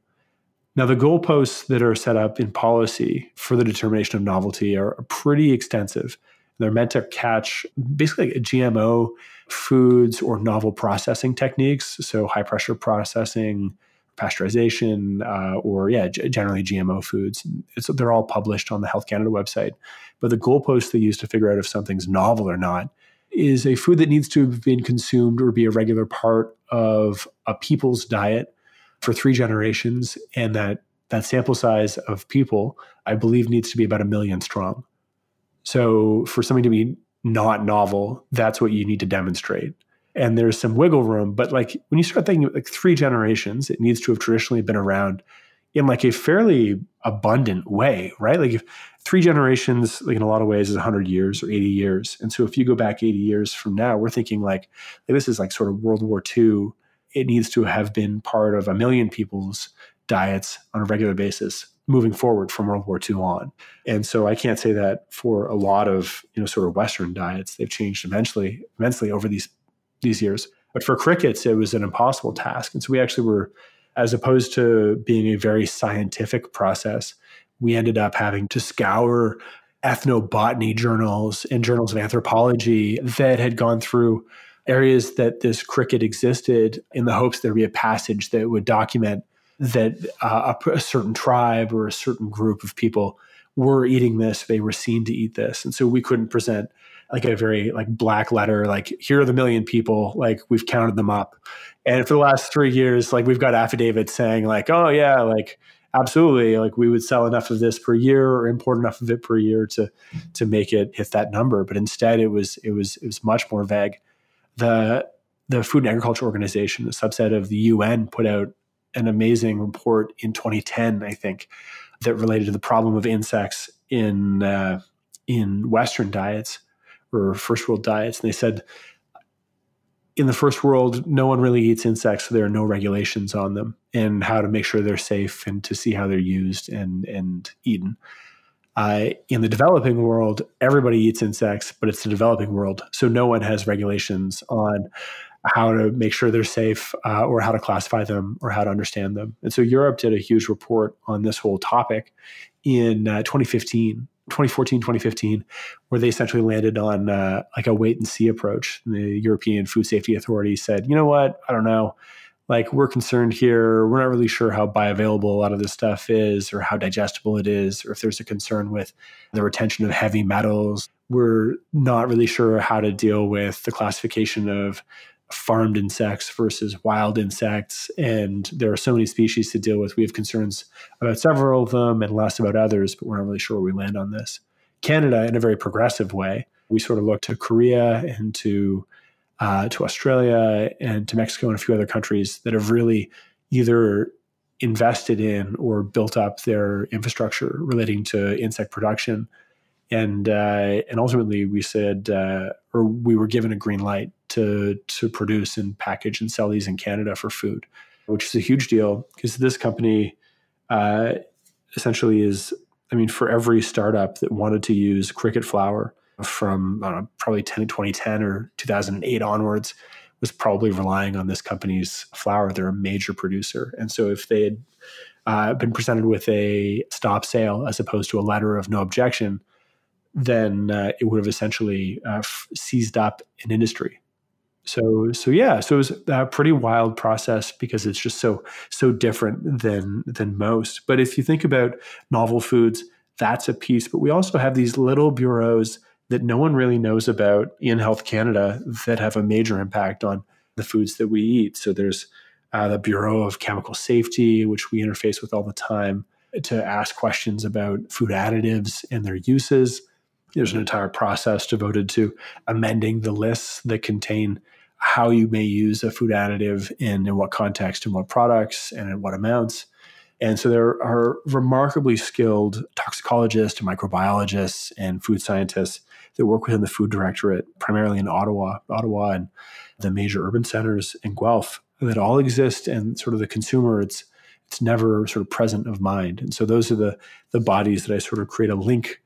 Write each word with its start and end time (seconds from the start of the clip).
Now, 0.74 0.86
the 0.86 0.96
goalposts 0.96 1.66
that 1.66 1.82
are 1.82 1.94
set 1.94 2.16
up 2.16 2.38
in 2.38 2.52
policy 2.52 3.32
for 3.34 3.56
the 3.56 3.64
determination 3.64 4.16
of 4.16 4.22
novelty 4.22 4.76
are 4.76 4.92
pretty 5.08 5.52
extensive. 5.52 6.16
They're 6.58 6.70
meant 6.70 6.92
to 6.92 7.02
catch 7.02 7.66
basically 7.96 8.32
GMO 8.40 9.10
foods 9.48 10.22
or 10.22 10.38
novel 10.38 10.72
processing 10.72 11.34
techniques, 11.34 11.98
so 12.00 12.26
high 12.26 12.42
pressure 12.42 12.74
processing, 12.74 13.76
pasteurization, 14.18 15.24
uh, 15.24 15.58
or 15.58 15.88
yeah, 15.88 16.08
g- 16.08 16.28
generally 16.28 16.62
GMO 16.62 17.02
foods. 17.02 17.46
It's, 17.76 17.86
they're 17.86 18.12
all 18.12 18.24
published 18.24 18.70
on 18.72 18.80
the 18.80 18.88
Health 18.88 19.06
Canada 19.06 19.30
website. 19.30 19.72
But 20.20 20.30
the 20.30 20.36
goalpost 20.36 20.92
they 20.92 20.98
use 20.98 21.16
to 21.18 21.26
figure 21.26 21.50
out 21.50 21.58
if 21.58 21.66
something's 21.66 22.08
novel 22.08 22.50
or 22.50 22.56
not 22.56 22.90
is 23.30 23.66
a 23.66 23.74
food 23.74 23.98
that 23.98 24.08
needs 24.08 24.28
to 24.30 24.50
have 24.50 24.62
been 24.62 24.82
consumed 24.82 25.40
or 25.40 25.52
be 25.52 25.64
a 25.64 25.70
regular 25.70 26.06
part 26.06 26.56
of 26.70 27.28
a 27.46 27.54
people's 27.54 28.04
diet 28.04 28.54
for 29.00 29.12
three 29.12 29.32
generations, 29.32 30.18
and 30.34 30.54
that 30.54 30.82
that 31.10 31.24
sample 31.24 31.54
size 31.54 31.96
of 31.98 32.28
people, 32.28 32.76
I 33.06 33.14
believe, 33.14 33.48
needs 33.48 33.70
to 33.70 33.76
be 33.76 33.84
about 33.84 34.00
a 34.00 34.04
million 34.04 34.40
strong. 34.40 34.84
So 35.62 36.26
for 36.26 36.42
something 36.42 36.64
to 36.64 36.70
be 36.70 36.96
not 37.24 37.64
novel, 37.64 38.24
that's 38.32 38.60
what 38.60 38.72
you 38.72 38.84
need 38.84 39.00
to 39.00 39.06
demonstrate 39.06 39.74
and 40.18 40.36
there's 40.36 40.58
some 40.58 40.74
wiggle 40.74 41.04
room. 41.04 41.32
But 41.32 41.52
like 41.52 41.80
when 41.88 41.98
you 41.98 42.04
start 42.04 42.26
thinking 42.26 42.50
like 42.52 42.68
three 42.68 42.96
generations, 42.96 43.70
it 43.70 43.80
needs 43.80 44.00
to 44.00 44.12
have 44.12 44.18
traditionally 44.18 44.62
been 44.62 44.76
around 44.76 45.22
in 45.74 45.86
like 45.86 46.04
a 46.04 46.10
fairly 46.10 46.80
abundant 47.04 47.70
way, 47.70 48.12
right? 48.18 48.40
Like 48.40 48.50
if 48.50 48.64
three 49.04 49.20
generations, 49.20 50.02
like 50.02 50.16
in 50.16 50.22
a 50.22 50.26
lot 50.26 50.42
of 50.42 50.48
ways, 50.48 50.70
is 50.70 50.76
100 50.76 51.06
years 51.06 51.42
or 51.42 51.46
80 51.46 51.66
years. 51.66 52.16
And 52.20 52.32
so 52.32 52.44
if 52.44 52.58
you 52.58 52.64
go 52.64 52.74
back 52.74 53.02
80 53.02 53.16
years 53.16 53.54
from 53.54 53.76
now, 53.76 53.96
we're 53.96 54.10
thinking 54.10 54.42
like, 54.42 54.68
this 55.06 55.28
is 55.28 55.38
like 55.38 55.52
sort 55.52 55.70
of 55.70 55.82
World 55.82 56.02
War 56.02 56.20
II. 56.36 56.70
It 57.14 57.26
needs 57.28 57.48
to 57.50 57.64
have 57.64 57.94
been 57.94 58.20
part 58.20 58.56
of 58.56 58.66
a 58.66 58.74
million 58.74 59.10
people's 59.10 59.68
diets 60.08 60.58
on 60.74 60.80
a 60.80 60.84
regular 60.84 61.14
basis 61.14 61.66
moving 61.86 62.12
forward 62.12 62.50
from 62.50 62.66
World 62.66 62.86
War 62.86 62.98
II 62.98 63.16
on. 63.16 63.52
And 63.86 64.04
so 64.04 64.26
I 64.26 64.34
can't 64.34 64.58
say 64.58 64.72
that 64.72 65.06
for 65.10 65.46
a 65.46 65.54
lot 65.54 65.88
of, 65.88 66.22
you 66.34 66.42
know, 66.42 66.46
sort 66.46 66.68
of 66.68 66.76
Western 66.76 67.14
diets. 67.14 67.56
They've 67.56 67.70
changed 67.70 68.04
immensely, 68.04 68.62
immensely 68.78 69.10
over 69.10 69.26
these 69.26 69.48
these 70.02 70.22
years. 70.22 70.48
But 70.72 70.84
for 70.84 70.96
crickets, 70.96 71.46
it 71.46 71.56
was 71.56 71.74
an 71.74 71.82
impossible 71.82 72.32
task. 72.32 72.74
And 72.74 72.82
so 72.82 72.92
we 72.92 73.00
actually 73.00 73.26
were, 73.26 73.50
as 73.96 74.12
opposed 74.12 74.52
to 74.54 75.02
being 75.06 75.26
a 75.28 75.36
very 75.36 75.66
scientific 75.66 76.52
process, 76.52 77.14
we 77.60 77.74
ended 77.74 77.98
up 77.98 78.14
having 78.14 78.48
to 78.48 78.60
scour 78.60 79.38
ethnobotany 79.84 80.76
journals 80.76 81.44
and 81.46 81.64
journals 81.64 81.92
of 81.92 81.98
anthropology 81.98 82.98
that 83.02 83.38
had 83.38 83.56
gone 83.56 83.80
through 83.80 84.26
areas 84.66 85.14
that 85.14 85.40
this 85.40 85.62
cricket 85.62 86.02
existed 86.02 86.84
in 86.92 87.04
the 87.04 87.14
hopes 87.14 87.40
there 87.40 87.52
would 87.52 87.58
be 87.58 87.64
a 87.64 87.68
passage 87.68 88.30
that 88.30 88.50
would 88.50 88.64
document 88.64 89.24
that 89.58 89.94
uh, 90.20 90.54
a, 90.66 90.70
a 90.70 90.80
certain 90.80 91.14
tribe 91.14 91.72
or 91.72 91.86
a 91.86 91.92
certain 91.92 92.28
group 92.28 92.62
of 92.62 92.76
people 92.76 93.18
were 93.56 93.84
eating 93.84 94.18
this, 94.18 94.44
they 94.44 94.60
were 94.60 94.72
seen 94.72 95.04
to 95.04 95.12
eat 95.12 95.34
this. 95.34 95.64
And 95.64 95.74
so 95.74 95.86
we 95.86 96.00
couldn't 96.00 96.28
present 96.28 96.70
like 97.12 97.24
a 97.24 97.36
very 97.36 97.70
like 97.72 97.88
black 97.88 98.30
letter 98.30 98.66
like 98.66 98.92
here 99.00 99.20
are 99.20 99.24
the 99.24 99.32
million 99.32 99.64
people 99.64 100.12
like 100.16 100.40
we've 100.48 100.66
counted 100.66 100.96
them 100.96 101.10
up. 101.10 101.36
And 101.86 102.06
for 102.06 102.14
the 102.14 102.20
last 102.20 102.52
three 102.52 102.72
years 102.72 103.12
like 103.12 103.26
we've 103.26 103.38
got 103.38 103.54
affidavits 103.54 104.12
saying 104.12 104.44
like 104.44 104.68
oh 104.70 104.88
yeah 104.88 105.20
like 105.22 105.58
absolutely 105.94 106.58
like 106.58 106.76
we 106.76 106.88
would 106.88 107.02
sell 107.02 107.26
enough 107.26 107.50
of 107.50 107.60
this 107.60 107.78
per 107.78 107.94
year 107.94 108.30
or 108.30 108.46
import 108.46 108.78
enough 108.78 109.00
of 109.00 109.10
it 109.10 109.22
per 109.22 109.38
year 109.38 109.66
to 109.66 109.90
to 110.34 110.46
make 110.46 110.72
it 110.72 110.90
hit 110.94 111.10
that 111.12 111.30
number. 111.30 111.64
But 111.64 111.76
instead 111.76 112.20
it 112.20 112.28
was 112.28 112.58
it 112.58 112.72
was 112.72 112.96
it 112.98 113.06
was 113.06 113.24
much 113.24 113.50
more 113.50 113.64
vague. 113.64 113.96
The 114.56 115.08
the 115.48 115.62
food 115.62 115.84
and 115.84 115.88
agriculture 115.88 116.26
organization 116.26 116.86
a 116.86 116.90
subset 116.90 117.34
of 117.34 117.48
the 117.48 117.56
un 117.56 118.06
put 118.06 118.26
out 118.26 118.48
an 118.94 119.08
amazing 119.08 119.58
report 119.60 120.12
in 120.18 120.32
2010 120.32 121.02
i 121.02 121.12
think 121.12 121.48
that 122.02 122.14
related 122.14 122.46
to 122.46 122.52
the 122.52 122.58
problem 122.58 122.94
of 122.94 123.06
insects 123.06 123.70
in 123.90 124.42
uh, 124.42 124.80
in 125.26 125.70
western 125.70 126.10
diets 126.10 126.60
or 127.12 127.34
first 127.34 127.68
world 127.68 127.82
diets. 127.82 128.20
And 128.20 128.28
they 128.28 128.32
said 128.32 128.62
in 130.16 130.26
the 130.26 130.32
first 130.32 130.64
world, 130.64 131.06
no 131.06 131.26
one 131.28 131.40
really 131.40 131.62
eats 131.62 131.86
insects, 131.86 132.28
so 132.28 132.34
there 132.34 132.44
are 132.44 132.50
no 132.50 132.64
regulations 132.64 133.34
on 133.34 133.54
them 133.54 133.76
and 133.94 134.24
how 134.24 134.40
to 134.40 134.48
make 134.48 134.64
sure 134.64 134.80
they're 134.80 134.96
safe 134.96 135.46
and 135.46 135.62
to 135.62 135.74
see 135.74 135.92
how 135.92 136.08
they're 136.08 136.18
used 136.18 136.68
and 136.68 137.04
and 137.04 137.50
eaten. 137.64 137.96
Uh, 138.76 139.10
in 139.28 139.40
the 139.40 139.48
developing 139.48 140.02
world, 140.02 140.42
everybody 140.60 140.98
eats 140.98 141.22
insects, 141.22 141.72
but 141.72 141.88
it's 141.88 142.02
the 142.02 142.08
developing 142.08 142.52
world, 142.52 142.82
so 142.92 143.08
no 143.08 143.26
one 143.26 143.42
has 143.42 143.66
regulations 143.66 144.42
on 144.48 144.88
how 145.46 145.72
to 145.72 145.92
make 145.92 146.12
sure 146.12 146.30
they're 146.30 146.44
safe 146.44 146.94
uh, 147.04 147.24
or 147.24 147.40
how 147.40 147.52
to 147.52 147.58
classify 147.58 148.04
them 148.04 148.36
or 148.40 148.50
how 148.50 148.64
to 148.64 148.70
understand 148.70 149.16
them. 149.16 149.36
And 149.42 149.52
so 149.52 149.62
Europe 149.62 149.98
did 149.98 150.12
a 150.12 150.18
huge 150.18 150.48
report 150.48 150.96
on 151.06 151.22
this 151.22 151.38
whole 151.38 151.58
topic 151.58 152.12
in 152.64 153.06
uh, 153.06 153.22
2015 153.22 154.08
2014 154.30 154.80
2015 154.80 155.44
where 155.88 156.00
they 156.00 156.08
essentially 156.08 156.42
landed 156.42 156.78
on 156.78 157.08
uh, 157.08 157.42
like 157.56 157.66
a 157.66 157.74
wait 157.74 157.96
and 157.96 158.06
see 158.06 158.28
approach. 158.28 158.82
The 158.86 159.20
european 159.20 159.66
food 159.66 159.86
safety 159.86 160.14
authority 160.14 160.56
said 160.56 160.86
you 160.88 160.94
know 160.94 161.06
what? 161.06 161.40
I 161.48 161.52
don't 161.52 161.64
know. 161.64 161.94
Like 162.48 162.72
we're 162.72 162.88
concerned 162.88 163.34
here. 163.34 163.86
We're 163.86 164.00
not 164.00 164.08
really 164.08 164.28
sure 164.28 164.50
how 164.50 164.66
bioavailable 164.66 165.24
a 165.24 165.26
lot 165.26 165.52
of 165.52 165.58
this 165.58 165.72
stuff 165.72 166.08
is 166.08 166.52
or 166.52 166.60
how 166.60 166.78
digestible 166.78 167.36
it 167.36 167.46
is 167.46 167.84
or 167.84 167.92
if 167.92 168.00
there's 168.00 168.20
a 168.20 168.24
concern 168.24 168.70
with 168.70 168.94
the 169.34 169.42
retention 169.42 169.84
of 169.84 169.90
heavy 169.90 170.22
metals. 170.22 170.88
We're 171.10 171.56
not 171.72 172.08
really 172.08 172.26
sure 172.26 172.58
how 172.58 172.80
to 172.80 172.92
deal 172.92 173.26
with 173.26 173.62
the 173.64 173.72
classification 173.72 174.48
of 174.48 174.82
farmed 175.32 175.76
insects 175.76 176.30
versus 176.30 176.82
wild 176.84 177.18
insects. 177.18 177.90
And 177.98 178.50
there 178.52 178.72
are 178.72 178.76
so 178.76 178.92
many 178.92 179.06
species 179.06 179.52
to 179.52 179.58
deal 179.58 179.78
with. 179.78 179.96
We 179.96 180.02
have 180.02 180.14
concerns 180.14 180.64
about 181.00 181.18
several 181.18 181.62
of 181.62 181.70
them 181.70 182.02
and 182.02 182.14
less 182.14 182.38
about 182.38 182.56
others, 182.56 182.94
but 182.94 183.06
we're 183.06 183.18
not 183.18 183.26
really 183.26 183.38
sure 183.38 183.60
where 183.60 183.72
we 183.72 183.78
land 183.78 183.96
on 183.96 184.10
this. 184.10 184.40
Canada, 184.80 185.26
in 185.26 185.36
a 185.36 185.40
very 185.40 185.56
progressive 185.56 186.12
way, 186.12 186.46
we 186.68 186.78
sort 186.78 186.98
of 186.98 187.04
look 187.04 187.20
to 187.22 187.36
Korea 187.36 187.98
and 187.98 188.34
to 188.36 188.86
uh, 189.40 189.68
to 189.68 189.84
Australia 189.84 190.70
and 190.80 191.06
to 191.06 191.16
Mexico 191.16 191.46
and 191.46 191.54
a 191.54 191.62
few 191.62 191.72
other 191.72 191.86
countries 191.86 192.40
that 192.40 192.54
have 192.54 192.70
really 192.70 193.08
either 193.50 194.12
invested 194.60 195.20
in 195.20 195.54
or 195.56 195.84
built 195.84 196.16
up 196.16 196.42
their 196.42 196.84
infrastructure 196.84 197.56
relating 197.60 198.02
to 198.02 198.36
insect 198.40 198.72
production 198.72 199.28
and 199.90 200.28
uh, 200.28 200.82
and 200.90 200.98
ultimately 200.98 201.44
we 201.44 201.62
said 201.62 202.10
uh, 202.10 202.50
or 202.72 202.84
we 202.84 203.16
were 203.16 203.26
given 203.26 203.52
a 203.52 203.56
green 203.56 203.80
light 203.80 204.10
to 204.30 204.78
to 204.86 205.08
produce 205.08 205.56
and 205.56 205.78
package 205.78 206.20
and 206.20 206.30
sell 206.30 206.48
these 206.48 206.66
in 206.66 206.76
Canada 206.76 207.14
for 207.16 207.30
food, 207.30 207.66
which 208.06 208.24
is 208.26 208.34
a 208.34 208.40
huge 208.40 208.68
deal 208.68 209.06
because 209.14 209.36
this 209.36 209.56
company 209.56 210.16
uh, 210.70 211.14
essentially 211.76 212.22
is 212.22 212.52
I 212.92 212.96
mean 212.96 213.08
for 213.08 213.28
every 213.28 213.62
startup 213.62 214.18
that 214.18 214.32
wanted 214.32 214.62
to 214.64 214.74
use 214.74 215.12
cricket 215.12 215.44
flour 215.44 215.94
from 216.22 216.80
know, 216.80 217.08
probably 217.18 217.42
10, 217.42 217.68
2010 217.68 218.22
or 218.22 218.50
2008 218.56 219.22
onwards 219.22 219.74
was 220.20 220.32
probably 220.32 220.70
relying 220.70 221.14
on 221.14 221.28
this 221.28 221.40
company's 221.40 222.06
flour. 222.12 222.52
They're 222.52 222.68
a 222.68 222.72
major 222.72 223.14
producer, 223.14 223.74
and 223.78 223.90
so 223.90 224.10
if 224.10 224.28
they 224.28 224.42
had 224.44 224.64
uh, 225.26 225.54
been 225.54 225.72
presented 225.72 226.06
with 226.06 226.28
a 226.28 226.84
stop 226.90 227.24
sale 227.24 227.66
as 227.66 227.78
opposed 227.78 228.10
to 228.10 228.18
a 228.18 228.22
letter 228.22 228.56
of 228.56 228.68
no 228.68 228.80
objection 228.80 229.40
then 230.14 230.70
uh, 230.70 230.92
it 231.00 231.04
would 231.04 231.18
have 231.18 231.28
essentially 231.28 232.00
uh, 232.06 232.18
f- 232.18 232.48
seized 232.54 232.98
up 232.98 233.22
an 233.44 233.50
industry. 233.50 234.00
So, 234.68 235.12
so 235.12 235.30
yeah, 235.30 235.60
so 235.60 235.76
it 235.76 235.78
was 235.78 235.92
a 236.08 236.26
pretty 236.26 236.52
wild 236.52 236.96
process 236.96 237.52
because 237.52 237.86
it's 237.86 237.98
just 237.98 238.18
so 238.18 238.44
so 238.70 238.92
different 238.92 239.60
than 239.62 240.04
than 240.06 240.36
most. 240.36 240.82
But 240.86 241.00
if 241.00 241.16
you 241.16 241.24
think 241.24 241.42
about 241.42 241.76
novel 242.10 242.40
foods, 242.40 242.84
that's 243.18 243.48
a 243.48 243.54
piece. 243.54 243.88
But 243.88 243.98
we 243.98 244.10
also 244.10 244.38
have 244.38 244.54
these 244.54 244.76
little 244.76 245.10
bureaus 245.10 245.78
that 246.10 246.22
no 246.22 246.36
one 246.36 246.54
really 246.54 246.78
knows 246.78 247.08
about 247.08 247.48
in 247.60 247.78
Health 247.78 248.04
Canada 248.04 248.60
that 248.86 248.98
have 248.98 249.16
a 249.16 249.22
major 249.22 249.60
impact 249.60 250.04
on 250.04 250.22
the 250.56 250.64
foods 250.64 250.96
that 250.96 251.08
we 251.08 251.22
eat. 251.22 251.56
So 251.56 251.72
there's 251.72 252.06
uh, 252.52 252.68
the 252.68 252.78
Bureau 252.78 253.22
of 253.22 253.38
Chemical 253.38 253.74
Safety, 253.74 254.46
which 254.46 254.70
we 254.70 254.82
interface 254.82 255.20
with 255.20 255.32
all 255.32 255.42
the 255.42 255.52
time 255.52 256.04
to 256.42 256.64
ask 256.64 256.96
questions 256.96 257.44
about 257.44 257.90
food 257.90 258.10
additives 258.10 258.84
and 258.90 259.04
their 259.04 259.16
uses. 259.16 259.82
There's 260.34 260.52
an 260.52 260.60
entire 260.60 260.88
process 260.88 261.46
devoted 261.46 261.88
to 261.90 262.14
amending 262.46 263.00
the 263.00 263.12
lists 263.12 263.62
that 263.62 263.82
contain 263.82 264.40
how 264.78 265.10
you 265.10 265.28
may 265.28 265.42
use 265.42 265.82
a 265.82 265.90
food 265.90 266.10
additive 266.10 266.72
in, 266.78 267.06
in 267.06 267.16
what 267.16 267.30
context 267.30 267.84
and 267.84 267.94
what 267.94 268.08
products 268.08 268.72
and 268.72 268.88
in 268.90 269.02
what 269.02 269.14
amounts. 269.14 269.66
And 270.20 270.38
so 270.38 270.48
there 270.48 270.82
are 270.82 271.18
remarkably 271.26 271.96
skilled 271.96 272.64
toxicologists 272.74 273.60
and 273.60 273.68
microbiologists 273.68 274.72
and 274.76 275.02
food 275.04 275.22
scientists 275.22 275.80
that 276.16 276.26
work 276.26 276.46
within 276.46 276.60
the 276.60 276.66
food 276.66 276.90
directorate, 276.90 277.46
primarily 277.60 277.98
in 277.98 278.08
Ottawa, 278.08 278.58
Ottawa 278.68 279.10
and 279.10 279.28
the 279.78 279.90
major 279.90 280.26
urban 280.26 280.44
centers 280.44 280.96
in 281.04 281.14
Guelph 281.14 281.62
that 281.80 281.98
all 281.98 282.18
exist 282.18 282.66
and 282.66 282.98
sort 282.98 283.14
of 283.14 283.20
the 283.20 283.26
consumer 283.26 283.80
it's 283.80 284.04
it's 284.46 284.62
never 284.62 285.06
sort 285.06 285.20
of 285.20 285.28
present 285.28 285.66
of 285.66 285.78
mind. 285.78 286.20
And 286.20 286.32
so 286.32 286.46
those 286.46 286.72
are 286.72 286.76
the 286.76 286.98
the 287.32 287.40
bodies 287.40 287.84
that 287.84 287.94
I 287.94 287.98
sort 287.98 288.20
of 288.20 288.28
create 288.28 288.50
a 288.50 288.54
link 288.56 289.00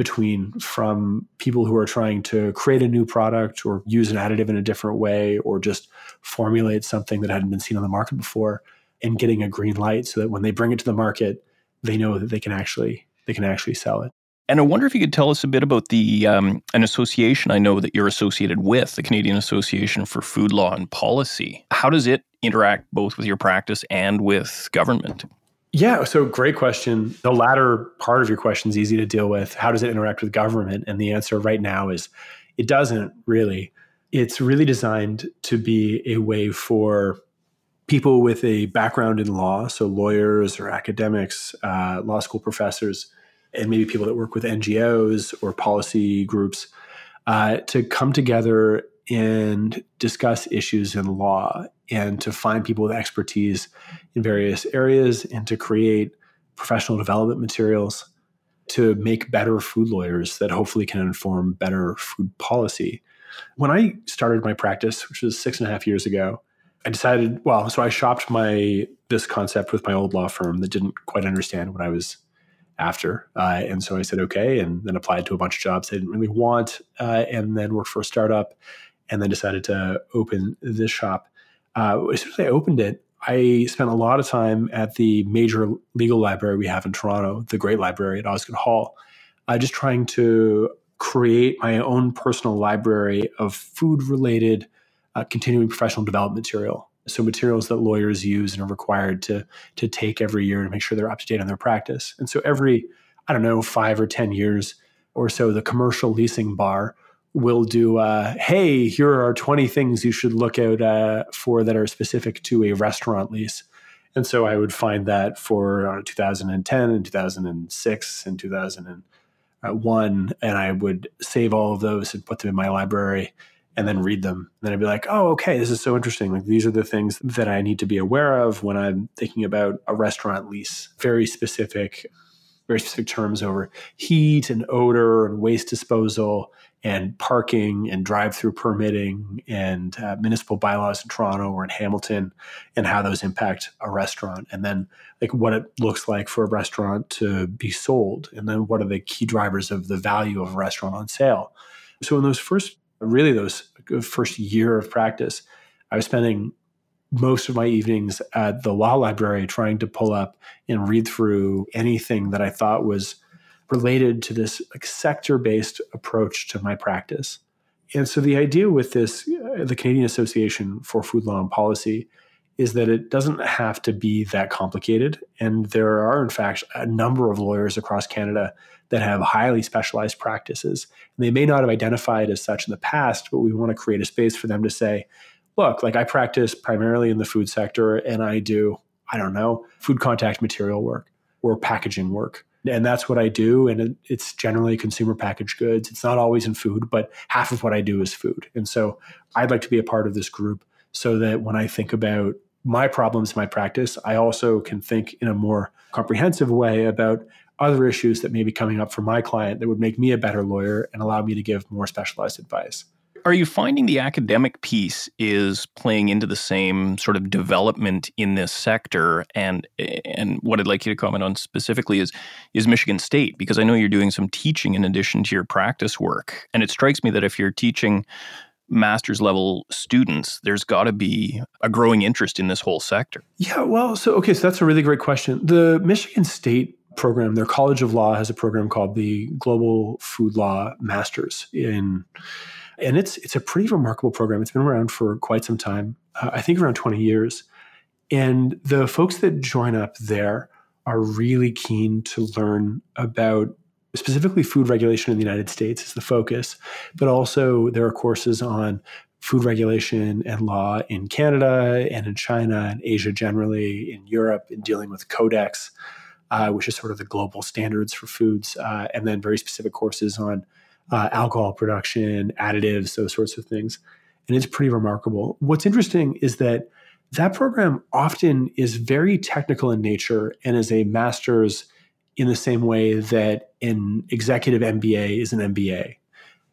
between 0.00 0.50
from 0.52 1.28
people 1.36 1.66
who 1.66 1.76
are 1.76 1.84
trying 1.84 2.22
to 2.22 2.54
create 2.54 2.80
a 2.80 2.88
new 2.88 3.04
product 3.04 3.66
or 3.66 3.82
use 3.84 4.10
an 4.10 4.16
additive 4.16 4.48
in 4.48 4.56
a 4.56 4.62
different 4.62 4.96
way 4.96 5.36
or 5.40 5.58
just 5.58 5.88
formulate 6.22 6.84
something 6.84 7.20
that 7.20 7.28
hadn't 7.28 7.50
been 7.50 7.60
seen 7.60 7.76
on 7.76 7.82
the 7.82 7.88
market 7.88 8.14
before 8.14 8.62
and 9.02 9.18
getting 9.18 9.42
a 9.42 9.48
green 9.48 9.74
light 9.74 10.06
so 10.06 10.18
that 10.18 10.30
when 10.30 10.40
they 10.40 10.52
bring 10.52 10.72
it 10.72 10.78
to 10.78 10.86
the 10.86 10.94
market 10.94 11.44
they 11.82 11.98
know 11.98 12.18
that 12.18 12.30
they 12.30 12.40
can 12.40 12.50
actually 12.50 13.06
they 13.26 13.34
can 13.34 13.44
actually 13.44 13.74
sell 13.74 14.00
it 14.00 14.10
and 14.48 14.58
I 14.58 14.62
wonder 14.62 14.86
if 14.86 14.94
you 14.94 15.02
could 15.02 15.12
tell 15.12 15.28
us 15.28 15.44
a 15.44 15.46
bit 15.46 15.62
about 15.62 15.88
the 15.90 16.26
um, 16.26 16.62
an 16.72 16.82
association 16.82 17.50
I 17.50 17.58
know 17.58 17.78
that 17.78 17.94
you're 17.94 18.08
associated 18.08 18.60
with, 18.60 18.96
the 18.96 19.02
Canadian 19.02 19.36
Association 19.36 20.06
for 20.06 20.22
Food 20.22 20.50
Law 20.50 20.74
and 20.74 20.90
Policy. 20.90 21.64
How 21.70 21.88
does 21.88 22.08
it 22.08 22.24
interact 22.42 22.86
both 22.92 23.16
with 23.16 23.26
your 23.26 23.36
practice 23.36 23.84
and 23.90 24.22
with 24.22 24.68
government? 24.72 25.24
Yeah, 25.72 26.02
so 26.02 26.24
great 26.24 26.56
question. 26.56 27.14
The 27.22 27.32
latter 27.32 27.90
part 28.00 28.22
of 28.22 28.28
your 28.28 28.38
question 28.38 28.70
is 28.70 28.78
easy 28.78 28.96
to 28.96 29.06
deal 29.06 29.28
with. 29.28 29.54
How 29.54 29.70
does 29.70 29.84
it 29.84 29.90
interact 29.90 30.20
with 30.20 30.32
government? 30.32 30.84
And 30.88 31.00
the 31.00 31.12
answer 31.12 31.38
right 31.38 31.60
now 31.60 31.90
is 31.90 32.08
it 32.58 32.66
doesn't 32.66 33.12
really. 33.26 33.72
It's 34.10 34.40
really 34.40 34.64
designed 34.64 35.28
to 35.42 35.56
be 35.56 36.02
a 36.04 36.16
way 36.18 36.50
for 36.50 37.20
people 37.86 38.22
with 38.22 38.42
a 38.42 38.66
background 38.66 39.20
in 39.20 39.32
law, 39.32 39.68
so 39.68 39.86
lawyers 39.86 40.58
or 40.58 40.68
academics, 40.68 41.54
uh, 41.62 42.02
law 42.04 42.18
school 42.18 42.40
professors, 42.40 43.06
and 43.54 43.70
maybe 43.70 43.84
people 43.84 44.06
that 44.06 44.16
work 44.16 44.34
with 44.34 44.42
NGOs 44.42 45.34
or 45.40 45.52
policy 45.52 46.24
groups, 46.24 46.66
uh, 47.28 47.58
to 47.68 47.84
come 47.84 48.12
together 48.12 48.84
and 49.10 49.82
discuss 49.98 50.50
issues 50.52 50.94
in 50.94 51.18
law 51.18 51.64
and 51.90 52.20
to 52.20 52.32
find 52.32 52.64
people 52.64 52.84
with 52.84 52.96
expertise 52.96 53.68
in 54.14 54.22
various 54.22 54.64
areas 54.66 55.24
and 55.26 55.46
to 55.48 55.56
create 55.56 56.12
professional 56.54 56.96
development 56.96 57.40
materials 57.40 58.08
to 58.68 58.94
make 58.94 59.30
better 59.32 59.58
food 59.58 59.88
lawyers 59.88 60.38
that 60.38 60.50
hopefully 60.50 60.86
can 60.86 61.00
inform 61.00 61.54
better 61.54 61.96
food 61.96 62.30
policy. 62.38 63.02
When 63.56 63.70
I 63.70 63.94
started 64.06 64.44
my 64.44 64.54
practice, 64.54 65.08
which 65.08 65.22
was 65.22 65.38
six 65.38 65.58
and 65.58 65.68
a 65.68 65.72
half 65.72 65.86
years 65.86 66.06
ago, 66.06 66.42
I 66.86 66.90
decided, 66.90 67.40
well, 67.44 67.68
so 67.68 67.82
I 67.82 67.88
shopped 67.88 68.30
my 68.30 68.86
this 69.08 69.26
concept 69.26 69.72
with 69.72 69.84
my 69.86 69.92
old 69.92 70.14
law 70.14 70.28
firm 70.28 70.58
that 70.58 70.70
didn't 70.70 70.94
quite 71.06 71.26
understand 71.26 71.74
what 71.74 71.82
I 71.82 71.88
was 71.88 72.16
after. 72.78 73.28
Uh, 73.36 73.62
and 73.66 73.82
so 73.82 73.96
I 73.96 74.02
said, 74.02 74.20
okay, 74.20 74.60
and 74.60 74.82
then 74.84 74.96
applied 74.96 75.26
to 75.26 75.34
a 75.34 75.36
bunch 75.36 75.56
of 75.56 75.62
jobs 75.62 75.90
I 75.90 75.96
didn't 75.96 76.10
really 76.10 76.28
want, 76.28 76.80
uh, 76.98 77.24
and 77.30 77.56
then 77.56 77.74
worked 77.74 77.90
for 77.90 78.00
a 78.00 78.04
startup, 78.04 78.54
and 79.10 79.20
then 79.20 79.28
decided 79.28 79.64
to 79.64 80.00
open 80.14 80.56
this 80.62 80.90
shop 80.90 81.26
uh, 81.76 82.06
as 82.08 82.22
soon 82.22 82.32
as 82.32 82.40
I 82.40 82.46
opened 82.46 82.80
it, 82.80 83.04
I 83.26 83.66
spent 83.68 83.90
a 83.90 83.94
lot 83.94 84.18
of 84.18 84.26
time 84.26 84.70
at 84.72 84.94
the 84.94 85.24
major 85.24 85.70
legal 85.94 86.18
library 86.18 86.56
we 86.56 86.66
have 86.66 86.86
in 86.86 86.92
Toronto, 86.92 87.42
the 87.48 87.58
Great 87.58 87.78
Library 87.78 88.18
at 88.18 88.26
Osgoode 88.26 88.56
Hall, 88.56 88.96
uh, 89.46 89.58
just 89.58 89.74
trying 89.74 90.06
to 90.06 90.70
create 90.98 91.56
my 91.60 91.78
own 91.78 92.12
personal 92.12 92.56
library 92.56 93.30
of 93.38 93.54
food 93.54 94.02
related 94.04 94.66
uh, 95.14 95.24
continuing 95.24 95.68
professional 95.68 96.04
development 96.04 96.46
material. 96.46 96.88
So 97.06 97.22
materials 97.22 97.68
that 97.68 97.76
lawyers 97.76 98.24
use 98.24 98.52
and 98.52 98.62
are 98.62 98.66
required 98.66 99.22
to 99.22 99.46
to 99.76 99.88
take 99.88 100.20
every 100.20 100.44
year 100.44 100.62
to 100.62 100.70
make 100.70 100.82
sure 100.82 100.96
they're 100.96 101.10
up 101.10 101.18
to 101.18 101.26
date 101.26 101.40
on 101.40 101.46
their 101.46 101.56
practice. 101.56 102.14
And 102.18 102.28
so 102.28 102.40
every 102.44 102.86
I 103.26 103.32
don't 103.32 103.42
know 103.42 103.62
five 103.62 103.98
or 104.00 104.06
ten 104.06 104.32
years 104.32 104.76
or 105.14 105.28
so, 105.28 105.50
the 105.50 105.62
commercial 105.62 106.12
leasing 106.12 106.54
bar 106.54 106.94
we'll 107.32 107.64
do 107.64 107.98
uh, 107.98 108.34
hey 108.38 108.88
here 108.88 109.12
are 109.24 109.32
20 109.32 109.68
things 109.68 110.04
you 110.04 110.12
should 110.12 110.32
look 110.32 110.58
out 110.58 110.82
uh, 110.82 111.24
for 111.32 111.62
that 111.62 111.76
are 111.76 111.86
specific 111.86 112.42
to 112.42 112.64
a 112.64 112.72
restaurant 112.72 113.30
lease. 113.30 113.62
And 114.16 114.26
so 114.26 114.46
i 114.46 114.56
would 114.56 114.74
find 114.74 115.06
that 115.06 115.38
for 115.38 115.86
uh, 115.88 116.02
2010 116.04 116.90
and 116.90 117.04
2006 117.04 118.26
and 118.26 118.38
2001 118.38 120.32
and 120.42 120.58
i 120.58 120.72
would 120.72 121.08
save 121.20 121.54
all 121.54 121.72
of 121.72 121.80
those 121.80 122.14
and 122.14 122.26
put 122.26 122.40
them 122.40 122.48
in 122.48 122.54
my 122.56 122.68
library 122.68 123.32
and 123.76 123.86
then 123.86 124.02
read 124.02 124.22
them. 124.22 124.50
And 124.60 124.66
then 124.66 124.72
i'd 124.72 124.80
be 124.80 124.86
like 124.86 125.06
oh 125.08 125.28
okay 125.28 125.56
this 125.58 125.70
is 125.70 125.80
so 125.80 125.94
interesting. 125.94 126.32
Like 126.32 126.46
these 126.46 126.66
are 126.66 126.72
the 126.72 126.82
things 126.84 127.20
that 127.20 127.46
i 127.48 127.62
need 127.62 127.78
to 127.78 127.86
be 127.86 127.98
aware 127.98 128.40
of 128.40 128.64
when 128.64 128.76
i'm 128.76 129.08
thinking 129.16 129.44
about 129.44 129.80
a 129.86 129.94
restaurant 129.94 130.50
lease. 130.50 130.88
Very 130.98 131.26
specific 131.26 132.06
very 132.66 132.78
specific 132.78 133.08
terms 133.08 133.42
over 133.42 133.68
heat 133.96 134.48
and 134.48 134.64
odor 134.68 135.26
and 135.26 135.40
waste 135.40 135.68
disposal 135.68 136.52
and 136.82 137.18
parking 137.18 137.90
and 137.90 138.06
drive 138.06 138.34
through 138.34 138.52
permitting 138.52 139.42
and 139.46 139.98
uh, 139.98 140.16
municipal 140.18 140.56
bylaws 140.56 141.02
in 141.02 141.08
Toronto 141.08 141.50
or 141.50 141.62
in 141.62 141.70
Hamilton 141.70 142.32
and 142.74 142.86
how 142.86 143.02
those 143.02 143.22
impact 143.22 143.70
a 143.80 143.90
restaurant. 143.90 144.48
And 144.50 144.64
then, 144.64 144.88
like, 145.20 145.34
what 145.34 145.52
it 145.52 145.64
looks 145.78 146.08
like 146.08 146.28
for 146.28 146.44
a 146.44 146.48
restaurant 146.48 147.10
to 147.10 147.46
be 147.46 147.70
sold. 147.70 148.30
And 148.32 148.48
then, 148.48 148.66
what 148.66 148.80
are 148.80 148.88
the 148.88 149.00
key 149.00 149.26
drivers 149.26 149.70
of 149.70 149.88
the 149.88 149.98
value 149.98 150.40
of 150.40 150.54
a 150.54 150.56
restaurant 150.56 150.94
on 150.94 151.08
sale. 151.08 151.52
So, 152.02 152.16
in 152.16 152.22
those 152.22 152.38
first, 152.38 152.76
really, 152.98 153.32
those 153.32 153.68
first 154.00 154.38
year 154.38 154.78
of 154.78 154.90
practice, 154.90 155.42
I 155.90 155.96
was 155.96 156.06
spending 156.06 156.52
most 157.12 157.48
of 157.48 157.56
my 157.56 157.66
evenings 157.66 158.22
at 158.34 158.62
the 158.62 158.72
law 158.72 158.94
library 158.94 159.46
trying 159.46 159.78
to 159.78 159.86
pull 159.86 160.12
up 160.12 160.36
and 160.68 160.88
read 160.88 161.06
through 161.06 161.66
anything 161.74 162.30
that 162.30 162.40
I 162.40 162.50
thought 162.50 162.84
was 162.84 163.16
related 163.70 164.22
to 164.22 164.34
this 164.34 164.60
sector 164.82 165.38
based 165.38 165.80
approach 165.92 166.48
to 166.48 166.62
my 166.62 166.74
practice. 166.74 167.38
And 167.94 168.08
so 168.08 168.20
the 168.20 168.36
idea 168.36 168.70
with 168.70 168.92
this, 168.92 169.28
uh, 169.28 169.64
the 169.64 169.76
Canadian 169.76 170.04
Association 170.04 170.80
for 170.80 171.02
Food 171.02 171.24
Law 171.24 171.40
and 171.40 171.50
Policy, 171.50 172.08
is 172.58 172.74
that 172.74 172.90
it 172.90 173.10
doesn't 173.10 173.40
have 173.40 173.80
to 173.80 173.92
be 173.92 174.24
that 174.24 174.50
complicated. 174.50 175.18
And 175.40 175.66
there 175.66 176.06
are, 176.06 176.22
in 176.22 176.28
fact, 176.28 176.62
a 176.74 176.84
number 176.84 177.30
of 177.30 177.38
lawyers 177.38 177.78
across 177.78 178.06
Canada 178.06 178.52
that 178.90 179.00
have 179.00 179.22
highly 179.22 179.62
specialized 179.62 180.18
practices. 180.18 180.86
And 181.16 181.24
they 181.24 181.30
may 181.30 181.46
not 181.46 181.60
have 181.60 181.70
identified 181.70 182.28
as 182.28 182.42
such 182.42 182.68
in 182.68 182.70
the 182.70 182.76
past, 182.76 183.30
but 183.30 183.38
we 183.38 183.54
want 183.54 183.70
to 183.70 183.74
create 183.74 184.02
a 184.02 184.04
space 184.04 184.36
for 184.36 184.46
them 184.46 184.62
to 184.62 184.68
say, 184.68 185.06
look, 185.56 185.82
like 185.82 185.96
I 185.96 186.04
practice 186.04 186.54
primarily 186.54 187.08
in 187.08 187.16
the 187.18 187.24
food 187.24 187.48
sector 187.48 187.96
and 187.96 188.22
I 188.22 188.40
do, 188.40 188.76
I 189.10 189.16
don't 189.16 189.32
know, 189.32 189.64
food 189.78 190.00
contact 190.00 190.42
material 190.42 190.82
work 190.82 191.10
or 191.40 191.56
packaging 191.56 192.10
work 192.10 192.44
and 192.66 192.84
that's 192.84 193.08
what 193.08 193.18
I 193.18 193.28
do. 193.28 193.68
And 193.68 193.96
it's 194.04 194.34
generally 194.34 194.76
consumer 194.76 195.14
packaged 195.14 195.58
goods. 195.58 195.90
It's 195.90 196.04
not 196.04 196.18
always 196.18 196.46
in 196.46 196.54
food, 196.54 196.90
but 196.90 197.10
half 197.28 197.52
of 197.52 197.62
what 197.62 197.72
I 197.72 197.80
do 197.80 198.02
is 198.02 198.12
food. 198.12 198.48
And 198.54 198.68
so 198.68 198.98
I'd 199.34 199.50
like 199.50 199.62
to 199.62 199.70
be 199.70 199.78
a 199.78 199.82
part 199.82 200.06
of 200.06 200.14
this 200.14 200.28
group 200.28 200.64
so 200.92 201.18
that 201.18 201.42
when 201.42 201.56
I 201.56 201.66
think 201.66 201.92
about 201.92 202.34
my 202.64 202.88
problems, 202.88 203.36
my 203.36 203.46
practice, 203.46 203.96
I 204.04 204.16
also 204.16 204.60
can 204.60 204.80
think 204.80 205.16
in 205.20 205.28
a 205.28 205.34
more 205.34 205.72
comprehensive 205.92 206.50
way 206.50 206.84
about 206.84 207.24
other 207.58 207.86
issues 207.86 208.20
that 208.20 208.32
may 208.32 208.42
be 208.42 208.52
coming 208.52 208.80
up 208.80 208.92
for 208.92 209.02
my 209.02 209.20
client 209.20 209.60
that 209.60 209.68
would 209.68 209.80
make 209.80 209.98
me 209.98 210.12
a 210.12 210.18
better 210.18 210.42
lawyer 210.42 210.88
and 210.92 211.02
allow 211.02 211.22
me 211.22 211.34
to 211.34 211.42
give 211.42 211.70
more 211.70 211.86
specialized 211.86 212.38
advice. 212.38 212.84
Are 213.24 213.32
you 213.32 213.46
finding 213.46 213.86
the 213.86 213.98
academic 213.98 214.60
piece 214.62 215.08
is 215.18 215.66
playing 215.66 216.08
into 216.08 216.26
the 216.26 216.36
same 216.36 216.98
sort 216.98 217.16
of 217.16 217.30
development 217.30 218.10
in 218.16 218.34
this 218.34 218.52
sector? 218.52 219.24
And 219.34 219.66
and 220.04 220.38
what 220.42 220.60
I'd 220.60 220.66
like 220.66 220.86
you 220.86 220.92
to 220.92 220.96
comment 220.96 221.22
on 221.22 221.36
specifically 221.36 222.00
is 222.00 222.12
is 222.54 222.66
Michigan 222.66 222.98
State 222.98 223.38
because 223.38 223.58
I 223.58 223.62
know 223.62 223.74
you're 223.74 223.88
doing 223.88 224.10
some 224.10 224.28
teaching 224.28 224.74
in 224.74 224.84
addition 224.84 225.22
to 225.24 225.34
your 225.34 225.44
practice 225.44 225.98
work, 225.98 226.48
and 226.54 226.62
it 226.62 226.70
strikes 226.70 227.02
me 227.02 227.10
that 227.10 227.24
if 227.24 227.38
you're 227.38 227.50
teaching 227.50 228.04
master's 228.68 229.20
level 229.20 229.66
students, 229.70 230.40
there's 230.44 230.64
got 230.64 230.84
to 230.84 230.92
be 230.92 231.42
a 231.60 231.68
growing 231.68 232.02
interest 232.02 232.38
in 232.38 232.48
this 232.48 232.60
whole 232.60 232.80
sector. 232.80 233.22
Yeah, 233.36 233.62
well, 233.62 233.96
so 233.96 234.14
okay, 234.14 234.32
so 234.34 234.48
that's 234.48 234.60
a 234.60 234.64
really 234.64 234.82
great 234.82 235.00
question. 235.00 235.44
The 235.44 235.80
Michigan 235.80 236.24
State 236.24 236.78
program, 236.96 237.34
their 237.34 237.46
College 237.46 237.82
of 237.82 237.94
Law 237.94 238.14
has 238.14 238.30
a 238.30 238.34
program 238.34 238.68
called 238.68 238.94
the 238.94 239.26
Global 239.38 239.98
Food 240.00 240.36
Law 240.36 240.74
Masters 240.80 241.46
in 241.52 242.04
and 242.82 242.96
it's 242.96 243.16
it's 243.18 243.36
a 243.36 243.40
pretty 243.40 243.68
remarkable 243.68 244.10
program. 244.10 244.42
It's 244.42 244.50
been 244.50 244.62
around 244.62 244.90
for 244.90 245.16
quite 245.16 245.44
some 245.44 245.58
time. 245.58 245.96
Uh, 246.20 246.30
I 246.32 246.40
think 246.40 246.60
around 246.60 246.74
20 246.74 246.98
years. 246.98 247.44
And 248.10 248.60
the 248.64 248.88
folks 248.88 249.18
that 249.18 249.40
join 249.40 249.76
up 249.76 249.96
there 249.98 250.48
are 250.86 251.00
really 251.00 251.52
keen 251.52 252.02
to 252.02 252.26
learn 252.36 252.82
about 252.96 253.56
specifically 253.94 254.42
food 254.42 254.68
regulation 254.68 255.12
in 255.12 255.18
the 255.18 255.24
United 255.24 255.48
States 255.48 255.86
is 255.86 255.94
the 255.94 256.00
focus, 256.00 256.56
but 256.94 257.08
also 257.08 257.70
there 257.70 257.84
are 257.86 257.92
courses 257.92 258.42
on 258.42 258.80
food 259.20 259.44
regulation 259.44 260.22
and 260.26 260.40
law 260.40 260.80
in 260.88 261.06
Canada 261.06 261.86
and 261.90 262.06
in 262.06 262.14
China 262.14 262.68
and 262.70 262.80
Asia 262.82 263.12
generally, 263.12 263.92
in 263.92 264.06
Europe, 264.06 264.46
in 264.50 264.60
dealing 264.60 264.90
with 264.90 265.08
codex, 265.08 265.70
uh, 266.30 266.48
which 266.50 266.68
is 266.68 266.76
sort 266.76 266.90
of 266.90 266.98
the 266.98 267.04
global 267.04 267.42
standards 267.42 267.92
for 267.92 268.06
foods, 268.06 268.56
uh, 268.56 268.88
and 268.94 269.06
then 269.06 269.20
very 269.20 269.36
specific 269.36 269.72
courses 269.72 270.18
on 270.18 270.46
uh, 270.90 271.08
alcohol 271.12 271.52
production, 271.52 272.32
additives, 272.40 272.96
those 272.96 273.12
sorts 273.12 273.38
of 273.38 273.44
things. 273.44 273.78
And 274.28 274.36
it's 274.36 274.46
pretty 274.46 274.70
remarkable. 274.70 275.36
What's 275.40 275.66
interesting 275.66 276.16
is 276.16 276.36
that 276.36 276.68
that 277.12 277.34
program 277.34 277.82
often 277.92 278.50
is 278.56 278.76
very 278.76 279.18
technical 279.18 279.72
in 279.72 279.80
nature 279.80 280.34
and 280.44 280.56
is 280.56 280.70
a 280.70 280.84
master's 280.84 281.64
in 282.16 282.28
the 282.28 282.36
same 282.36 282.62
way 282.62 282.94
that 283.00 283.52
an 283.62 284.04
executive 284.10 284.62
MBA 284.62 285.20
is 285.20 285.32
an 285.32 285.54
MBA. 285.54 285.96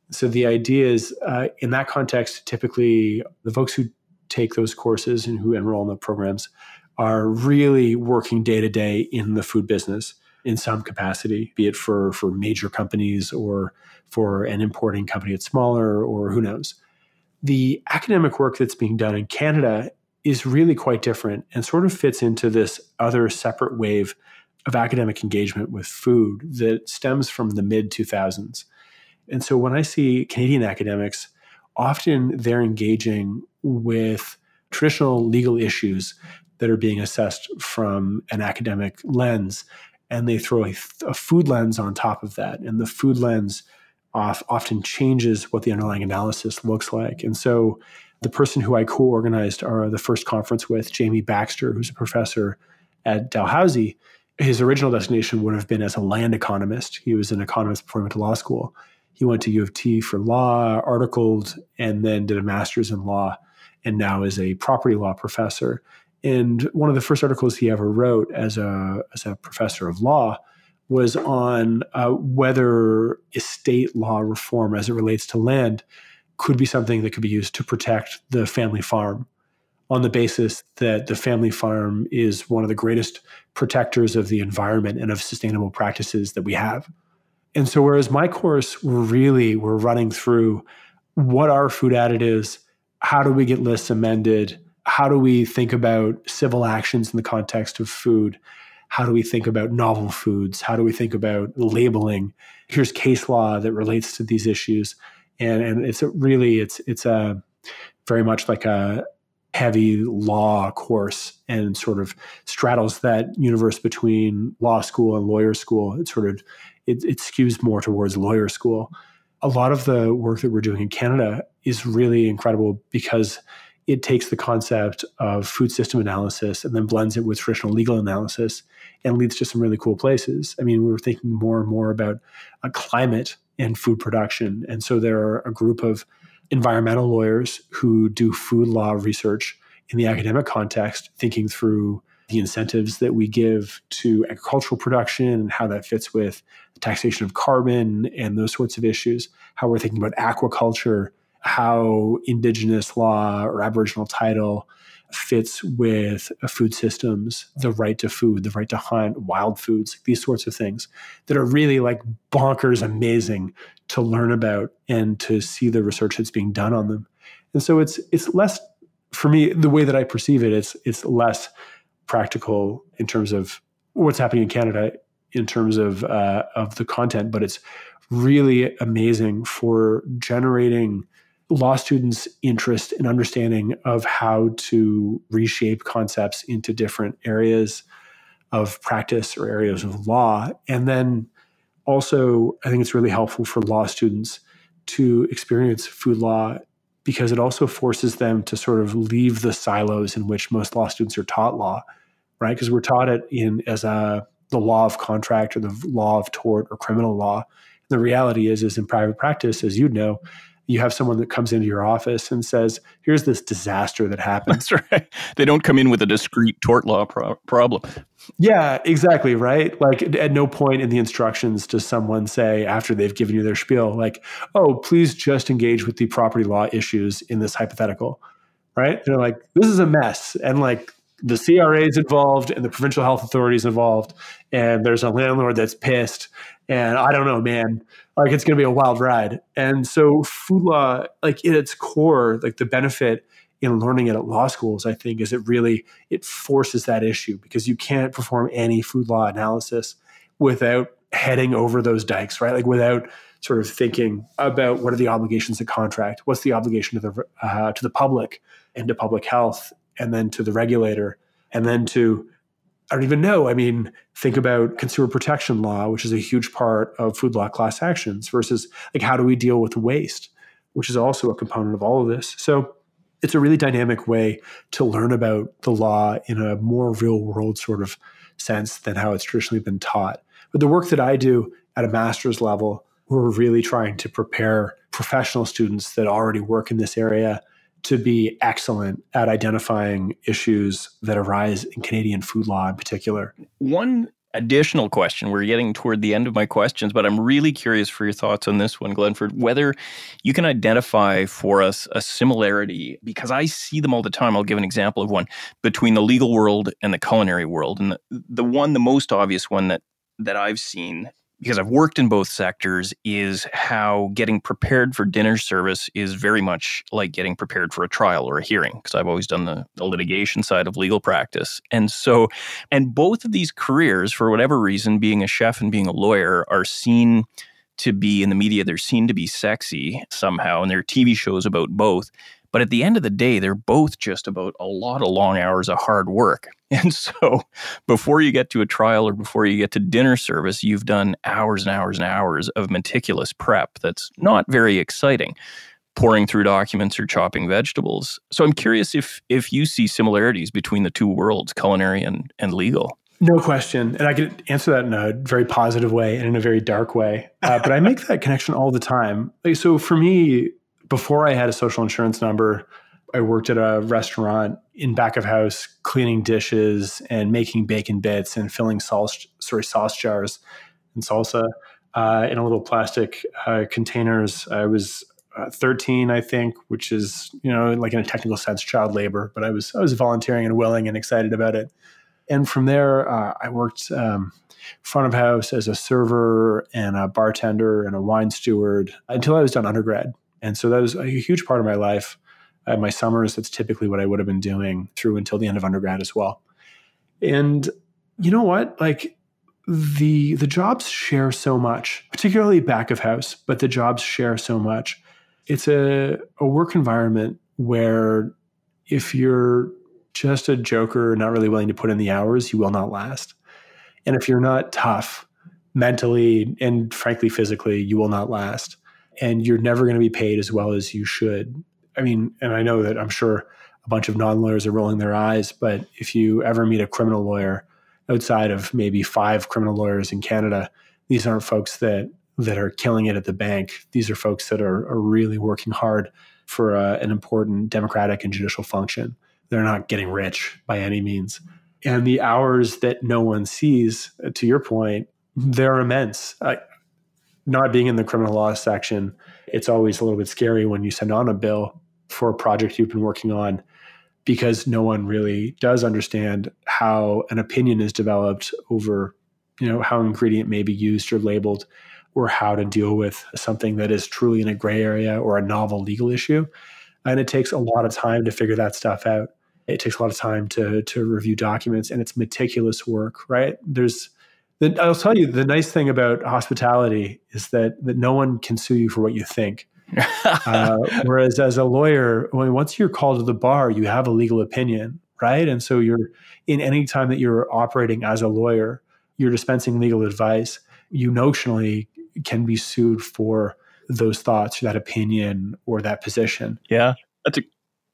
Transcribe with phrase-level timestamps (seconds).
[0.09, 3.85] So the idea is, uh, in that context, typically the folks who
[4.29, 6.49] take those courses and who enroll in the programs
[6.97, 10.15] are really working day to day in the food business
[10.45, 13.73] in some capacity, be it for for major companies or
[14.09, 16.75] for an importing company that's smaller or who knows.
[17.43, 19.91] The academic work that's being done in Canada
[20.23, 24.15] is really quite different and sort of fits into this other separate wave
[24.65, 28.65] of academic engagement with food that stems from the mid 2000s.
[29.29, 31.29] And so when I see Canadian academics,
[31.75, 34.37] often they're engaging with
[34.71, 36.15] traditional legal issues
[36.57, 39.63] that are being assessed from an academic lens
[40.09, 42.59] and they throw a, a, food lens on top of that.
[42.59, 43.63] And the food lens
[44.13, 47.23] off, often changes what the underlying analysis looks like.
[47.23, 47.79] And so
[48.21, 51.93] the person who I co organized our, the first conference with, Jamie Baxter, who's a
[51.93, 52.57] professor
[53.05, 53.97] at Dalhousie,
[54.37, 56.97] his original destination would have been as a land economist.
[56.97, 58.75] He was an economist before he went to law school.
[59.13, 63.03] He went to U of T for law, articled, and then did a master's in
[63.03, 63.35] law,
[63.83, 65.81] and now is a property law professor.
[66.27, 70.01] And one of the first articles he ever wrote as a, as a professor of
[70.01, 70.37] law
[70.89, 75.83] was on uh, whether estate law reform as it relates to land
[76.35, 79.25] could be something that could be used to protect the family farm
[79.89, 83.21] on the basis that the family farm is one of the greatest
[83.53, 86.89] protectors of the environment and of sustainable practices that we have.
[87.55, 90.65] And so, whereas my course really we're running through
[91.15, 92.59] what are food additives,
[92.99, 97.23] how do we get lists amended, how do we think about civil actions in the
[97.23, 98.39] context of food?
[98.87, 100.61] How do we think about novel foods?
[100.61, 102.33] How do we think about labeling?
[102.69, 104.95] Here's case law that relates to these issues,
[105.41, 107.43] and and it's really it's it's a
[108.07, 109.03] very much like a
[109.53, 112.15] heavy law course and sort of
[112.45, 115.99] straddles that universe between law school and lawyer school.
[115.99, 116.41] It sort of
[116.85, 118.89] it, it skews more towards lawyer school.
[119.41, 123.39] A lot of the work that we're doing in Canada is really incredible because
[123.87, 127.97] it takes the concept of food system analysis and then blends it with traditional legal
[127.97, 128.63] analysis
[129.05, 130.55] and leads to some really cool places.
[130.59, 132.19] I mean, we were thinking more and more about
[132.63, 134.65] a climate and food production.
[134.67, 136.05] And so there are a group of
[136.51, 139.57] environmental lawyers who do food law research
[139.89, 145.51] in the academic context, thinking through the incentives that we give to agricultural production and
[145.51, 146.43] how that fits with
[146.81, 151.09] taxation of carbon and those sorts of issues, how we're thinking about aquaculture,
[151.41, 154.67] how indigenous law or aboriginal title
[155.11, 160.21] fits with food systems, the right to food, the right to hunt, wild foods, these
[160.21, 160.87] sorts of things
[161.27, 163.53] that are really like bonkers amazing
[163.87, 167.07] to learn about and to see the research that's being done on them.
[167.53, 168.59] And so it's it's less
[169.11, 171.49] for me the way that I perceive it it's it's less
[172.05, 173.61] practical in terms of
[173.93, 174.91] what's happening in Canada
[175.33, 177.59] in terms of uh, of the content, but it's
[178.09, 181.05] really amazing for generating
[181.49, 187.83] law students' interest and understanding of how to reshape concepts into different areas
[188.51, 190.49] of practice or areas of law.
[190.67, 191.27] And then
[191.85, 194.41] also, I think it's really helpful for law students
[194.87, 196.57] to experience food law
[197.03, 200.89] because it also forces them to sort of leave the silos in which most law
[200.89, 201.81] students are taught law,
[202.39, 202.53] right?
[202.53, 206.31] Because we're taught it in as a the law of contract or the law of
[206.31, 207.43] tort or criminal law.
[207.89, 210.19] The reality is, is in private practice, as you know,
[210.67, 214.55] you have someone that comes into your office and says, "Here's this disaster that happened."
[214.55, 215.07] That's right.
[215.35, 217.81] They don't come in with a discrete tort law pro- problem.
[218.37, 219.33] Yeah, exactly.
[219.35, 219.79] Right.
[219.81, 223.55] Like at no point in the instructions does someone say after they've given you their
[223.55, 228.21] spiel, like, "Oh, please just engage with the property law issues in this hypothetical."
[228.75, 229.03] Right?
[229.05, 230.91] They're like, "This is a mess," and like
[231.23, 234.13] the CRA is involved and the provincial health authorities involved,
[234.51, 236.27] and there's a landlord that's pissed,
[236.69, 237.83] and I don't know, man,
[238.17, 239.39] like it's going to be a wild ride.
[239.55, 243.25] And so, food law, like in its core, like the benefit
[243.61, 247.37] in learning it at law schools, I think, is it really it forces that issue
[247.37, 249.95] because you can't perform any food law analysis
[250.39, 252.53] without heading over those dikes, right?
[252.53, 253.07] Like without
[253.41, 257.23] sort of thinking about what are the obligations of contract, what's the obligation to the
[257.41, 258.41] uh, to the public
[258.75, 261.17] and to public health, and then to the regulator,
[261.51, 262.27] and then to
[262.89, 263.49] I don't even know.
[263.49, 267.49] I mean, think about consumer protection law, which is a huge part of food law
[267.49, 270.29] class actions, versus like how do we deal with waste,
[270.73, 272.35] which is also a component of all of this.
[272.37, 272.75] So
[273.21, 274.39] it's a really dynamic way
[274.71, 277.97] to learn about the law in a more real world sort of
[278.37, 280.21] sense than how it's traditionally been taught.
[280.51, 284.75] But the work that I do at a master's level, we're really trying to prepare
[284.91, 287.41] professional students that already work in this area
[287.87, 293.33] to be excellent at identifying issues that arise in Canadian food law in particular.
[293.59, 295.31] One additional question.
[295.31, 298.45] We're getting toward the end of my questions, but I'm really curious for your thoughts
[298.45, 299.73] on this one, Glenford, whether
[300.21, 304.35] you can identify for us a similarity, because I see them all the time.
[304.35, 305.25] I'll give an example of one
[305.63, 307.79] between the legal world and the culinary world.
[307.79, 309.81] And the, the one, the most obvious one that
[310.19, 315.37] that I've seen because I've worked in both sectors, is how getting prepared for dinner
[315.37, 319.07] service is very much like getting prepared for a trial or a hearing, because I've
[319.07, 321.61] always done the, the, litigation side of legal practice.
[321.71, 322.27] And so,
[322.71, 326.45] and both of these careers, for whatever reason, being a chef and being a lawyer,
[326.49, 327.25] are seen
[327.77, 331.15] to be in the media, they're seen to be sexy somehow, and there are TV
[331.15, 332.09] shows about both.
[332.57, 335.37] But at the end of the day, they're both just about a lot of long
[335.37, 336.47] hours of hard work.
[336.71, 337.43] And so
[337.87, 341.15] before you get to a trial or before you get to dinner service, you've done
[341.23, 345.35] hours and hours and hours of meticulous prep that's not very exciting
[345.95, 348.19] pouring through documents or chopping vegetables.
[348.31, 352.53] So I'm curious if if you see similarities between the two worlds, culinary and, and
[352.53, 352.97] legal.
[353.19, 353.95] No question.
[353.95, 356.95] And I can answer that in a very positive way and in a very dark
[356.95, 357.29] way.
[357.43, 359.31] Uh, but I make that connection all the time.
[359.45, 360.49] Like, so for me,
[360.87, 362.67] before I had a social insurance number,
[363.13, 368.35] I worked at a restaurant in back of house, cleaning dishes and making bacon bits
[368.37, 370.39] and filling sauce, sorry, sauce jars
[370.93, 371.47] and salsa
[371.93, 374.47] uh, in a little plastic uh, containers.
[374.49, 375.03] I was
[375.37, 379.31] uh, 13, I think, which is you know like in a technical sense child labor,
[379.33, 381.71] but I was I was volunteering and willing and excited about it.
[382.29, 384.33] And from there, uh, I worked um,
[384.81, 389.41] front of house as a server and a bartender and a wine steward until I
[389.41, 390.13] was done undergrad.
[390.41, 392.17] And so that was a huge part of my life.
[392.65, 395.55] At my summers, that's typically what I would have been doing through until the end
[395.55, 396.41] of undergrad as well.
[397.21, 397.69] And
[398.19, 398.79] you know what?
[398.81, 399.17] Like
[399.67, 404.59] the the jobs share so much, particularly back of house, but the jobs share so
[404.59, 405.01] much.
[405.45, 408.33] It's a, a work environment where
[408.87, 409.71] if you're
[410.13, 413.33] just a joker, not really willing to put in the hours, you will not last.
[414.05, 415.25] And if you're not tough
[415.73, 418.77] mentally and frankly physically, you will not last
[419.21, 421.63] and you're never going to be paid as well as you should.
[421.97, 423.47] I mean, and I know that I'm sure
[423.85, 426.87] a bunch of non lawyers are rolling their eyes, but if you ever meet a
[426.87, 427.65] criminal lawyer
[428.09, 430.69] outside of maybe five criminal lawyers in Canada,
[431.07, 433.87] these aren't folks that that are killing it at the bank.
[433.91, 436.11] These are folks that are, are really working hard
[436.45, 439.15] for uh, an important democratic and judicial function.
[439.49, 441.41] They're not getting rich by any means.
[441.83, 446.35] And the hours that no one sees, to your point, they're immense.
[447.47, 449.15] Not being in the criminal law section,
[449.47, 452.77] it's always a little bit scary when you send on a bill for a project
[452.77, 453.63] you've been working on
[454.25, 459.15] because no one really does understand how an opinion is developed over
[459.59, 461.65] you know how ingredient may be used or labeled
[462.13, 465.41] or how to deal with something that is truly in a gray area or a
[465.41, 466.45] novel legal issue.
[467.05, 469.29] And it takes a lot of time to figure that stuff out.
[469.67, 473.57] It takes a lot of time to to review documents and it's meticulous work right?
[473.65, 474.09] There's
[474.61, 478.75] I'll tell you the nice thing about hospitality is that that no one can sue
[478.75, 479.67] you for what you think
[480.45, 484.11] uh, whereas as a lawyer, when once you're called to the bar, you have a
[484.11, 485.47] legal opinion, right?
[485.47, 486.11] And so you're
[486.45, 488.81] in any time that you're operating as a lawyer,
[489.17, 490.59] you're dispensing legal advice.
[490.89, 491.87] You notionally
[492.25, 493.55] can be sued for
[493.89, 496.59] those thoughts, or that opinion, or that position.
[496.69, 497.41] Yeah, that's a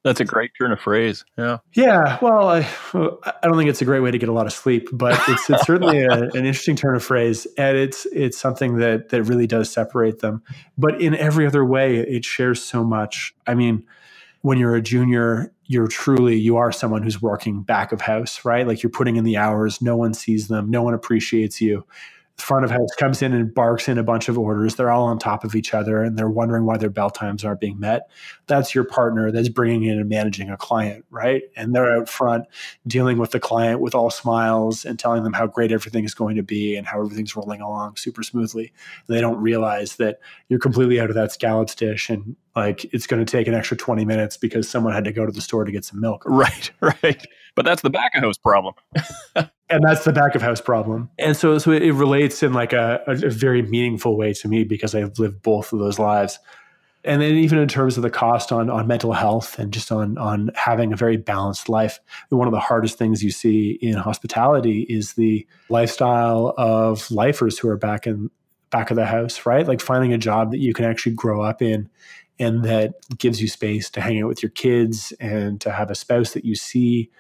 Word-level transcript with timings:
that's 0.03 0.19
a 0.19 0.25
great 0.25 0.51
turn 0.57 0.71
of 0.71 0.79
phrase. 0.79 1.23
Yeah. 1.37 1.59
Yeah. 1.73 2.17
Well, 2.21 2.49
I, 2.49 2.67
I 2.93 3.47
don't 3.47 3.57
think 3.57 3.69
it's 3.69 3.81
a 3.81 3.85
great 3.85 4.01
way 4.01 4.11
to 4.11 4.17
get 4.17 4.29
a 4.29 4.33
lot 4.33 4.45
of 4.45 4.53
sleep, 4.53 4.89
but 4.91 5.19
it's, 5.29 5.49
it's 5.49 5.65
certainly 5.65 6.01
a, 6.01 6.09
an 6.33 6.45
interesting 6.45 6.75
turn 6.75 6.95
of 6.95 7.03
phrase, 7.03 7.47
and 7.57 7.77
it's 7.77 8.05
it's 8.07 8.37
something 8.37 8.77
that 8.77 9.09
that 9.09 9.23
really 9.23 9.47
does 9.47 9.69
separate 9.69 10.19
them. 10.19 10.43
But 10.77 11.01
in 11.01 11.15
every 11.15 11.47
other 11.47 11.63
way, 11.63 11.97
it 11.97 12.25
shares 12.25 12.61
so 12.61 12.83
much. 12.83 13.33
I 13.47 13.55
mean, 13.55 13.85
when 14.41 14.57
you're 14.57 14.75
a 14.75 14.81
junior, 14.81 15.53
you're 15.67 15.87
truly 15.87 16.35
you 16.35 16.57
are 16.57 16.71
someone 16.71 17.01
who's 17.01 17.21
working 17.21 17.63
back 17.63 17.93
of 17.93 18.01
house, 18.01 18.43
right? 18.43 18.67
Like 18.67 18.83
you're 18.83 18.89
putting 18.89 19.15
in 19.15 19.23
the 19.23 19.37
hours. 19.37 19.81
No 19.81 19.95
one 19.95 20.13
sees 20.13 20.49
them. 20.49 20.69
No 20.69 20.83
one 20.83 20.93
appreciates 20.93 21.61
you 21.61 21.85
front 22.37 22.65
of 22.65 22.71
house 22.71 22.89
comes 22.97 23.21
in 23.21 23.31
and 23.31 23.53
barks 23.53 23.87
in 23.87 23.97
a 23.97 24.03
bunch 24.03 24.27
of 24.27 24.37
orders. 24.37 24.75
They're 24.75 24.89
all 24.89 25.05
on 25.05 25.19
top 25.19 25.43
of 25.43 25.55
each 25.55 25.73
other 25.73 26.01
and 26.01 26.17
they're 26.17 26.29
wondering 26.29 26.65
why 26.65 26.77
their 26.77 26.89
bell 26.89 27.09
times 27.09 27.45
aren't 27.45 27.59
being 27.59 27.79
met. 27.79 28.09
That's 28.47 28.73
your 28.73 28.83
partner 28.83 29.31
that's 29.31 29.49
bringing 29.49 29.83
in 29.83 29.99
and 29.99 30.09
managing 30.09 30.49
a 30.49 30.57
client, 30.57 31.05
right? 31.11 31.43
And 31.55 31.75
they're 31.75 31.95
out 31.95 32.09
front 32.09 32.45
dealing 32.87 33.19
with 33.19 33.31
the 33.31 33.39
client 33.39 33.81
with 33.81 33.93
all 33.93 34.09
smiles 34.09 34.83
and 34.83 34.97
telling 34.97 35.23
them 35.23 35.33
how 35.33 35.45
great 35.45 35.71
everything 35.71 36.05
is 36.05 36.15
going 36.15 36.35
to 36.35 36.43
be 36.43 36.75
and 36.75 36.87
how 36.87 37.01
everything's 37.01 37.35
rolling 37.35 37.61
along 37.61 37.97
super 37.97 38.23
smoothly. 38.23 38.73
They 39.07 39.21
don't 39.21 39.39
realize 39.39 39.97
that 39.97 40.19
you're 40.49 40.59
completely 40.59 40.99
out 40.99 41.09
of 41.09 41.15
that 41.15 41.31
scallops 41.31 41.75
dish 41.75 42.09
and 42.09 42.35
like 42.55 42.85
it's 42.93 43.07
going 43.07 43.23
to 43.23 43.31
take 43.31 43.47
an 43.47 43.53
extra 43.53 43.77
20 43.77 44.05
minutes 44.05 44.37
because 44.37 44.67
someone 44.67 44.93
had 44.93 45.05
to 45.05 45.11
go 45.11 45.25
to 45.25 45.31
the 45.31 45.41
store 45.41 45.65
to 45.65 45.71
get 45.71 45.85
some 45.85 45.99
milk. 45.99 46.23
Right, 46.25 46.71
right. 46.81 47.25
But 47.55 47.65
that's 47.65 47.81
the 47.81 47.89
back 47.89 48.15
of 48.15 48.23
house 48.23 48.37
problem. 48.37 48.73
and 49.35 49.83
that's 49.83 50.03
the 50.03 50.13
back 50.13 50.35
of 50.35 50.41
house 50.41 50.61
problem. 50.61 51.09
And 51.19 51.37
so, 51.37 51.57
so 51.57 51.71
it 51.71 51.91
relates 51.91 52.43
in 52.43 52.53
like 52.53 52.73
a, 52.73 53.01
a, 53.07 53.29
very 53.29 53.61
meaningful 53.61 54.17
way 54.17 54.33
to 54.33 54.47
me 54.47 54.63
because 54.63 54.95
I've 54.95 55.19
lived 55.19 55.41
both 55.43 55.71
of 55.71 55.79
those 55.79 55.99
lives. 55.99 56.39
And 57.05 57.21
then 57.21 57.33
even 57.33 57.59
in 57.59 57.67
terms 57.67 57.97
of 57.97 58.03
the 58.03 58.09
cost 58.09 58.51
on, 58.51 58.69
on 58.69 58.87
mental 58.87 59.13
health 59.13 59.59
and 59.59 59.73
just 59.73 59.91
on, 59.91 60.17
on 60.17 60.51
having 60.55 60.93
a 60.93 60.95
very 60.95 61.17
balanced 61.17 61.67
life, 61.67 61.99
one 62.29 62.47
of 62.47 62.53
the 62.53 62.59
hardest 62.59 62.97
things 62.97 63.21
you 63.21 63.31
see 63.31 63.77
in 63.81 63.95
hospitality 63.95 64.85
is 64.89 65.13
the 65.13 65.45
lifestyle 65.69 66.53
of 66.57 67.11
lifers 67.11 67.59
who 67.59 67.67
are 67.67 67.77
back 67.77 68.07
in 68.07 68.29
back 68.69 68.89
of 68.89 68.95
the 68.95 69.05
house, 69.05 69.45
right? 69.45 69.67
Like 69.67 69.81
finding 69.81 70.13
a 70.13 70.17
job 70.17 70.49
that 70.51 70.57
you 70.57 70.73
can 70.73 70.85
actually 70.85 71.13
grow 71.13 71.43
up 71.43 71.61
in 71.61 71.89
and 72.39 72.63
that 72.65 72.95
gives 73.17 73.41
you 73.41 73.47
space 73.47 73.89
to 73.91 74.01
hang 74.01 74.21
out 74.21 74.27
with 74.27 74.41
your 74.41 74.49
kids 74.49 75.13
and 75.19 75.61
to 75.61 75.71
have 75.71 75.91
a 75.91 75.95
spouse 75.95 76.33
that 76.33 76.43
you 76.43 76.55
see 76.55 77.11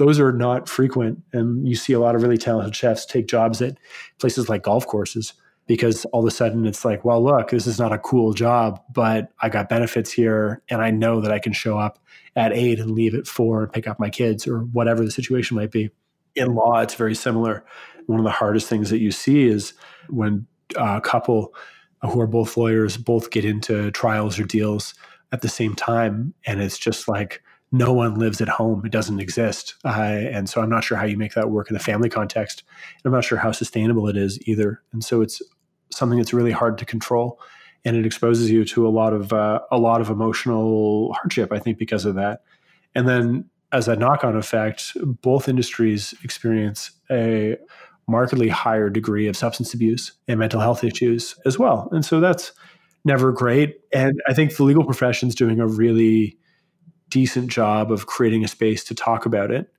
those 0.00 0.18
are 0.18 0.32
not 0.32 0.66
frequent. 0.66 1.22
And 1.34 1.68
you 1.68 1.76
see 1.76 1.92
a 1.92 2.00
lot 2.00 2.14
of 2.14 2.22
really 2.22 2.38
talented 2.38 2.74
chefs 2.74 3.04
take 3.04 3.26
jobs 3.26 3.60
at 3.60 3.76
places 4.18 4.48
like 4.48 4.62
golf 4.62 4.86
courses 4.86 5.34
because 5.66 6.06
all 6.06 6.22
of 6.22 6.26
a 6.26 6.30
sudden 6.30 6.64
it's 6.64 6.86
like, 6.86 7.04
well, 7.04 7.22
look, 7.22 7.50
this 7.50 7.66
is 7.66 7.78
not 7.78 7.92
a 7.92 7.98
cool 7.98 8.32
job, 8.32 8.82
but 8.90 9.30
I 9.42 9.50
got 9.50 9.68
benefits 9.68 10.10
here 10.10 10.62
and 10.70 10.80
I 10.80 10.90
know 10.90 11.20
that 11.20 11.30
I 11.30 11.38
can 11.38 11.52
show 11.52 11.78
up 11.78 11.98
at 12.34 12.54
eight 12.54 12.80
and 12.80 12.92
leave 12.92 13.14
at 13.14 13.26
four 13.26 13.64
and 13.64 13.72
pick 13.74 13.86
up 13.86 14.00
my 14.00 14.08
kids 14.08 14.48
or 14.48 14.60
whatever 14.60 15.04
the 15.04 15.10
situation 15.10 15.58
might 15.58 15.70
be. 15.70 15.90
In 16.34 16.54
law, 16.54 16.80
it's 16.80 16.94
very 16.94 17.14
similar. 17.14 17.62
One 18.06 18.20
of 18.20 18.24
the 18.24 18.30
hardest 18.30 18.68
things 18.68 18.88
that 18.88 19.00
you 19.00 19.12
see 19.12 19.48
is 19.48 19.74
when 20.08 20.46
a 20.76 21.02
couple 21.02 21.54
who 22.00 22.18
are 22.22 22.26
both 22.26 22.56
lawyers 22.56 22.96
both 22.96 23.30
get 23.30 23.44
into 23.44 23.90
trials 23.90 24.38
or 24.38 24.44
deals 24.44 24.94
at 25.30 25.42
the 25.42 25.48
same 25.48 25.74
time. 25.74 26.32
And 26.46 26.62
it's 26.62 26.78
just 26.78 27.06
like, 27.06 27.42
no 27.72 27.92
one 27.92 28.14
lives 28.14 28.40
at 28.40 28.48
home. 28.48 28.84
It 28.84 28.92
doesn't 28.92 29.20
exist. 29.20 29.76
Uh, 29.84 29.90
and 29.90 30.48
so 30.48 30.60
I'm 30.60 30.70
not 30.70 30.82
sure 30.82 30.98
how 30.98 31.04
you 31.04 31.16
make 31.16 31.34
that 31.34 31.50
work 31.50 31.70
in 31.70 31.76
a 31.76 31.80
family 31.80 32.08
context. 32.08 32.64
I'm 33.04 33.12
not 33.12 33.24
sure 33.24 33.38
how 33.38 33.52
sustainable 33.52 34.08
it 34.08 34.16
is 34.16 34.40
either. 34.48 34.82
And 34.92 35.04
so 35.04 35.22
it's 35.22 35.40
something 35.90 36.18
that's 36.18 36.32
really 36.32 36.50
hard 36.50 36.78
to 36.78 36.84
control. 36.84 37.40
And 37.84 37.96
it 37.96 38.04
exposes 38.04 38.50
you 38.50 38.64
to 38.66 38.86
a 38.86 38.90
lot 38.90 39.12
of 39.12 39.32
uh, 39.32 39.60
a 39.70 39.78
lot 39.78 40.00
of 40.00 40.10
emotional 40.10 41.14
hardship, 41.14 41.52
I 41.52 41.58
think, 41.58 41.78
because 41.78 42.04
of 42.04 42.14
that. 42.16 42.42
And 42.94 43.08
then, 43.08 43.48
as 43.72 43.88
a 43.88 43.96
knock-on 43.96 44.36
effect, 44.36 44.92
both 45.22 45.48
industries 45.48 46.12
experience 46.24 46.90
a 47.10 47.56
markedly 48.08 48.48
higher 48.48 48.90
degree 48.90 49.28
of 49.28 49.36
substance 49.36 49.72
abuse 49.72 50.12
and 50.26 50.40
mental 50.40 50.60
health 50.60 50.82
issues 50.82 51.36
as 51.46 51.58
well. 51.58 51.88
And 51.92 52.04
so 52.04 52.20
that's 52.20 52.52
never 53.04 53.32
great. 53.32 53.80
And 53.92 54.20
I 54.26 54.34
think 54.34 54.56
the 54.56 54.64
legal 54.64 54.84
profession 54.84 55.28
is 55.28 55.34
doing 55.34 55.60
a 55.60 55.66
really 55.66 56.36
decent 57.10 57.50
job 57.50 57.92
of 57.92 58.06
creating 58.06 58.44
a 58.44 58.48
space 58.48 58.84
to 58.84 58.94
talk 58.94 59.26
about 59.26 59.50
it. 59.50 59.70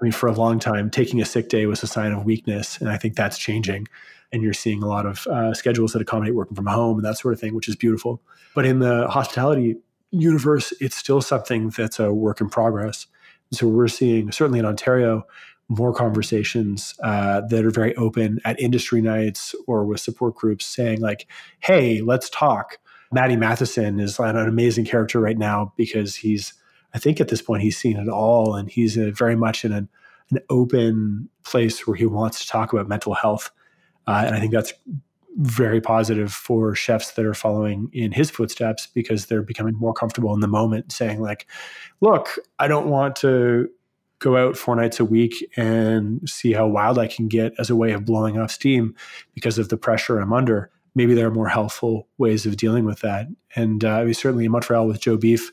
I 0.00 0.04
mean, 0.04 0.12
for 0.12 0.28
a 0.28 0.32
long 0.32 0.58
time, 0.58 0.90
taking 0.90 1.20
a 1.20 1.24
sick 1.24 1.48
day 1.48 1.66
was 1.66 1.82
a 1.82 1.86
sign 1.86 2.12
of 2.12 2.24
weakness, 2.24 2.78
and 2.78 2.90
I 2.90 2.98
think 2.98 3.16
that's 3.16 3.38
changing. 3.38 3.88
And 4.32 4.42
you're 4.42 4.52
seeing 4.52 4.82
a 4.82 4.86
lot 4.86 5.06
of 5.06 5.26
uh, 5.28 5.54
schedules 5.54 5.92
that 5.92 6.02
accommodate 6.02 6.34
working 6.34 6.56
from 6.56 6.66
home 6.66 6.98
and 6.98 7.04
that 7.04 7.16
sort 7.16 7.32
of 7.32 7.40
thing, 7.40 7.54
which 7.54 7.68
is 7.68 7.76
beautiful. 7.76 8.20
But 8.54 8.66
in 8.66 8.80
the 8.80 9.06
hospitality 9.08 9.76
universe, 10.10 10.72
it's 10.80 10.96
still 10.96 11.20
something 11.20 11.70
that's 11.70 11.98
a 11.98 12.12
work 12.12 12.40
in 12.40 12.48
progress. 12.48 13.06
So 13.52 13.68
we're 13.68 13.88
seeing, 13.88 14.32
certainly 14.32 14.58
in 14.58 14.64
Ontario, 14.66 15.26
more 15.68 15.92
conversations 15.92 16.94
uh, 17.02 17.42
that 17.48 17.64
are 17.64 17.70
very 17.70 17.94
open 17.96 18.40
at 18.44 18.58
industry 18.60 19.00
nights 19.00 19.54
or 19.66 19.84
with 19.84 20.00
support 20.00 20.34
groups 20.34 20.66
saying, 20.66 21.00
like, 21.00 21.26
hey, 21.60 22.00
let's 22.00 22.30
talk. 22.30 22.78
Matty 23.12 23.36
Matheson 23.36 24.00
is 24.00 24.18
an 24.18 24.36
amazing 24.36 24.84
character 24.84 25.20
right 25.20 25.38
now 25.38 25.72
because 25.76 26.16
he's 26.16 26.52
I 26.96 26.98
think 26.98 27.20
at 27.20 27.28
this 27.28 27.42
point 27.42 27.62
he's 27.62 27.76
seen 27.76 27.98
it 27.98 28.08
all, 28.08 28.54
and 28.54 28.70
he's 28.70 28.96
a, 28.96 29.10
very 29.10 29.36
much 29.36 29.66
in 29.66 29.72
an, 29.72 29.88
an, 30.30 30.38
open 30.48 31.28
place 31.44 31.86
where 31.86 31.94
he 31.94 32.06
wants 32.06 32.40
to 32.40 32.48
talk 32.48 32.72
about 32.72 32.88
mental 32.88 33.12
health, 33.12 33.50
uh, 34.06 34.22
and 34.24 34.34
I 34.34 34.40
think 34.40 34.50
that's 34.50 34.72
very 35.36 35.82
positive 35.82 36.32
for 36.32 36.74
chefs 36.74 37.12
that 37.12 37.26
are 37.26 37.34
following 37.34 37.90
in 37.92 38.12
his 38.12 38.30
footsteps 38.30 38.86
because 38.86 39.26
they're 39.26 39.42
becoming 39.42 39.74
more 39.74 39.92
comfortable 39.92 40.32
in 40.32 40.40
the 40.40 40.48
moment, 40.48 40.90
saying 40.90 41.20
like, 41.20 41.46
"Look, 42.00 42.38
I 42.58 42.66
don't 42.66 42.88
want 42.88 43.16
to." 43.16 43.70
Go 44.18 44.38
out 44.38 44.56
four 44.56 44.74
nights 44.74 44.98
a 44.98 45.04
week 45.04 45.46
and 45.58 46.26
see 46.26 46.54
how 46.54 46.66
wild 46.66 46.98
I 46.98 47.06
can 47.06 47.28
get 47.28 47.52
as 47.58 47.68
a 47.68 47.76
way 47.76 47.92
of 47.92 48.06
blowing 48.06 48.38
off 48.38 48.50
steam 48.50 48.94
because 49.34 49.58
of 49.58 49.68
the 49.68 49.76
pressure 49.76 50.18
I'm 50.18 50.32
under 50.32 50.70
maybe 50.96 51.12
there 51.12 51.26
are 51.28 51.30
more 51.30 51.48
helpful 51.48 52.08
ways 52.18 52.46
of 52.46 52.56
dealing 52.56 52.84
with 52.84 53.00
that. 53.00 53.28
And 53.54 53.84
uh, 53.84 53.98
I 53.98 54.04
mean, 54.04 54.14
certainly 54.14 54.46
in 54.46 54.50
Montreal 54.50 54.88
with 54.88 54.98
Joe 54.98 55.18
Beef, 55.18 55.52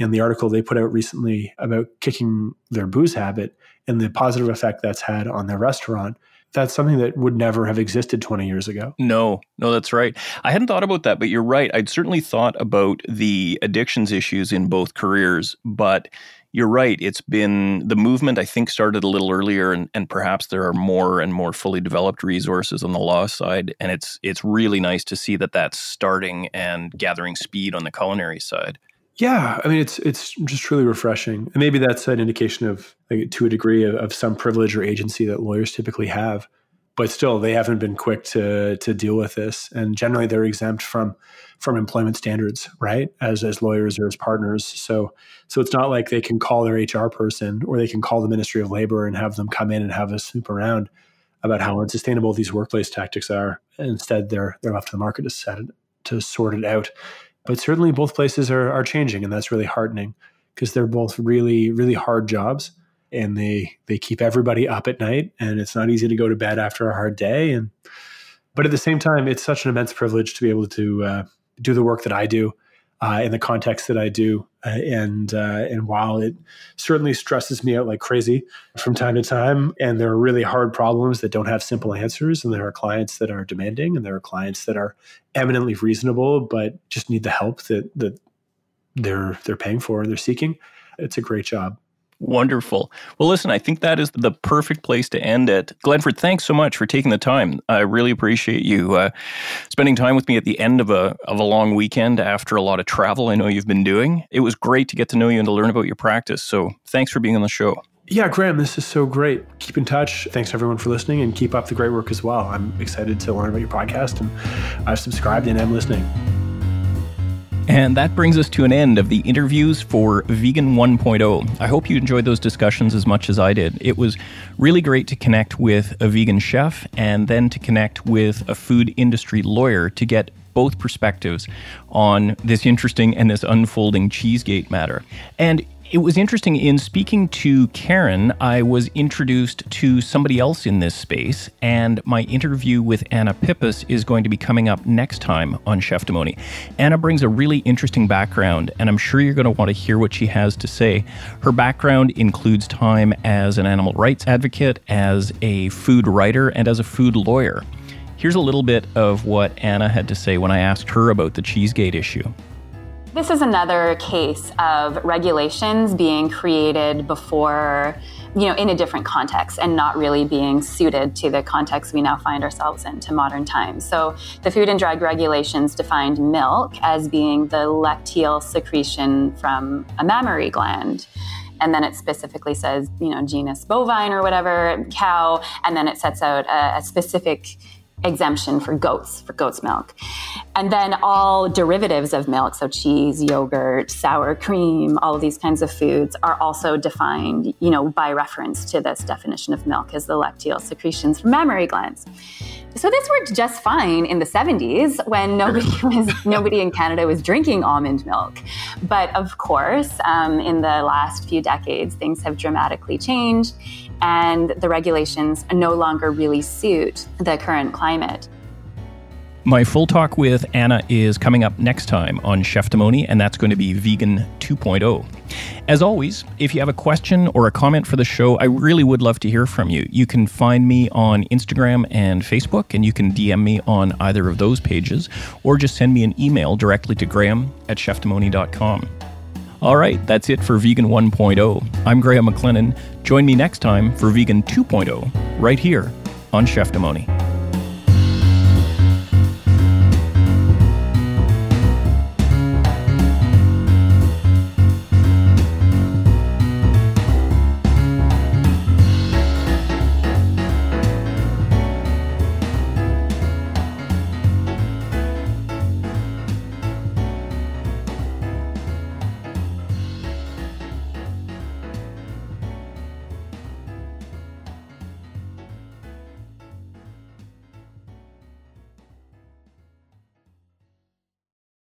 in 0.00 0.10
the 0.10 0.20
article 0.20 0.48
they 0.48 0.62
put 0.62 0.78
out 0.78 0.92
recently 0.92 1.54
about 1.58 1.86
kicking 2.00 2.52
their 2.70 2.86
booze 2.86 3.14
habit 3.14 3.56
and 3.86 4.00
the 4.00 4.10
positive 4.10 4.48
effect 4.48 4.82
that's 4.82 5.02
had 5.02 5.28
on 5.28 5.46
their 5.46 5.58
restaurant 5.58 6.16
that's 6.52 6.74
something 6.74 6.98
that 6.98 7.16
would 7.16 7.36
never 7.36 7.66
have 7.66 7.78
existed 7.78 8.20
20 8.20 8.46
years 8.46 8.66
ago. 8.66 8.94
No, 8.98 9.40
no, 9.58 9.70
that's 9.70 9.92
right. 9.92 10.16
I 10.42 10.50
hadn't 10.50 10.66
thought 10.66 10.82
about 10.82 11.04
that, 11.04 11.18
but 11.18 11.28
you're 11.28 11.42
right. 11.44 11.70
I'd 11.72 11.88
certainly 11.88 12.20
thought 12.20 12.60
about 12.60 13.02
the 13.08 13.58
addictions 13.62 14.10
issues 14.10 14.52
in 14.52 14.68
both 14.68 14.94
careers, 14.94 15.56
but 15.64 16.08
you're 16.52 16.68
right. 16.68 16.98
It's 17.00 17.20
been 17.20 17.86
the 17.86 17.94
movement, 17.94 18.36
I 18.38 18.44
think, 18.44 18.70
started 18.70 19.04
a 19.04 19.08
little 19.08 19.30
earlier, 19.30 19.72
and, 19.72 19.88
and 19.94 20.10
perhaps 20.10 20.48
there 20.48 20.66
are 20.66 20.72
more 20.72 21.20
and 21.20 21.32
more 21.32 21.52
fully 21.52 21.80
developed 21.80 22.24
resources 22.24 22.82
on 22.82 22.90
the 22.92 22.98
law 22.98 23.26
side. 23.26 23.72
And 23.78 23.92
it's 23.92 24.18
it's 24.24 24.42
really 24.42 24.80
nice 24.80 25.04
to 25.04 25.16
see 25.16 25.36
that 25.36 25.52
that's 25.52 25.78
starting 25.78 26.48
and 26.48 26.90
gathering 26.98 27.36
speed 27.36 27.74
on 27.74 27.84
the 27.84 27.92
culinary 27.92 28.40
side. 28.40 28.80
Yeah, 29.20 29.60
I 29.64 29.68
mean 29.68 29.78
it's 29.80 29.98
it's 30.00 30.32
just 30.44 30.62
truly 30.62 30.84
refreshing, 30.84 31.40
and 31.52 31.56
maybe 31.56 31.78
that's 31.78 32.08
an 32.08 32.20
indication 32.20 32.66
of, 32.68 32.94
like, 33.10 33.30
to 33.32 33.46
a 33.46 33.48
degree, 33.48 33.84
of, 33.84 33.94
of, 33.96 34.14
some 34.14 34.36
privilege 34.36 34.74
or 34.76 34.82
agency 34.82 35.26
that 35.26 35.42
lawyers 35.42 35.72
typically 35.72 36.06
have. 36.06 36.48
but 36.96 37.10
still 37.10 37.38
they 37.40 37.52
haven't 37.54 37.78
been 37.78 37.96
quick 37.96 38.24
to 38.24 38.76
to 38.78 38.94
deal 38.94 39.16
with 39.16 39.34
this. 39.36 39.70
And 39.72 39.96
generally 39.96 40.26
they're 40.26 40.44
exempt 40.44 40.82
from 40.82 41.16
from 41.58 41.76
employment 41.76 42.16
standards 42.16 42.68
right 42.80 43.10
as 43.20 43.44
as 43.44 43.62
lawyers 43.62 43.98
or 43.98 44.06
as 44.06 44.16
partners. 44.16 44.66
So 44.66 45.14
so 45.48 45.60
it's 45.62 45.72
not 45.72 45.90
like 45.90 46.10
they 46.10 46.20
can 46.20 46.38
call 46.38 46.64
their 46.64 46.76
hr 46.76 47.08
person 47.10 47.62
or 47.66 47.78
they 47.78 47.88
can 47.88 48.02
call 48.02 48.22
the 48.22 48.28
ministry 48.28 48.62
of 48.62 48.70
labor 48.70 49.06
and 49.06 49.16
have 49.16 49.36
them 49.36 49.48
come 49.48 49.70
in 49.72 49.82
and 49.82 49.92
have 49.92 50.12
us 50.12 50.24
snoop 50.24 50.50
around 50.50 50.90
about 51.42 51.62
how 51.62 51.80
unsustainable 51.80 52.34
these 52.34 52.52
workplace 52.52 52.90
tactics 52.90 53.30
are. 53.30 53.60
Instead 53.78 54.30
they're 54.30 54.58
they're 54.62 54.74
left 54.74 54.88
to 54.88 54.92
the 54.92 54.98
market 54.98 55.22
to 55.24 55.30
set 55.30 55.58
it 55.58 55.66
to 56.04 56.20
sort 56.20 56.54
it 56.54 56.64
out 56.64 56.90
but 57.50 57.58
certainly 57.58 57.90
both 57.90 58.14
places 58.14 58.48
are 58.48 58.70
are 58.70 58.84
changing 58.84 59.24
and 59.24 59.32
that's 59.32 59.50
really 59.50 59.64
heartening 59.64 60.14
because 60.54 60.72
they're 60.72 60.86
both 60.86 61.18
really 61.18 61.72
really 61.72 61.94
hard 61.94 62.28
jobs 62.28 62.70
and 63.10 63.36
they 63.36 63.76
they 63.86 63.98
keep 63.98 64.22
everybody 64.22 64.68
up 64.68 64.86
at 64.86 65.00
night 65.00 65.32
and 65.40 65.58
it's 65.58 65.74
not 65.74 65.90
easy 65.90 66.06
to 66.06 66.14
go 66.14 66.28
to 66.28 66.36
bed 66.36 66.60
after 66.60 66.88
a 66.88 66.94
hard 66.94 67.16
day 67.16 67.50
and 67.50 67.70
but 68.54 68.66
at 68.66 68.70
the 68.70 68.78
same 68.78 69.00
time 69.00 69.26
it's 69.26 69.42
such 69.42 69.64
an 69.64 69.68
immense 69.68 69.92
privilege 69.92 70.34
to 70.34 70.44
be 70.44 70.48
able 70.48 70.68
to 70.68 71.02
uh, 71.02 71.24
do 71.60 71.74
the 71.74 71.82
work 71.82 72.04
that 72.04 72.12
I 72.12 72.26
do 72.26 72.52
uh, 73.02 73.20
in 73.24 73.30
the 73.30 73.38
context 73.38 73.88
that 73.88 73.96
I 73.96 74.08
do. 74.08 74.46
Uh, 74.64 74.68
and 74.68 75.32
uh, 75.32 75.66
and 75.70 75.86
while 75.86 76.18
it 76.18 76.34
certainly 76.76 77.14
stresses 77.14 77.64
me 77.64 77.76
out 77.76 77.86
like 77.86 78.00
crazy 78.00 78.42
from 78.76 78.94
time 78.94 79.14
to 79.14 79.22
time 79.22 79.72
and 79.80 79.98
there 79.98 80.10
are 80.10 80.18
really 80.18 80.42
hard 80.42 80.74
problems 80.74 81.22
that 81.22 81.32
don't 81.32 81.48
have 81.48 81.62
simple 81.62 81.94
answers 81.94 82.44
and 82.44 82.52
there 82.52 82.66
are 82.66 82.72
clients 82.72 83.16
that 83.18 83.30
are 83.30 83.42
demanding 83.42 83.96
and 83.96 84.04
there 84.04 84.14
are 84.14 84.20
clients 84.20 84.66
that 84.66 84.76
are 84.76 84.94
eminently 85.34 85.72
reasonable 85.76 86.40
but 86.40 86.74
just 86.90 87.08
need 87.08 87.22
the 87.22 87.30
help 87.30 87.62
that 87.62 87.90
that 87.96 88.20
they're 88.96 89.38
they're 89.44 89.56
paying 89.56 89.80
for 89.80 90.02
and 90.02 90.10
they're 90.10 90.16
seeking 90.18 90.58
it's 90.98 91.16
a 91.16 91.22
great 91.22 91.46
job 91.46 91.78
Wonderful. 92.20 92.92
Well, 93.18 93.30
listen, 93.30 93.50
I 93.50 93.58
think 93.58 93.80
that 93.80 93.98
is 93.98 94.10
the 94.10 94.30
perfect 94.30 94.82
place 94.82 95.08
to 95.08 95.20
end 95.20 95.48
it. 95.48 95.72
Glenford, 95.82 96.18
thanks 96.18 96.44
so 96.44 96.52
much 96.52 96.76
for 96.76 96.84
taking 96.84 97.10
the 97.10 97.18
time. 97.18 97.60
I 97.70 97.80
really 97.80 98.10
appreciate 98.10 98.62
you 98.62 98.94
uh, 98.94 99.10
spending 99.70 99.96
time 99.96 100.16
with 100.16 100.28
me 100.28 100.36
at 100.36 100.44
the 100.44 100.60
end 100.60 100.82
of 100.82 100.90
a 100.90 101.16
of 101.24 101.40
a 101.40 101.42
long 101.42 101.74
weekend 101.74 102.20
after 102.20 102.56
a 102.56 102.62
lot 102.62 102.78
of 102.78 102.84
travel. 102.84 103.28
I 103.28 103.36
know 103.36 103.48
you've 103.48 103.66
been 103.66 103.84
doing. 103.84 104.24
It 104.30 104.40
was 104.40 104.54
great 104.54 104.88
to 104.88 104.96
get 104.96 105.08
to 105.10 105.16
know 105.16 105.28
you 105.28 105.38
and 105.38 105.46
to 105.46 105.52
learn 105.52 105.70
about 105.70 105.86
your 105.86 105.96
practice. 105.96 106.42
So, 106.42 106.72
thanks 106.86 107.10
for 107.10 107.20
being 107.20 107.36
on 107.36 107.42
the 107.42 107.48
show. 107.48 107.82
Yeah, 108.06 108.28
Graham, 108.28 108.58
this 108.58 108.76
is 108.76 108.84
so 108.84 109.06
great. 109.06 109.44
Keep 109.60 109.78
in 109.78 109.84
touch. 109.84 110.26
Thanks 110.32 110.52
everyone 110.52 110.78
for 110.78 110.90
listening 110.90 111.20
and 111.22 111.34
keep 111.34 111.54
up 111.54 111.68
the 111.68 111.76
great 111.76 111.92
work 111.92 112.10
as 112.10 112.24
well. 112.24 112.40
I'm 112.40 112.72
excited 112.80 113.20
to 113.20 113.32
learn 113.32 113.50
about 113.50 113.60
your 113.60 113.68
podcast 113.68 114.20
and 114.20 114.88
I've 114.88 114.98
subscribed 114.98 115.46
and 115.46 115.58
am 115.58 115.72
listening. 115.72 116.49
And 117.68 117.96
that 117.96 118.14
brings 118.16 118.36
us 118.36 118.48
to 118.50 118.64
an 118.64 118.72
end 118.72 118.98
of 118.98 119.08
the 119.08 119.20
interviews 119.20 119.80
for 119.80 120.22
Vegan 120.26 120.74
1.0. 120.74 121.60
I 121.60 121.66
hope 121.66 121.88
you 121.88 121.96
enjoyed 121.96 122.24
those 122.24 122.40
discussions 122.40 122.94
as 122.94 123.06
much 123.06 123.30
as 123.30 123.38
I 123.38 123.52
did. 123.52 123.78
It 123.80 123.96
was 123.96 124.16
really 124.58 124.80
great 124.80 125.06
to 125.08 125.16
connect 125.16 125.60
with 125.60 125.96
a 126.00 126.08
vegan 126.08 126.40
chef 126.40 126.86
and 126.96 127.28
then 127.28 127.48
to 127.50 127.58
connect 127.58 128.04
with 128.06 128.48
a 128.48 128.54
food 128.54 128.92
industry 128.96 129.42
lawyer 129.42 129.88
to 129.90 130.04
get 130.04 130.30
both 130.52 130.78
perspectives 130.78 131.46
on 131.90 132.36
this 132.44 132.66
interesting 132.66 133.16
and 133.16 133.30
this 133.30 133.44
unfolding 133.44 134.10
Cheesegate 134.10 134.70
matter. 134.70 135.02
And 135.38 135.64
it 135.90 135.98
was 135.98 136.16
interesting 136.16 136.54
in 136.54 136.78
speaking 136.78 137.26
to 137.28 137.66
Karen, 137.68 138.32
I 138.40 138.62
was 138.62 138.88
introduced 138.94 139.68
to 139.70 140.00
somebody 140.00 140.38
else 140.38 140.64
in 140.64 140.78
this 140.78 140.94
space, 140.94 141.50
and 141.62 142.00
my 142.04 142.22
interview 142.22 142.80
with 142.80 143.02
Anna 143.10 143.34
Pippus 143.34 143.84
is 143.88 144.04
going 144.04 144.22
to 144.22 144.30
be 144.30 144.36
coming 144.36 144.68
up 144.68 144.86
next 144.86 145.20
time 145.20 145.58
on 145.66 145.80
Cheftimony. 145.80 146.38
Anna 146.78 146.96
brings 146.96 147.24
a 147.24 147.28
really 147.28 147.58
interesting 147.58 148.06
background, 148.06 148.70
and 148.78 148.88
I'm 148.88 148.98
sure 148.98 149.20
you're 149.20 149.34
going 149.34 149.46
to 149.46 149.50
want 149.50 149.68
to 149.68 149.72
hear 149.72 149.98
what 149.98 150.14
she 150.14 150.26
has 150.26 150.54
to 150.58 150.68
say. 150.68 151.04
Her 151.40 151.50
background 151.50 152.12
includes 152.12 152.68
time 152.68 153.12
as 153.24 153.58
an 153.58 153.66
animal 153.66 153.92
rights 153.94 154.28
advocate, 154.28 154.78
as 154.86 155.32
a 155.42 155.70
food 155.70 156.06
writer, 156.06 156.50
and 156.50 156.68
as 156.68 156.78
a 156.78 156.84
food 156.84 157.16
lawyer. 157.16 157.64
Here's 158.16 158.36
a 158.36 158.40
little 158.40 158.62
bit 158.62 158.86
of 158.94 159.24
what 159.24 159.52
Anna 159.58 159.88
had 159.88 160.06
to 160.06 160.14
say 160.14 160.38
when 160.38 160.52
I 160.52 160.60
asked 160.60 160.88
her 160.90 161.10
about 161.10 161.34
the 161.34 161.42
Cheesegate 161.42 161.96
issue. 161.96 162.32
This 163.12 163.28
is 163.28 163.42
another 163.42 163.96
case 163.98 164.52
of 164.60 165.04
regulations 165.04 165.94
being 165.94 166.30
created 166.30 167.08
before, 167.08 167.96
you 168.36 168.46
know, 168.46 168.54
in 168.54 168.68
a 168.68 168.74
different 168.76 169.04
context 169.04 169.58
and 169.60 169.74
not 169.74 169.96
really 169.96 170.24
being 170.24 170.62
suited 170.62 171.16
to 171.16 171.28
the 171.28 171.42
context 171.42 171.92
we 171.92 172.02
now 172.02 172.18
find 172.18 172.44
ourselves 172.44 172.84
in 172.84 173.00
to 173.00 173.12
modern 173.12 173.44
times. 173.44 173.84
So 173.84 174.14
the 174.44 174.50
Food 174.52 174.68
and 174.68 174.78
Drug 174.78 175.02
Regulations 175.02 175.74
defined 175.74 176.20
milk 176.20 176.74
as 176.82 177.08
being 177.08 177.48
the 177.48 177.66
lacteal 177.66 178.40
secretion 178.40 179.34
from 179.38 179.84
a 179.98 180.04
mammary 180.04 180.48
gland 180.48 181.08
and 181.60 181.74
then 181.74 181.84
it 181.84 181.94
specifically 181.94 182.54
says, 182.54 182.88
you 183.00 183.10
know, 183.10 183.26
genus 183.26 183.66
bovine 183.66 184.12
or 184.12 184.22
whatever, 184.22 184.86
cow, 184.90 185.42
and 185.64 185.76
then 185.76 185.88
it 185.88 185.98
sets 185.98 186.22
out 186.22 186.46
a, 186.46 186.78
a 186.78 186.82
specific 186.82 187.58
exemption 188.04 188.60
for 188.60 188.74
goats, 188.76 189.20
for 189.20 189.32
goat's 189.32 189.62
milk. 189.62 189.94
And 190.56 190.72
then 190.72 190.94
all 191.02 191.48
derivatives 191.48 192.12
of 192.12 192.28
milk, 192.28 192.54
so 192.54 192.68
cheese, 192.68 193.22
yogurt, 193.22 193.90
sour 193.90 194.34
cream, 194.34 194.98
all 195.02 195.14
of 195.14 195.20
these 195.20 195.38
kinds 195.38 195.62
of 195.62 195.70
foods 195.70 196.16
are 196.22 196.40
also 196.40 196.76
defined, 196.76 197.54
you 197.60 197.70
know, 197.70 197.88
by 197.88 198.12
reference 198.12 198.70
to 198.72 198.80
this 198.80 199.00
definition 199.00 199.54
of 199.54 199.66
milk 199.66 199.94
as 199.94 200.06
the 200.06 200.14
lacteal 200.14 200.60
secretions 200.60 201.20
from 201.20 201.30
mammary 201.30 201.66
glands. 201.66 202.06
So 202.76 202.88
this 202.88 203.08
worked 203.08 203.34
just 203.34 203.62
fine 203.62 204.06
in 204.06 204.20
the 204.20 204.24
70s 204.24 205.04
when 205.08 205.36
nobody 205.36 205.66
was 205.82 206.24
nobody 206.24 206.60
in 206.60 206.70
Canada 206.70 207.06
was 207.06 207.20
drinking 207.20 207.64
almond 207.64 208.06
milk. 208.06 208.38
But 208.84 209.14
of 209.16 209.38
course, 209.38 209.90
um, 210.04 210.38
in 210.38 210.60
the 210.60 210.82
last 210.82 211.28
few 211.28 211.42
decades, 211.42 211.96
things 211.96 212.22
have 212.22 212.36
dramatically 212.36 212.96
changed, 212.96 213.54
and 214.02 214.50
the 214.58 214.68
regulations 214.68 215.44
no 215.52 215.74
longer 215.74 216.10
really 216.10 216.42
suit 216.42 217.06
the 217.18 217.36
current 217.38 217.72
climate. 217.72 218.28
My 219.44 219.64
full 219.64 219.86
talk 219.86 220.18
with 220.18 220.44
Anna 220.52 220.82
is 220.90 221.16
coming 221.16 221.44
up 221.44 221.58
next 221.58 221.86
time 221.86 222.20
on 222.22 222.42
Cheftimony, 222.42 223.06
and 223.08 223.18
that's 223.18 223.38
going 223.38 223.48
to 223.48 223.56
be 223.56 223.72
Vegan 223.72 224.26
2.0. 224.38 225.06
As 225.66 225.80
always, 225.80 226.24
if 226.38 226.54
you 226.54 226.60
have 226.60 226.68
a 226.68 226.74
question 226.74 227.26
or 227.28 227.46
a 227.46 227.50
comment 227.50 227.86
for 227.86 227.96
the 227.96 228.04
show, 228.04 228.36
I 228.36 228.44
really 228.44 228.84
would 228.84 229.00
love 229.00 229.18
to 229.20 229.30
hear 229.30 229.46
from 229.46 229.70
you. 229.70 229.88
You 229.90 230.04
can 230.04 230.26
find 230.26 230.68
me 230.68 230.90
on 230.90 231.24
Instagram 231.24 231.86
and 231.90 232.20
Facebook, 232.20 232.74
and 232.74 232.84
you 232.84 232.92
can 232.92 233.12
DM 233.12 233.42
me 233.42 233.60
on 233.66 233.94
either 233.98 234.28
of 234.28 234.36
those 234.36 234.60
pages, 234.60 235.08
or 235.42 235.56
just 235.56 235.74
send 235.74 235.94
me 235.94 236.04
an 236.04 236.20
email 236.20 236.54
directly 236.54 236.94
to 236.96 237.06
graham 237.06 237.50
at 237.66 237.78
cheftimony.com. 237.78 238.88
All 239.62 239.76
right, 239.76 240.04
that's 240.06 240.30
it 240.30 240.42
for 240.42 240.56
Vegan 240.56 240.86
1.0. 240.86 241.66
I'm 241.84 242.00
Graham 242.00 242.26
McLennan. 242.26 242.74
Join 243.02 243.26
me 243.26 243.34
next 243.34 243.58
time 243.58 243.94
for 243.94 244.08
Vegan 244.08 244.42
2.0, 244.44 245.10
right 245.38 245.58
here 245.58 245.92
on 246.32 246.46
Cheftimony. 246.46 247.06